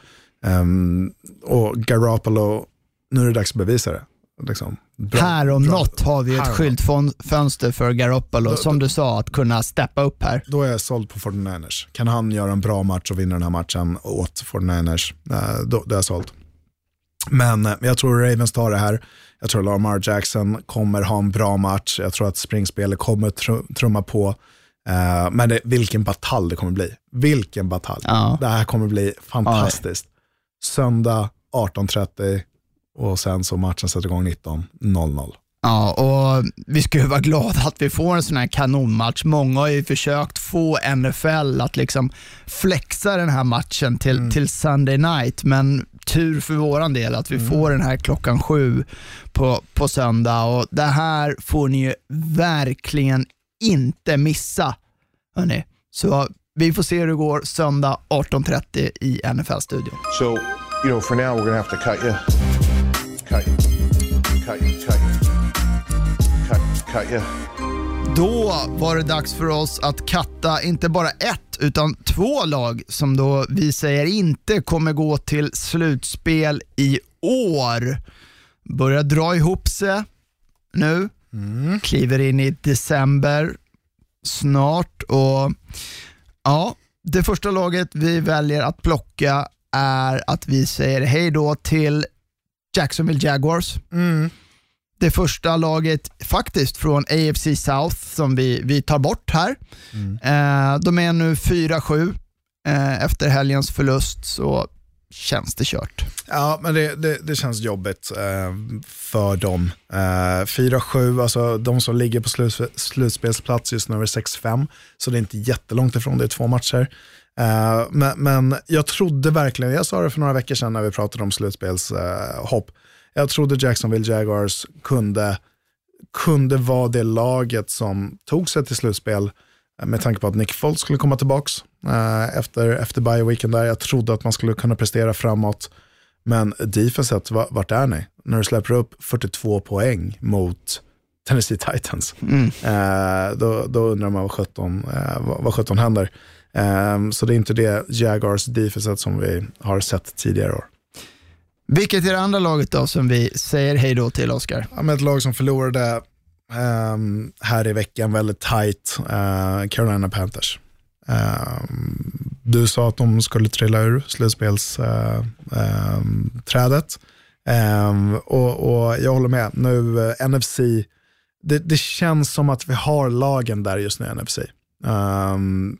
Um, 0.45 1.13
och 1.43 1.75
Garoppolo, 1.75 2.65
nu 3.11 3.21
är 3.21 3.25
det 3.25 3.33
dags 3.33 3.51
att 3.51 3.57
bevisa 3.57 3.91
det. 3.91 4.01
Liksom. 4.47 4.77
Bra, 4.99 5.21
här 5.21 5.49
om 5.49 5.63
bra. 5.63 5.71
något 5.71 6.01
har 6.01 6.23
vi 6.23 6.35
ett 6.35 6.47
Här 6.47 6.53
skyltfönster 6.53 7.71
för 7.71 7.91
Garoppolo, 7.91 8.49
Då- 8.49 8.57
som 8.57 8.79
du 8.79 8.89
sa, 8.89 9.19
att 9.19 9.29
kunna 9.31 9.63
steppa 9.63 10.01
upp 10.01 10.23
här. 10.23 10.43
Då 10.47 10.61
är 10.63 10.71
jag 10.71 10.81
såld 10.81 11.09
på 11.09 11.19
49ers. 11.19 11.87
Kan 11.91 12.07
han 12.07 12.31
göra 12.31 12.51
en 12.51 12.61
bra 12.61 12.83
match 12.83 13.11
och 13.11 13.19
vinna 13.19 13.35
den 13.35 13.43
här 13.43 13.49
matchen 13.49 13.97
åt 14.03 14.43
49ers, 14.45 15.13
eh, 15.31 15.59
då, 15.67 15.83
då 15.85 15.93
är 15.93 15.97
jag 15.97 16.05
såld. 16.05 16.27
Men 17.29 17.65
eh, 17.65 17.73
jag 17.81 17.97
tror 17.97 18.19
Ravens 18.19 18.51
tar 18.51 18.71
det 18.71 18.77
här. 18.77 19.05
Jag 19.41 19.49
tror 19.49 19.63
Lamar 19.63 19.99
Jackson 20.03 20.61
kommer 20.65 21.01
ha 21.01 21.17
en 21.19 21.31
bra 21.31 21.57
match. 21.57 21.99
Jag 21.99 22.13
tror 22.13 22.27
att 22.27 22.37
springspelet 22.37 22.99
kommer 22.99 23.29
tr- 23.29 23.73
trumma 23.73 24.01
på. 24.01 24.35
Eh, 24.89 25.31
men 25.31 25.49
det, 25.49 25.59
vilken 25.63 26.03
batalj 26.03 26.49
det 26.49 26.55
kommer 26.55 26.71
bli. 26.71 26.91
Vilken 27.11 27.69
batalj. 27.69 28.01
Ja. 28.03 28.37
Det 28.41 28.47
här 28.47 28.63
kommer 28.65 28.87
bli 28.87 29.13
fantastiskt. 29.27 30.05
Söndag 30.63 31.29
18.30 31.53 32.41
och 32.99 33.19
sen 33.19 33.43
så 33.43 33.57
matchen 33.57 33.89
sätter 33.89 34.07
igång 34.07 34.27
19.00. 34.27 35.31
Ja, 35.61 35.91
och 35.93 36.43
vi 36.67 36.81
ska 36.83 36.97
ju 36.97 37.05
vara 37.05 37.19
glada 37.19 37.59
att 37.65 37.81
vi 37.81 37.89
får 37.89 38.15
en 38.15 38.23
sån 38.23 38.37
här 38.37 38.47
kanonmatch. 38.47 39.23
Många 39.23 39.59
har 39.59 39.67
ju 39.67 39.83
försökt 39.83 40.39
få 40.39 40.77
NFL 40.95 41.61
att 41.61 41.77
liksom 41.77 42.09
flexa 42.47 43.17
den 43.17 43.29
här 43.29 43.43
matchen 43.43 43.97
till, 43.97 44.17
Mm. 44.17 44.31
till 44.31 44.49
Sunday 44.49 44.97
night, 44.97 45.43
men 45.43 45.85
tur 46.05 46.41
för 46.41 46.53
våran 46.53 46.93
del 46.93 47.15
att 47.15 47.31
vi 47.31 47.35
Mm. 47.35 47.49
får 47.49 47.71
den 47.71 47.81
här 47.81 47.97
klockan 47.97 48.39
sju 48.41 48.83
på, 49.33 49.61
på 49.73 49.87
söndag 49.87 50.43
och 50.43 50.65
det 50.71 50.83
här 50.83 51.35
får 51.39 51.67
ni 51.69 51.77
ju 51.81 51.93
verkligen 52.37 53.25
inte 53.63 54.17
missa. 54.17 54.75
Hörni. 55.35 55.63
Så 55.91 56.27
vi 56.55 56.73
får 56.73 56.83
se 56.83 56.99
hur 56.99 57.07
det 57.07 57.15
går 57.15 57.41
söndag 57.43 57.97
18.30 58.09 58.91
i 59.01 59.21
NFL-studion. 59.33 59.95
So, 60.19 60.25
you 60.25 60.39
know, 60.83 61.01
for 61.01 61.15
now, 61.15 61.37
we're 61.39 61.45
to 61.45 61.53
have 61.53 61.69
to 61.69 61.77
cut 61.91 62.03
you. 62.03 62.38
You. 63.31 63.43
Cut, 66.47 66.85
cut 66.91 67.11
you. 67.11 67.21
Då 68.15 68.53
var 68.67 68.95
det 68.95 69.03
dags 69.03 69.33
för 69.33 69.47
oss 69.47 69.79
att 69.79 70.05
katta 70.07 70.63
inte 70.63 70.89
bara 70.89 71.09
ett 71.09 71.57
utan 71.59 71.95
två 71.95 72.45
lag 72.45 72.81
som 72.87 73.17
då 73.17 73.45
vi 73.49 73.71
säger 73.71 74.05
inte 74.05 74.61
kommer 74.61 74.93
gå 74.93 75.17
till 75.17 75.51
slutspel 75.53 76.61
i 76.75 76.99
år. 77.21 78.01
Börjar 78.77 79.03
dra 79.03 79.35
ihop 79.35 79.67
sig 79.67 80.03
nu, 80.73 81.09
kliver 81.81 82.19
in 82.19 82.39
i 82.39 82.51
december 82.61 83.57
snart 84.23 85.03
och 85.03 85.51
ja, 86.43 86.75
det 87.03 87.23
första 87.23 87.51
laget 87.51 87.89
vi 87.93 88.19
väljer 88.19 88.61
att 88.61 88.81
plocka 88.81 89.47
är 89.71 90.23
att 90.27 90.47
vi 90.47 90.65
säger 90.65 91.01
hej 91.01 91.31
då 91.31 91.55
till 91.55 92.05
Jacksonville 92.75 93.19
Jaguars 93.21 93.79
det 94.99 95.11
första 95.11 95.57
laget 95.57 96.11
faktiskt 96.23 96.77
från 96.77 97.03
AFC 97.09 97.47
South 97.55 97.95
som 97.95 98.35
vi, 98.35 98.61
vi 98.63 98.81
tar 98.81 98.99
bort 98.99 99.31
här. 99.31 99.55
Eh, 100.23 100.79
de 100.79 100.99
är 100.99 101.13
nu 101.13 101.33
4-7 101.33 102.15
eh, 102.67 103.03
efter 103.03 103.29
helgens 103.29 103.71
förlust 103.71 104.25
så 104.25 104.67
känns 105.11 105.55
det 105.55 105.63
kört. 105.65 106.05
Ja, 106.27 106.59
men 106.63 106.73
det, 106.73 106.95
det, 106.95 107.17
det 107.23 107.35
känns 107.35 107.59
jobbigt 107.59 108.11
eh, 108.17 108.55
för 108.85 109.37
dem. 109.37 109.71
Eh, 109.93 110.45
4-7, 110.45 111.21
alltså 111.21 111.57
de 111.57 111.81
som 111.81 111.95
ligger 111.95 112.19
på 112.19 112.29
slut, 112.29 112.61
slutspelsplats 112.75 113.73
just 113.73 113.89
nu 113.89 113.95
är 113.95 114.05
6-5, 114.05 114.67
så 114.97 115.11
det 115.11 115.17
är 115.17 115.19
inte 115.19 115.37
jättelångt 115.37 115.95
ifrån, 115.95 116.17
det 116.17 116.23
är 116.23 116.27
två 116.27 116.47
matcher. 116.47 116.87
Eh, 117.39 117.87
men, 117.91 118.19
men 118.23 118.55
jag 118.67 118.87
trodde 118.87 119.31
verkligen, 119.31 119.73
jag 119.73 119.85
sa 119.85 120.01
det 120.01 120.09
för 120.09 120.19
några 120.19 120.33
veckor 120.33 120.55
sedan 120.55 120.73
när 120.73 120.81
vi 120.81 120.91
pratade 120.91 121.23
om 121.23 121.31
slutspelshopp, 121.31 122.71
jag 123.13 123.29
trodde 123.29 123.55
Jacksonville 123.67 124.13
Jaguars 124.13 124.65
kunde, 124.83 125.37
kunde 126.25 126.57
vara 126.57 126.87
det 126.87 127.03
laget 127.03 127.69
som 127.69 128.17
tog 128.29 128.49
sig 128.49 128.65
till 128.65 128.75
slutspel 128.75 129.31
eh, 129.81 129.85
med 129.85 130.01
tanke 130.01 130.19
på 130.21 130.27
att 130.27 130.35
Nick 130.35 130.53
Foles 130.53 130.79
skulle 130.79 130.97
komma 130.99 131.15
tillbaka 131.15 131.51
eh, 131.87 132.37
efter, 132.37 132.69
efter 132.69 133.01
bye 133.01 133.23
weekend 133.23 133.53
där. 133.53 133.63
Jag 133.65 133.79
trodde 133.79 134.13
att 134.13 134.23
man 134.23 134.33
skulle 134.33 134.53
kunna 134.53 134.75
prestera 134.75 135.13
framåt. 135.13 135.69
Men 136.23 136.53
defenset, 136.59 137.31
va- 137.31 137.47
vart 137.51 137.71
är 137.71 137.87
ni? 137.87 138.05
När 138.25 138.37
du 138.37 138.43
släpper 138.43 138.73
upp 138.73 139.03
42 139.03 139.59
poäng 139.59 140.17
mot 140.21 140.81
Tennessee 141.27 141.57
Titans, 141.57 142.15
eh, 142.63 143.37
då, 143.37 143.65
då 143.67 143.79
undrar 143.87 144.09
man 144.09 144.21
vad 144.21 144.31
17, 144.31 144.83
eh, 144.93 145.21
vad, 145.27 145.43
vad 145.43 145.53
17 145.53 145.77
händer. 145.77 146.11
Eh, 146.53 147.09
så 147.11 147.25
det 147.25 147.33
är 147.33 147.35
inte 147.35 147.53
det 147.53 147.85
Jaguars 147.89 148.45
defenset 148.45 148.99
som 148.99 149.19
vi 149.19 149.45
har 149.59 149.79
sett 149.79 150.15
tidigare 150.15 150.53
år. 150.53 150.65
Vilket 151.71 152.05
är 152.05 152.11
det 152.11 152.19
andra 152.19 152.39
laget 152.39 152.71
då 152.71 152.87
som 152.87 153.07
vi 153.07 153.31
säger 153.35 153.75
hej 153.75 153.95
då 153.95 154.09
till 154.09 154.31
Oskar? 154.31 154.67
Ja, 154.75 154.93
ett 154.93 155.01
lag 155.01 155.21
som 155.21 155.33
förlorade 155.33 156.01
ehm, 156.53 157.31
här 157.39 157.67
i 157.67 157.73
veckan 157.73 158.11
väldigt 158.11 158.39
tight, 158.39 158.97
eh, 159.09 159.63
Carolina 159.69 160.09
Panthers. 160.09 160.59
Ehm, 161.07 162.11
du 162.43 162.67
sa 162.67 162.89
att 162.89 162.97
de 162.97 163.21
skulle 163.21 163.49
trilla 163.49 163.81
ur 163.81 164.03
slutspelsträdet. 164.07 166.99
Ehm, 167.49 168.15
och, 168.15 168.59
och 168.59 168.97
jag 168.99 169.13
håller 169.13 169.29
med. 169.29 169.51
Nu, 169.53 170.09
eh, 170.09 170.13
NFC, 170.29 170.59
det, 171.43 171.59
det 171.59 171.77
känns 171.77 172.33
som 172.33 172.49
att 172.49 172.69
vi 172.69 172.73
har 172.73 173.09
lagen 173.09 173.63
där 173.63 173.77
just 173.77 173.99
nu 173.99 174.15
NFC. 174.15 174.39
Ehm, 174.85 175.77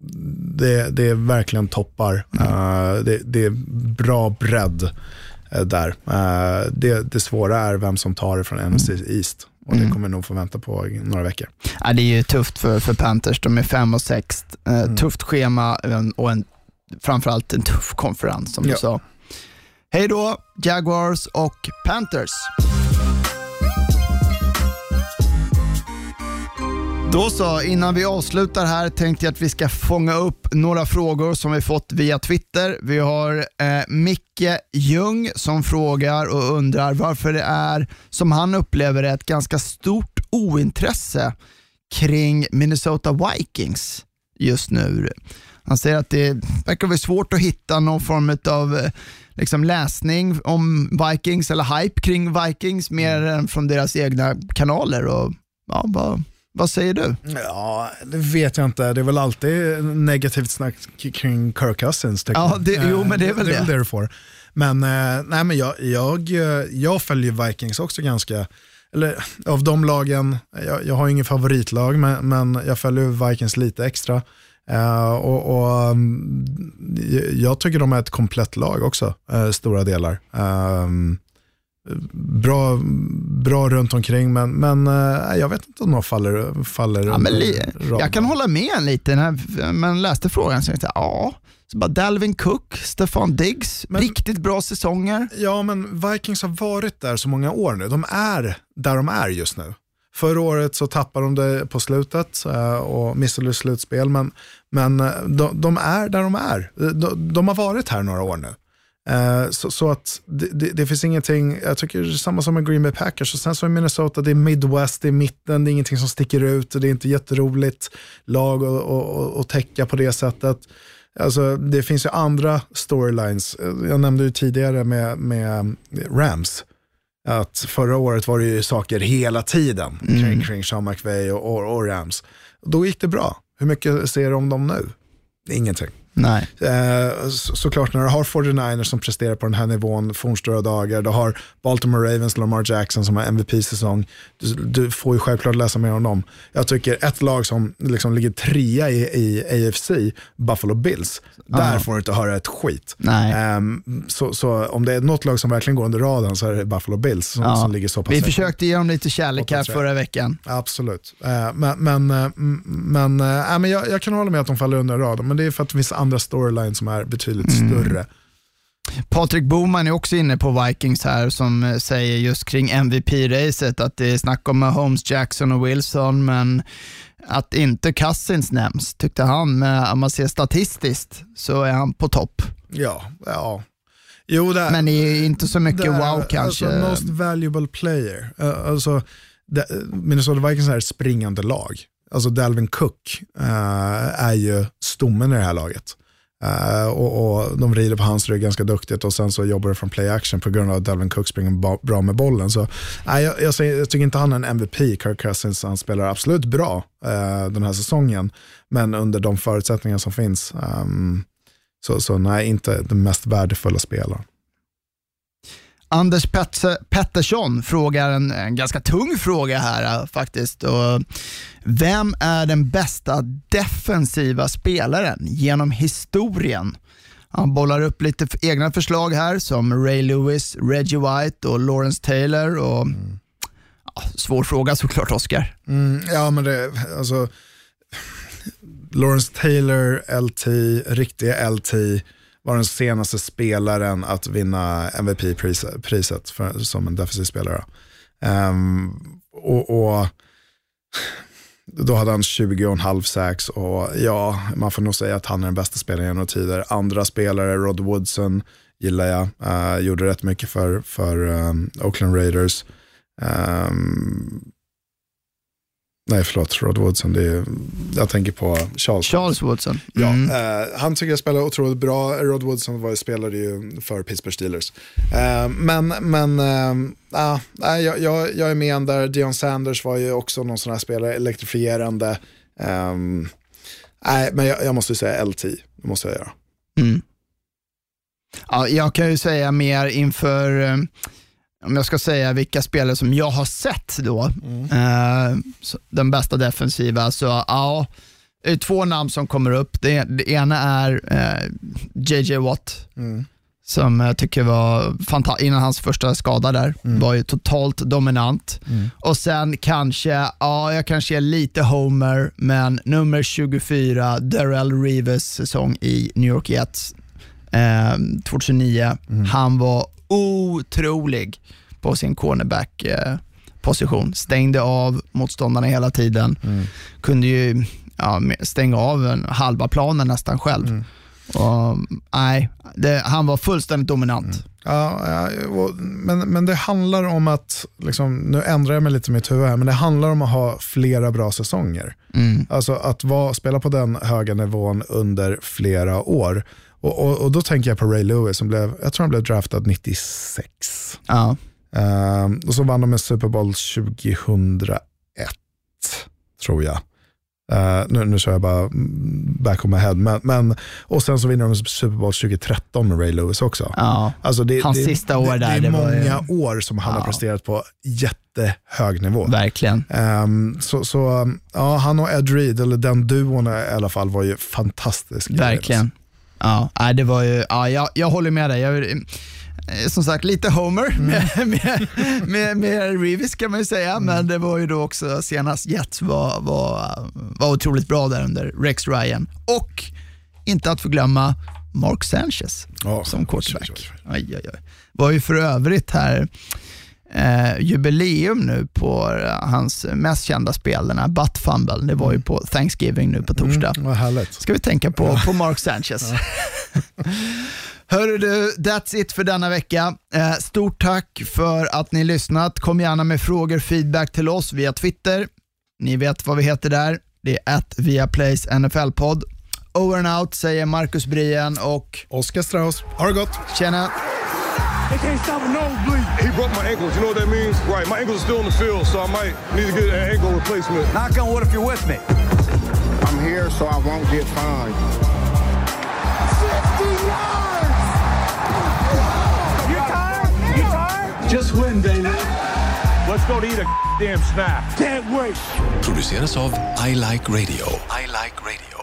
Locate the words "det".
0.00-0.90, 0.90-1.08, 3.04-3.20, 3.24-3.44, 6.72-7.02, 7.12-7.20, 8.38-8.44, 9.76-9.88, 11.92-12.02, 37.32-37.42, 39.02-39.10, 46.10-46.32, 58.06-58.16, 58.92-59.00, 62.60-62.80, 63.18-63.28, 63.46-63.52, 63.54-63.58, 63.66-63.78, 101.34-101.66, 110.26-110.46, 110.52-110.70, 110.72-110.86, 112.02-112.08, 114.22-114.30, 115.02-115.08, 115.64-115.70, 116.80-116.88, 119.96-120.12, 121.56-121.82, 128.38-128.44, 133.00-133.08, 154.84-154.94, 156.52-156.64, 165.36-165.44, 165.68-165.72, 173.96-174.10, 184.52-184.68, 184.84-184.90, 185.82-185.86, 189.46-189.66, 195.36-195.42, 199.68-199.74, 236.44-236.70, 267.12-267.22, 285.42-285.88, 298.44-298.50, 299.80-300.02, 300.02-300.30, 332.74-333.02, 336.46-336.54, 339.66-339.72, 364.44-364.60, 364.78-364.84, 365.32-365.38, 365.60-365.66, 376.94-377.04, 384.26-384.38, 401.82-401.94, 417.22-417.38, 423.06-423.12